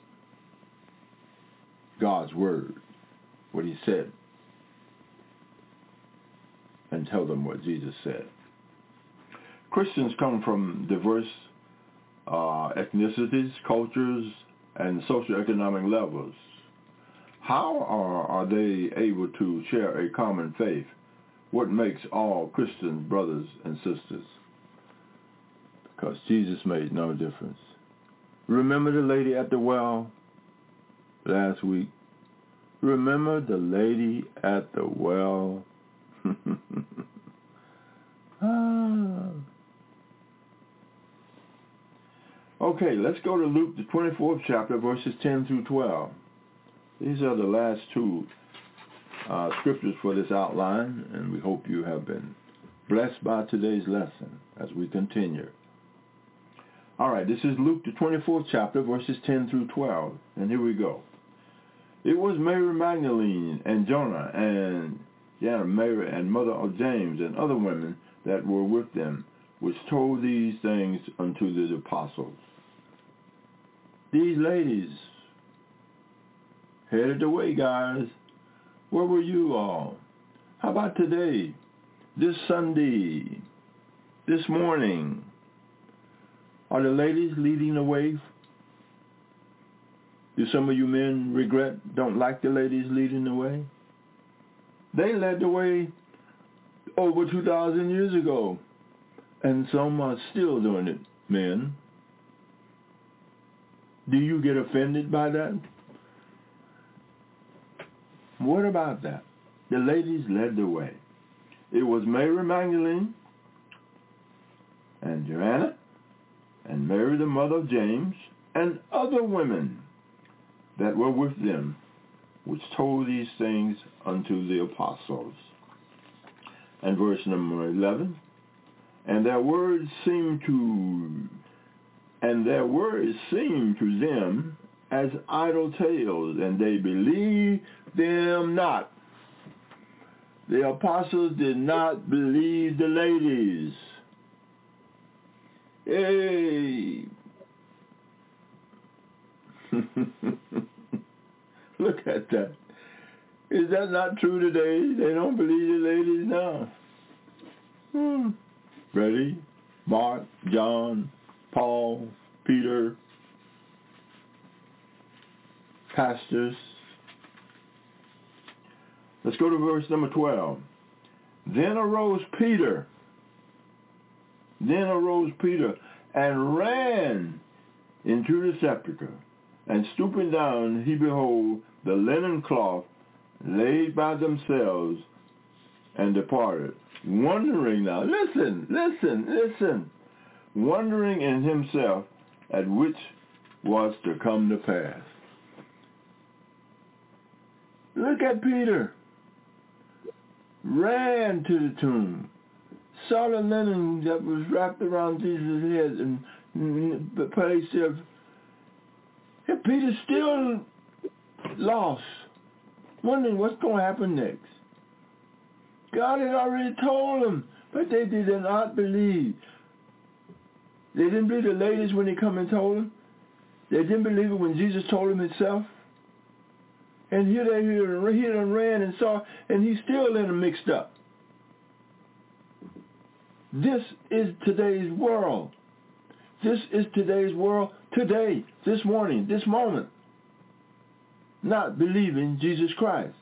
[2.01, 2.75] God's word,
[3.53, 4.13] what he said
[6.91, 8.27] and tell them what Jesus said.
[9.71, 11.27] Christians come from diverse
[12.27, 14.25] uh, ethnicities, cultures,
[14.77, 16.35] and socioeconomic levels.
[17.41, 20.87] How are, are they able to share a common faith?
[21.57, 24.27] What makes all Christian brothers and sisters?
[25.85, 27.57] Because Jesus made no difference.
[28.47, 30.11] Remember the lady at the well
[31.25, 31.89] last week?
[32.83, 35.65] Remember the lady at the well?
[38.43, 39.31] ah.
[42.61, 46.11] Okay, let's go to Luke, the 24th chapter, verses 10 through 12.
[47.01, 48.27] These are the last two
[49.29, 52.35] uh, scriptures for this outline, and we hope you have been
[52.89, 55.49] blessed by today's lesson as we continue.
[56.99, 60.73] All right, this is Luke, the 24th chapter, verses 10 through 12, and here we
[60.73, 61.03] go.
[62.05, 64.99] It was Mary Magdalene and Jonah and
[65.41, 69.25] yeah, Mary and mother of James and other women that were with them,
[69.61, 72.33] which told these things unto the apostles.
[74.13, 74.91] These ladies
[76.91, 78.07] headed away, guys.
[78.91, 79.97] Where were you all?
[80.59, 81.55] How about today?
[82.17, 83.41] This Sunday?
[84.27, 85.25] This morning?
[86.71, 88.19] Are the ladies leading the way?
[90.37, 93.65] Do some of you men regret, don't like the ladies leading the way?
[94.95, 95.89] They led the way
[96.97, 98.59] over 2,000 years ago.
[99.43, 100.99] And some are still doing it,
[101.29, 101.75] men.
[104.11, 105.59] Do you get offended by that?
[108.39, 109.25] What about that?
[109.71, 110.93] The ladies led the way.
[111.73, 113.15] It was Mary Magdalene
[115.03, 115.77] and Joanna
[116.65, 118.15] and Mary the mother of James
[118.55, 119.83] and other women
[120.79, 121.77] that were with them,
[122.45, 125.35] which told these things unto the apostles.
[126.83, 128.17] And verse number 11,
[129.07, 131.29] and their words seemed to,
[132.23, 134.57] and their words seemed to them
[134.91, 137.63] as idle tales, and they believed
[137.97, 138.93] them not.
[140.49, 143.73] The apostles did not believe the ladies.
[145.85, 147.05] Hey.
[151.79, 152.53] Look at that.
[153.51, 154.95] Is that not true today?
[154.95, 156.69] They don't believe the ladies now.
[157.93, 158.31] Hmm.
[158.93, 159.39] Ready?
[159.87, 161.11] Mark, John,
[161.53, 162.09] Paul,
[162.45, 162.97] Peter,
[165.95, 166.57] pastors.
[169.27, 170.59] Let's go to verse number 12.
[171.49, 172.87] Then arose Peter.
[174.61, 175.75] Then arose Peter
[176.15, 177.41] and ran
[178.05, 179.13] into the sepulchre.
[179.67, 182.85] And stooping down, he behold the linen cloth
[183.45, 185.01] laid by themselves
[185.97, 186.75] and departed.
[187.05, 189.91] Wondering now, listen, listen, listen,
[190.55, 192.05] wondering in himself
[192.53, 192.97] at which
[193.65, 195.01] was to come to pass.
[197.97, 198.93] Look at Peter.
[200.69, 202.29] Ran to the tomb.
[203.09, 206.25] Saw the linen that was wrapped around Jesus' head and
[207.17, 207.99] the place of
[209.65, 210.61] Peter's still
[211.57, 212.03] lost,
[213.03, 214.39] wondering what's going to happen next.
[215.95, 219.35] God had already told them, but they did not believe.
[220.95, 222.93] They didn't believe the ladies when they come and told them.
[223.71, 225.65] They didn't believe it when Jesus told them himself.
[227.17, 230.93] And they here, he done ran and saw, and he's still in them mixed up.
[233.55, 233.81] This
[234.11, 235.53] is today's world.
[236.45, 239.89] This is today's world today, this morning, this moment.
[241.43, 243.15] Not believing Jesus Christ.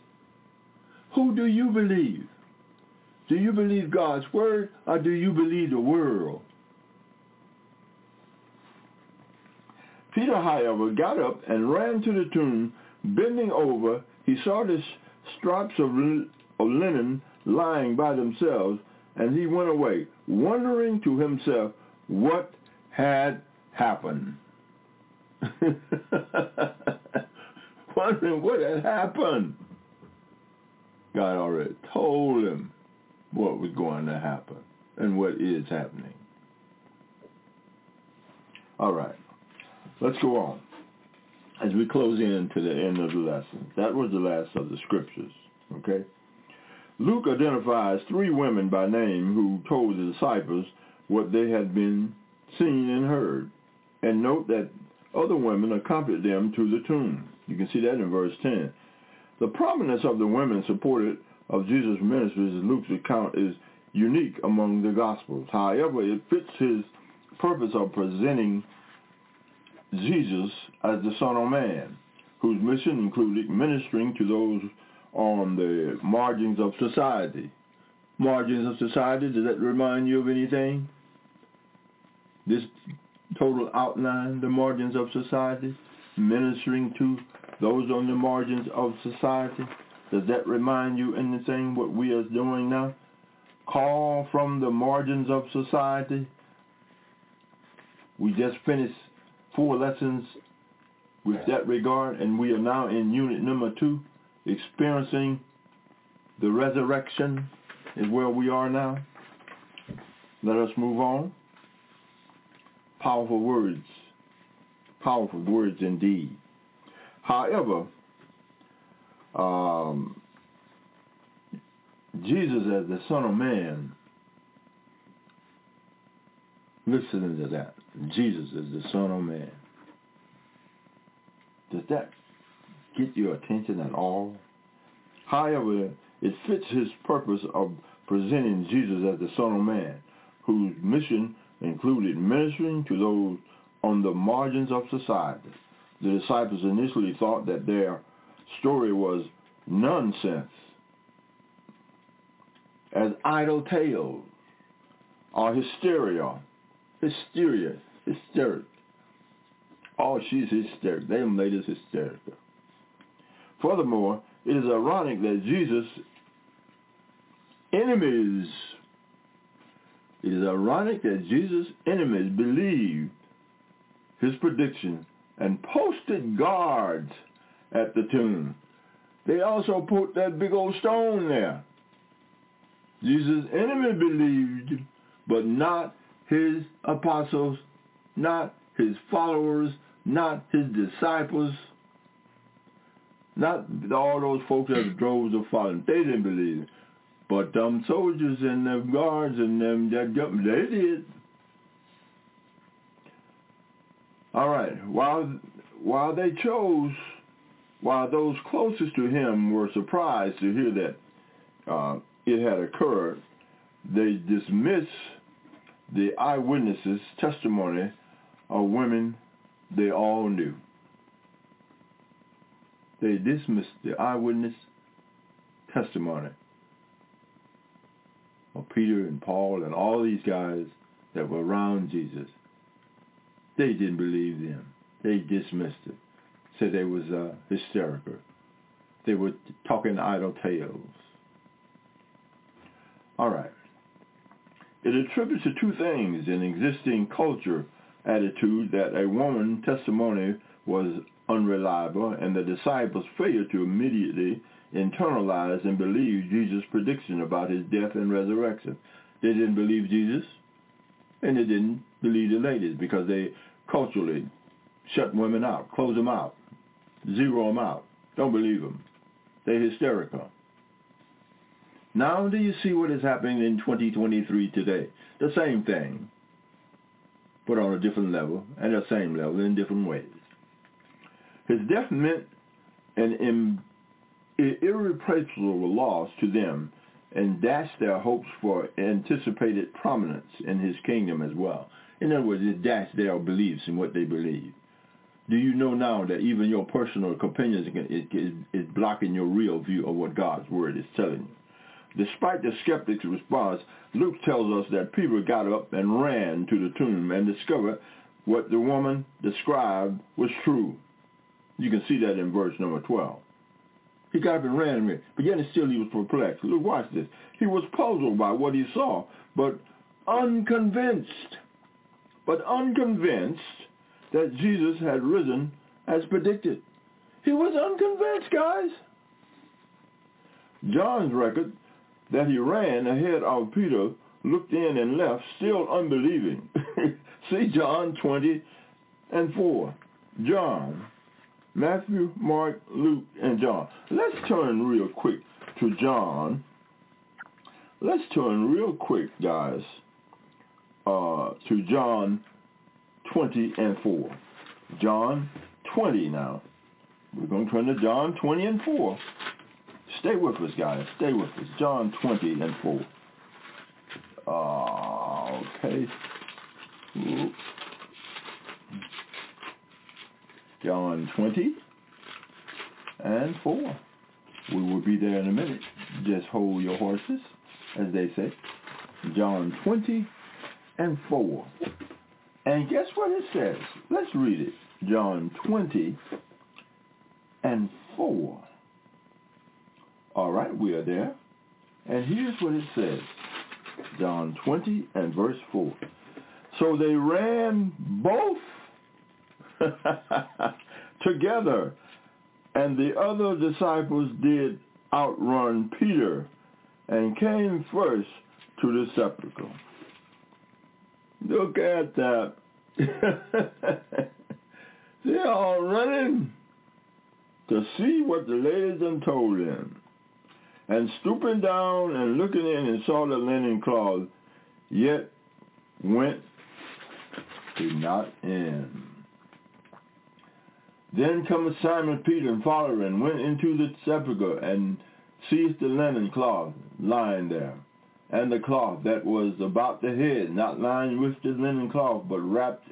[1.15, 2.27] Who do you believe?
[3.29, 6.43] Do you believe God's word or do you believe the world?
[10.17, 12.73] Peter, however, got up and ran to the tomb.
[13.05, 14.83] Bending over, he saw the
[15.39, 18.81] straps of, of linen lying by themselves,
[19.17, 21.73] and he went away, wondering to himself
[22.09, 22.53] what
[22.91, 23.43] had
[23.73, 24.37] happened.
[27.97, 29.55] Wondering what had happened.
[31.15, 32.73] God already told him
[33.33, 34.57] what was going to happen
[34.97, 36.15] and what is happening.
[38.81, 39.15] All right.
[40.01, 40.61] Let's go on
[41.63, 43.71] as we close in to the end of the lesson.
[43.77, 45.33] That was the last of the scriptures.
[45.79, 46.05] Okay?
[46.99, 50.67] Luke identifies three women by name who told the disciples
[51.09, 52.15] what they had been
[52.59, 53.51] seen and heard.
[54.03, 54.69] And note that
[55.15, 57.29] other women accompanied them to the tomb.
[57.47, 58.73] You can see that in verse 10.
[59.41, 61.19] The prominence of the women supported
[61.51, 63.55] of Jesus' ministries in Luke's account is
[63.93, 65.49] unique among the Gospels.
[65.53, 66.85] However, it fits his
[67.39, 68.63] purpose of presenting
[69.99, 70.51] Jesus
[70.83, 71.97] as the Son of Man,
[72.41, 74.63] whose mission included ministering to those
[75.13, 77.51] on the margins of society.
[78.19, 80.89] Margins of society, does that remind you of anything?
[82.47, 82.63] This
[83.39, 85.77] total outline, the margins of society,
[86.17, 87.17] ministering to
[87.61, 89.65] those on the margins of society.
[90.13, 92.95] Does that remind you anything what we are doing now?
[93.67, 96.29] Call from the margins of society.
[98.19, 98.95] We just finished
[99.55, 100.25] four lessons
[101.25, 104.01] with that regard, and we are now in unit number two,
[104.47, 105.41] experiencing
[106.41, 107.49] the resurrection
[107.97, 108.99] is where we are now.
[110.43, 111.33] Let us move on.
[113.01, 113.85] Powerful words.
[115.03, 116.37] Powerful words indeed.
[117.23, 117.87] However,
[119.35, 120.21] um,
[122.23, 123.94] Jesus as the Son of Man,
[126.87, 127.75] listening to that,
[128.15, 129.51] Jesus is the Son of Man.
[131.73, 132.11] Does that
[132.97, 134.37] get your attention at all?
[135.27, 135.91] However,
[136.23, 137.73] it fits his purpose of
[138.07, 139.97] presenting Jesus as the Son of Man,
[140.45, 143.39] whose mission included ministering to those
[143.83, 145.51] on the margins of society.
[146.03, 148.01] The disciples initially thought that their
[148.61, 149.25] story was
[149.67, 150.51] nonsense,
[152.93, 154.23] as idle tales,
[155.33, 156.39] or hysteria,
[157.11, 158.65] hysteria, hysteric.
[159.99, 161.07] Oh, she's hysterical.
[161.09, 162.35] They made us hysterical.
[163.63, 166.05] Furthermore, it is ironic that Jesus'
[167.73, 168.49] enemies,
[170.23, 173.11] it is ironic that Jesus' enemies believed
[174.21, 175.07] his prediction
[175.39, 177.11] and posted guards
[177.73, 178.55] at the tomb.
[179.27, 181.65] They also put that big old stone there.
[183.03, 184.83] Jesus' enemy believed,
[185.27, 185.95] but not
[186.29, 187.59] his apostles,
[188.17, 189.73] not his followers,
[190.05, 191.55] not his disciples,
[193.37, 195.83] not all those folks that drove the following.
[195.87, 196.69] They didn't believe it.
[197.29, 201.05] But them soldiers and them guards and them that government, they did.
[204.35, 204.87] All right.
[204.87, 205.41] While
[205.83, 206.93] while they chose,
[207.81, 210.71] while those closest to him were surprised to hear
[211.67, 213.23] that uh, it had occurred,
[213.93, 214.89] they dismissed
[215.95, 217.93] the eyewitnesses' testimony
[218.51, 219.17] of women
[219.75, 220.55] they all knew.
[223.01, 224.55] They dismissed the eyewitness
[225.73, 226.31] testimony
[228.55, 230.67] of Peter and Paul and all these guys
[231.15, 232.29] that were around Jesus.
[233.57, 234.67] They didn't believe them.
[235.03, 235.95] They dismissed it.
[236.59, 238.15] Said they was uh, hysterical.
[239.07, 239.33] They were
[239.67, 240.79] talking idle tales.
[243.19, 243.51] All right.
[244.85, 247.65] It attributes to two things an existing culture
[248.05, 254.43] attitude that a woman testimony was unreliable and the disciples failed to immediately
[254.75, 258.77] internalize and believe Jesus' prediction about his death and resurrection.
[259.23, 260.25] They didn't believe Jesus
[261.23, 263.33] and they didn't believe the ladies because they
[263.71, 264.29] culturally
[264.95, 266.35] shut women out, close them out,
[267.17, 267.85] zero them out,
[268.17, 268.85] don't believe them.
[269.47, 270.31] They're hysterical.
[271.95, 274.89] Now do you see what is happening in 2023 today?
[275.21, 276.11] The same thing,
[277.47, 280.09] but on a different level, and the same level in different ways.
[281.47, 282.27] His death meant
[282.97, 283.63] an
[284.39, 286.73] irreplaceable loss to them
[287.15, 291.69] and dashed their hopes for anticipated prominence in his kingdom as well.
[292.01, 294.53] In other words, it dashed their beliefs in what they believe.
[295.31, 297.69] Do you know now that even your personal opinions
[298.53, 301.29] is blocking your real view of what God's word is telling you?
[301.97, 303.61] Despite the skeptic's response,
[303.95, 307.79] Luke tells us that Peter got up and ran to the tomb and discovered
[308.25, 310.75] what the woman described was true.
[311.59, 313.19] You can see that in verse number 12.
[314.13, 316.45] He got up and ran, but yet still he was perplexed.
[316.45, 317.07] Look, watch this.
[317.39, 319.05] He was puzzled by what he saw,
[319.37, 319.59] but
[320.09, 321.37] unconvinced,
[322.27, 323.41] but unconvinced
[324.13, 325.53] that Jesus had risen
[325.87, 326.63] as predicted.
[327.25, 328.71] He was unconvinced, guys.
[330.73, 331.53] John's record
[332.13, 333.91] that he ran ahead of Peter,
[334.25, 336.49] looked in and left, still unbelieving.
[337.31, 338.43] See John 20
[339.13, 339.75] and 4.
[340.25, 340.87] John,
[341.55, 343.69] Matthew, Mark, Luke, and John.
[343.91, 345.21] Let's turn real quick
[345.61, 346.45] to John.
[347.81, 349.61] Let's turn real quick, guys,
[350.87, 352.21] uh, to John
[353.13, 354.17] 20 and 4.
[354.81, 355.29] John
[355.75, 356.43] 20 now.
[357.17, 358.99] We're going to turn to John 20 and 4.
[360.01, 360.87] Stay with us, guys.
[360.97, 361.47] Stay with us.
[361.59, 362.87] John 20 and 4.
[364.27, 365.87] Uh, okay.
[370.63, 371.55] John 20
[373.05, 373.77] and 4.
[374.55, 375.61] We will be there in a minute.
[376.05, 377.21] Just hold your horses,
[377.79, 378.33] as they say.
[379.17, 380.07] John 20
[380.79, 381.47] and 4.
[382.47, 383.63] And guess what it says?
[383.91, 384.55] Let's read it.
[384.89, 385.97] John 20
[387.43, 388.45] and 4.
[390.15, 391.15] All right, we are there.
[391.87, 393.01] And here's what it says.
[393.99, 395.75] John 20 and verse 4.
[396.59, 398.39] So they ran both
[401.03, 401.73] together,
[402.55, 404.61] and the other disciples did
[404.93, 406.27] outrun Peter
[406.89, 408.09] and came first
[408.61, 409.51] to the sepulchre.
[411.29, 412.35] Look at that.
[415.05, 416.33] They're all running
[417.49, 419.81] to see what the ladies done told them.
[420.69, 424.09] And stooping down and looking in and saw the linen cloth,
[424.71, 425.11] yet
[425.83, 426.21] went
[427.57, 428.83] did not in.
[430.93, 434.77] Then cometh Simon Peter and following, went into the sepulchre and
[435.29, 437.55] seized the linen cloth lying there,
[438.11, 442.21] and the cloth that was about the head, not lying with the linen cloth, but
[442.21, 442.69] wrapped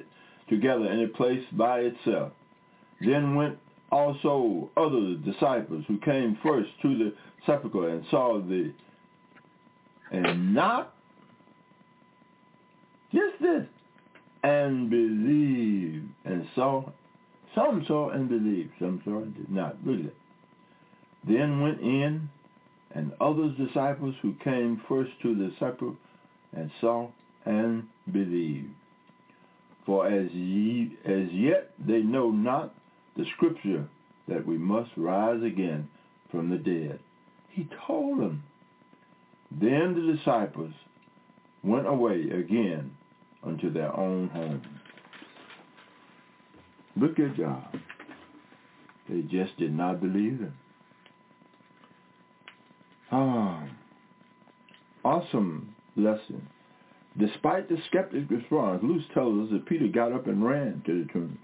[0.49, 2.31] together in a place by itself.
[3.01, 3.57] Then went
[3.93, 7.13] also other disciples who came first to the
[7.45, 8.73] sepulchre and saw the
[10.11, 10.95] and not
[13.13, 13.67] just this
[14.43, 16.83] and believed and saw
[17.53, 20.11] some saw and believed some saw and did not really.
[21.27, 22.29] Then went in
[22.95, 25.97] and others disciples who came first to the sepulchre
[26.55, 27.09] and saw
[27.45, 28.69] and believed.
[29.85, 32.73] For as ye as yet they know not
[33.17, 33.87] the scripture
[34.27, 35.89] that we must rise again
[36.31, 36.99] from the dead
[37.53, 38.43] he told them.
[39.51, 40.73] Then the disciples
[41.63, 42.91] went away again
[43.43, 44.61] unto their own home.
[46.95, 47.79] Look at God.
[49.07, 50.53] They just did not believe him.
[53.11, 53.67] Ah,
[55.05, 56.47] awesome lesson.
[57.19, 61.13] Despite the skeptic's response, Luke tells us that Peter got up and ran to the
[61.13, 61.37] tomb.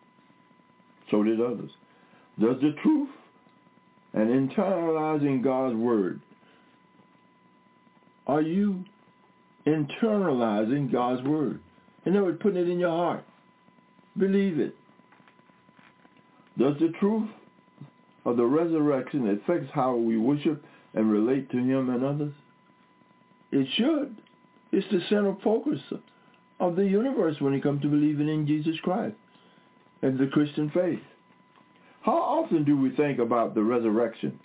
[1.12, 1.72] So did others.
[2.40, 3.10] Does the truth
[4.14, 6.20] and internalizing God's word.
[8.28, 8.84] Are you
[9.68, 11.60] internalizing God's word?
[12.06, 13.24] In other words, putting it in your heart.
[14.18, 14.76] Believe it.
[16.58, 17.30] Does the truth
[18.26, 20.64] of the resurrection affect how we worship
[20.94, 22.34] and relate to him and others?
[23.52, 24.16] It should.
[24.72, 25.80] It's the central focus
[26.60, 29.16] of the universe when it comes to believing in Jesus Christ
[30.02, 31.00] and the Christian faith.
[32.02, 34.40] How often do we think about the resurrection?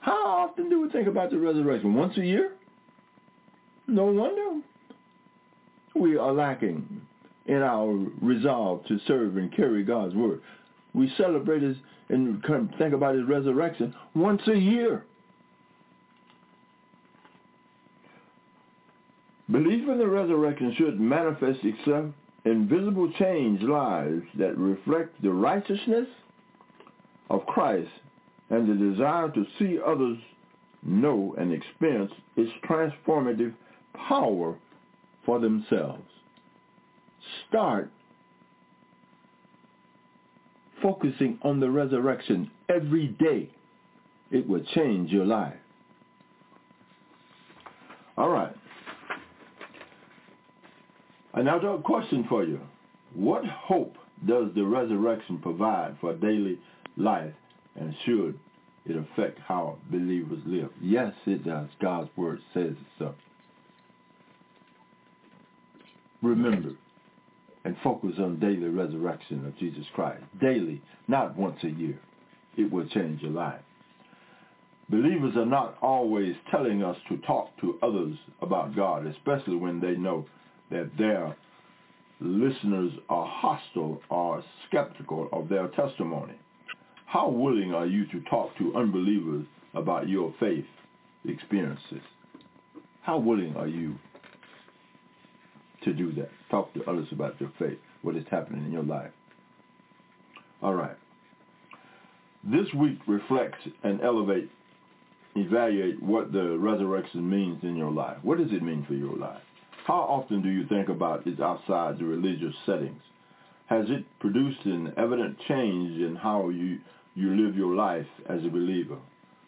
[0.00, 1.94] How often do we think about the resurrection?
[1.94, 2.52] Once a year?
[3.88, 4.62] No wonder
[5.94, 7.00] we are lacking
[7.46, 7.88] in our
[8.20, 10.40] resolve to serve and carry God's word.
[10.94, 11.76] We celebrate his
[12.08, 12.42] and
[12.78, 15.04] think about his resurrection once a year.
[19.50, 22.06] Belief in the resurrection should manifest itself
[22.46, 26.06] in visible change lives that reflect the righteousness
[27.28, 27.90] of Christ
[28.50, 30.16] and the desire to see others
[30.82, 33.52] know and experience its transformative
[34.08, 34.56] power
[35.26, 36.04] for themselves.
[37.48, 37.90] Start
[40.80, 43.50] focusing on the resurrection every day.
[44.30, 45.54] It will change your life.
[48.16, 48.55] All right.
[51.36, 52.60] Another question for you.
[53.14, 53.94] What hope
[54.26, 56.58] does the resurrection provide for daily
[56.96, 57.34] life
[57.78, 58.38] and should
[58.86, 60.70] it affect how believers live?
[60.80, 61.68] Yes, it does.
[61.80, 63.14] God's word says so.
[66.22, 66.70] Remember
[67.66, 70.22] and focus on daily resurrection of Jesus Christ.
[70.40, 71.98] Daily, not once a year.
[72.56, 73.60] It will change your life.
[74.88, 79.96] Believers are not always telling us to talk to others about God, especially when they
[79.96, 80.24] know
[80.70, 81.36] that their
[82.20, 86.34] listeners are hostile or skeptical of their testimony.
[87.06, 90.64] How willing are you to talk to unbelievers about your faith
[91.24, 92.02] experiences?
[93.02, 93.94] How willing are you
[95.84, 96.30] to do that?
[96.50, 99.12] Talk to others about your faith, what is happening in your life.
[100.62, 100.96] All right.
[102.42, 104.50] This week reflects and elevate,
[105.36, 108.16] evaluate what the resurrection means in your life.
[108.22, 109.42] What does it mean for your life?
[109.86, 113.00] How often do you think about it outside the religious settings?
[113.66, 116.80] Has it produced an evident change in how you,
[117.14, 118.98] you live your life as a believer?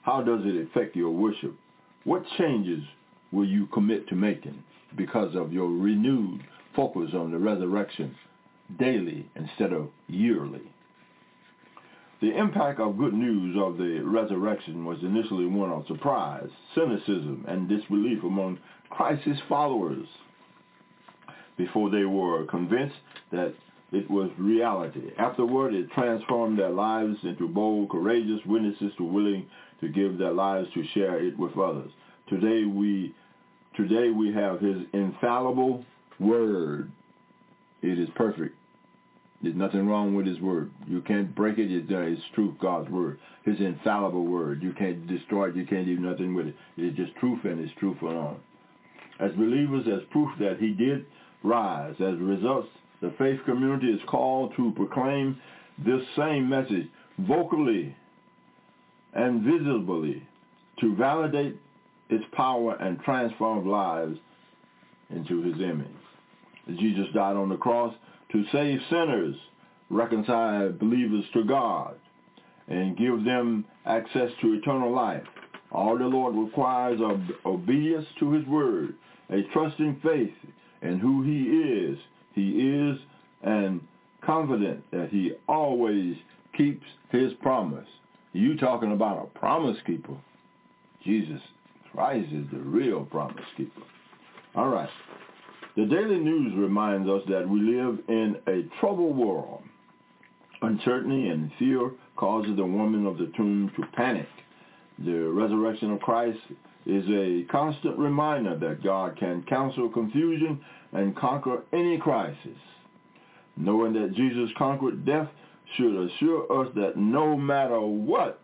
[0.03, 1.57] How does it affect your worship?
[2.05, 2.85] What changes
[3.33, 4.63] will you commit to making
[4.97, 6.45] because of your renewed
[6.77, 8.15] focus on the resurrection
[8.79, 10.73] daily instead of yearly?
[12.21, 17.69] The impact of good news of the resurrection was initially one of surprise, cynicism, and
[17.69, 20.07] disbelief among Christ's followers
[21.59, 22.97] before they were convinced
[23.31, 23.53] that
[23.93, 25.11] it was reality.
[25.19, 29.47] Afterward, it transformed their lives into bold, courageous witnesses were willing
[29.81, 31.91] to give their lives to share it with others.
[32.29, 33.15] Today we,
[33.77, 35.85] today we have his infallible
[36.19, 36.91] word.
[37.83, 38.55] It is perfect.
[39.41, 40.71] There's nothing wrong with his word.
[40.87, 41.71] You can't break it.
[41.71, 43.21] It's, uh, truth, God's word.
[43.45, 44.63] His infallible word.
[44.63, 45.57] You can't destroy it.
[45.57, 46.57] You can't do nothing with it.
[46.77, 48.41] It's just truth and it's truth alone.
[49.21, 51.07] As believers, as proof that he did
[51.43, 51.95] rise.
[51.95, 52.67] As a result,
[53.01, 55.41] the faith community is called to proclaim
[55.85, 56.89] this same message
[57.21, 57.95] vocally
[59.15, 60.27] and visibly
[60.81, 61.57] to validate
[62.11, 64.19] its power and transform lives
[65.11, 65.87] into his image.
[66.79, 67.95] Jesus died on the cross
[68.33, 69.35] to save sinners,
[69.91, 71.95] reconcile believers to God,
[72.69, 75.25] and give them access to eternal life.
[75.73, 78.95] All the Lord requires of obedience to his word,
[79.31, 80.35] a trusting faith
[80.83, 81.99] in who he is.
[82.35, 82.99] He is
[83.43, 83.81] and
[84.25, 86.17] confident that he always
[86.57, 87.87] keeps his promise.
[88.33, 90.17] You talking about a promise keeper.
[91.05, 91.41] Jesus
[91.93, 93.83] Christ is the real promise keeper.
[94.55, 94.91] All right.
[95.77, 99.63] The Daily News reminds us that we live in a troubled world.
[100.61, 104.27] Uncertainty and fear causes the woman of the tomb to panic.
[104.99, 106.39] The resurrection of Christ
[106.89, 110.59] is a constant reminder that God can counsel confusion
[110.93, 112.59] and conquer any crisis.
[113.57, 115.29] Knowing that Jesus conquered death
[115.77, 118.41] should assure us that no matter what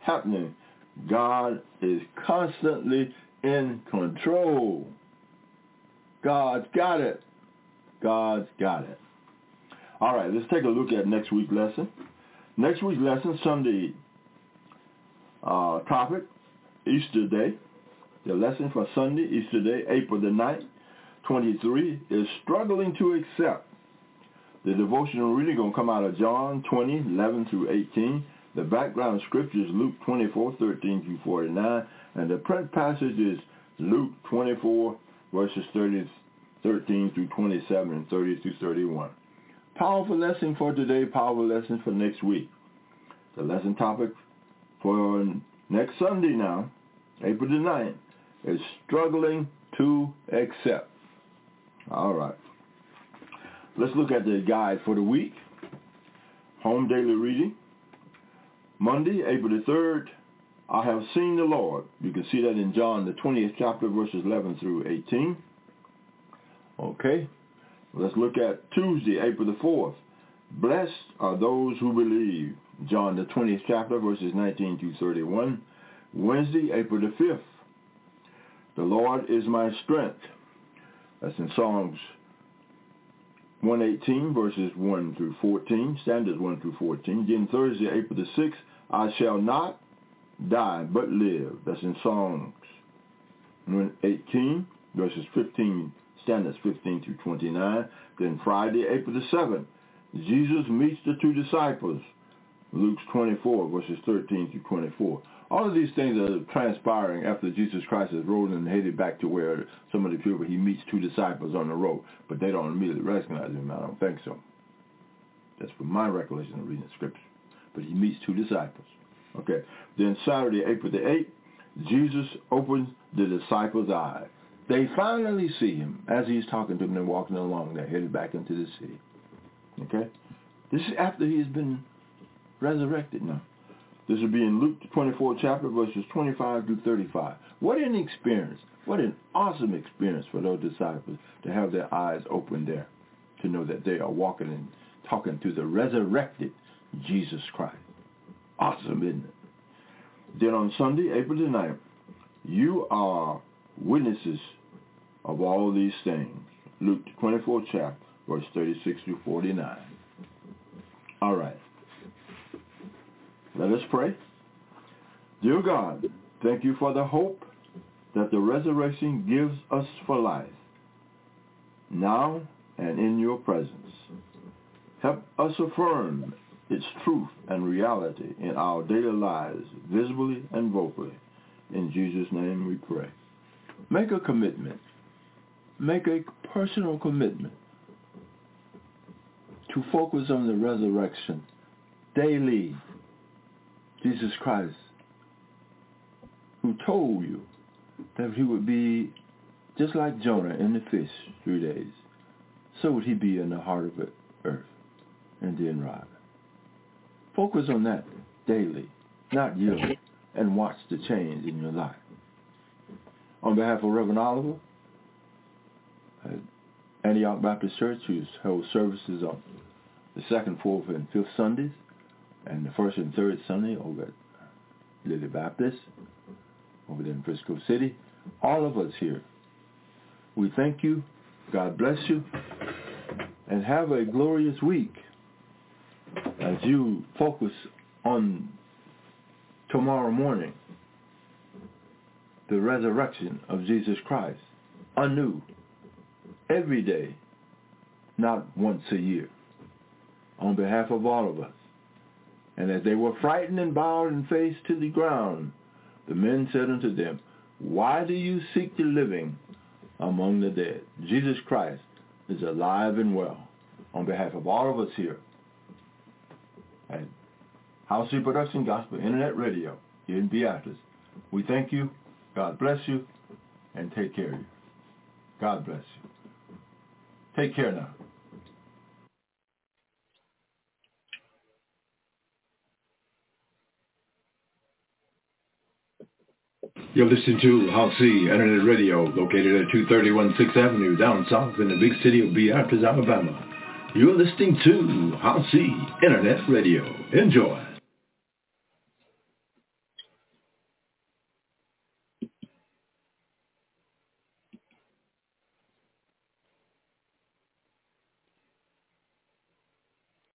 [0.00, 0.54] happening,
[1.08, 4.86] God is constantly in control.
[6.22, 7.22] God's got it.
[8.02, 8.98] God's got it.
[10.00, 11.88] All right, let's take a look at next week's lesson.
[12.58, 13.94] Next week's lesson, Sunday
[15.42, 16.24] uh, topic,
[16.86, 17.54] Easter Day.
[18.24, 20.64] The lesson for Sunday, Easter Day, April the 9th,
[21.28, 23.66] 23, is struggling to accept.
[24.64, 28.24] The devotional reading going to come out of John 20, 11 through 18.
[28.56, 31.86] The background scripture is Luke 24, 13 through 49.
[32.16, 33.38] And the print passage is
[33.78, 34.96] Luke 24,
[35.32, 36.10] verses 30,
[36.62, 39.10] 13 through 27 and 30 through 31.
[39.76, 42.50] Powerful lesson for today, powerful lesson for next week.
[43.36, 44.10] The lesson topic
[44.82, 45.24] for
[45.68, 46.70] next Sunday now,
[47.24, 47.94] April the 9th,
[48.44, 50.90] is struggling to accept.
[51.90, 52.36] All right.
[53.78, 55.34] Let's look at the guide for the week.
[56.62, 57.54] Home daily reading.
[58.78, 60.06] Monday, April the 3rd,
[60.68, 61.84] I have seen the Lord.
[62.00, 65.36] You can see that in John, the 20th chapter, verses 11 through 18.
[66.80, 67.28] Okay.
[67.94, 69.94] Let's look at Tuesday, April the 4th.
[70.52, 72.56] Blessed are those who believe.
[72.90, 75.62] John, the 20th chapter, verses 19 through 31.
[76.14, 77.40] Wednesday, April the 5th.
[78.76, 80.20] The Lord is my strength.
[81.20, 81.98] That's in Psalms
[83.62, 87.26] 118, verses 1 through 14, standards 1 through 14.
[87.26, 88.52] Then Thursday, April the 6th,
[88.90, 89.80] I shall not
[90.48, 91.56] die but live.
[91.66, 92.52] That's in Psalms
[93.66, 97.88] 118, verses 15, standards 15 through 29.
[98.18, 99.64] Then Friday, April the 7th,
[100.14, 102.00] Jesus meets the two disciples.
[102.72, 105.22] Luke 24, verses 13 through 24.
[105.50, 109.28] All of these things are transpiring after Jesus Christ is rolling and headed back to
[109.28, 112.72] where some of the people, he meets two disciples on the road, but they don't
[112.72, 113.70] immediately recognize him.
[113.70, 114.36] I don't think so.
[115.60, 117.20] That's from my recollection of reading the scripture.
[117.74, 118.86] But he meets two disciples.
[119.38, 119.62] Okay.
[119.96, 121.26] Then Saturday, April the 8th,
[121.88, 124.26] Jesus opens the disciples' eyes.
[124.68, 127.74] They finally see him as he's talking to them and walking along.
[127.74, 128.98] They're headed back into the city.
[129.82, 130.08] Okay?
[130.72, 131.84] This is after he's been
[132.60, 133.42] resurrected now.
[134.08, 137.34] This will be in Luke the 24th chapter, verses 25 through 35.
[137.60, 138.60] What an experience.
[138.84, 142.86] What an awesome experience for those disciples to have their eyes open there,
[143.42, 144.68] to know that they are walking and
[145.08, 146.52] talking to the resurrected
[147.04, 147.76] Jesus Christ.
[148.58, 150.40] Awesome, isn't it?
[150.40, 151.78] Then on Sunday, April the 9th,
[152.44, 153.40] you are
[153.82, 154.38] witnesses
[155.24, 156.36] of all these things.
[156.80, 157.96] Luke 24 chapter,
[158.28, 159.78] verse 36 through 49.
[161.22, 161.56] All right.
[163.58, 164.14] Let us pray.
[165.42, 166.04] Dear God,
[166.42, 167.42] thank you for the hope
[168.14, 170.46] that the resurrection gives us for life,
[171.90, 172.42] now
[172.78, 173.72] and in your presence.
[175.00, 176.34] Help us affirm
[176.68, 181.14] its truth and reality in our daily lives, visibly and vocally.
[181.74, 183.08] In Jesus' name we pray.
[183.88, 184.80] Make a commitment.
[185.78, 187.52] Make a personal commitment
[189.74, 191.42] to focus on the resurrection
[192.14, 192.74] daily
[194.06, 194.76] Jesus Christ
[196.62, 197.40] who told you
[198.18, 199.12] that he would be
[199.78, 201.10] just like Jonah in the fish
[201.44, 201.92] three days,
[202.82, 204.08] so would he be in the heart of the
[204.44, 204.64] earth
[205.40, 206.04] and then rise.
[207.34, 208.04] Focus on that
[208.46, 208.88] daily,
[209.32, 209.98] not yearly,
[210.34, 211.96] and watch the change in your life.
[213.42, 214.54] On behalf of Reverend Oliver,
[216.24, 216.38] at
[217.04, 219.42] Antioch Baptist Church, who's held services on
[220.14, 221.70] the second, fourth, and fifth Sundays,
[222.46, 224.08] and the first and third Sunday over at
[225.04, 225.78] Lily Baptist,
[226.90, 227.96] over there in Frisco City.
[228.42, 229.22] All of us here,
[230.34, 231.02] we thank you.
[231.52, 232.24] God bless you.
[233.48, 234.92] And have a glorious week
[236.40, 237.52] as you focus
[238.04, 238.48] on
[239.70, 240.52] tomorrow morning,
[242.48, 244.40] the resurrection of Jesus Christ,
[244.96, 245.40] anew,
[246.50, 247.14] every day,
[248.18, 249.28] not once a year,
[250.38, 251.52] on behalf of all of us.
[252.56, 255.52] And as they were frightened and bowed and face to the ground,
[256.08, 257.20] the men said unto them,
[257.58, 259.38] Why do you seek the living
[260.00, 260.82] among the dead?
[261.06, 261.82] Jesus Christ
[262.28, 263.48] is alive and well.
[263.94, 265.18] On behalf of all of us here
[266.90, 267.04] at
[267.90, 270.76] Howcee Production Gospel Internet Radio here in Beatrice,
[271.30, 271.90] we thank you,
[272.34, 273.06] God bless you,
[273.74, 274.46] and take care of you.
[275.40, 276.58] God bless you.
[277.36, 278.05] Take care now.
[286.94, 291.76] You're listening to Howcee Internet Radio, located at 231 6th Avenue, down south in the
[291.78, 293.32] big city of Beatrice, Alabama.
[293.94, 296.84] You're listening to Howcee Internet Radio.
[297.12, 297.65] Enjoy.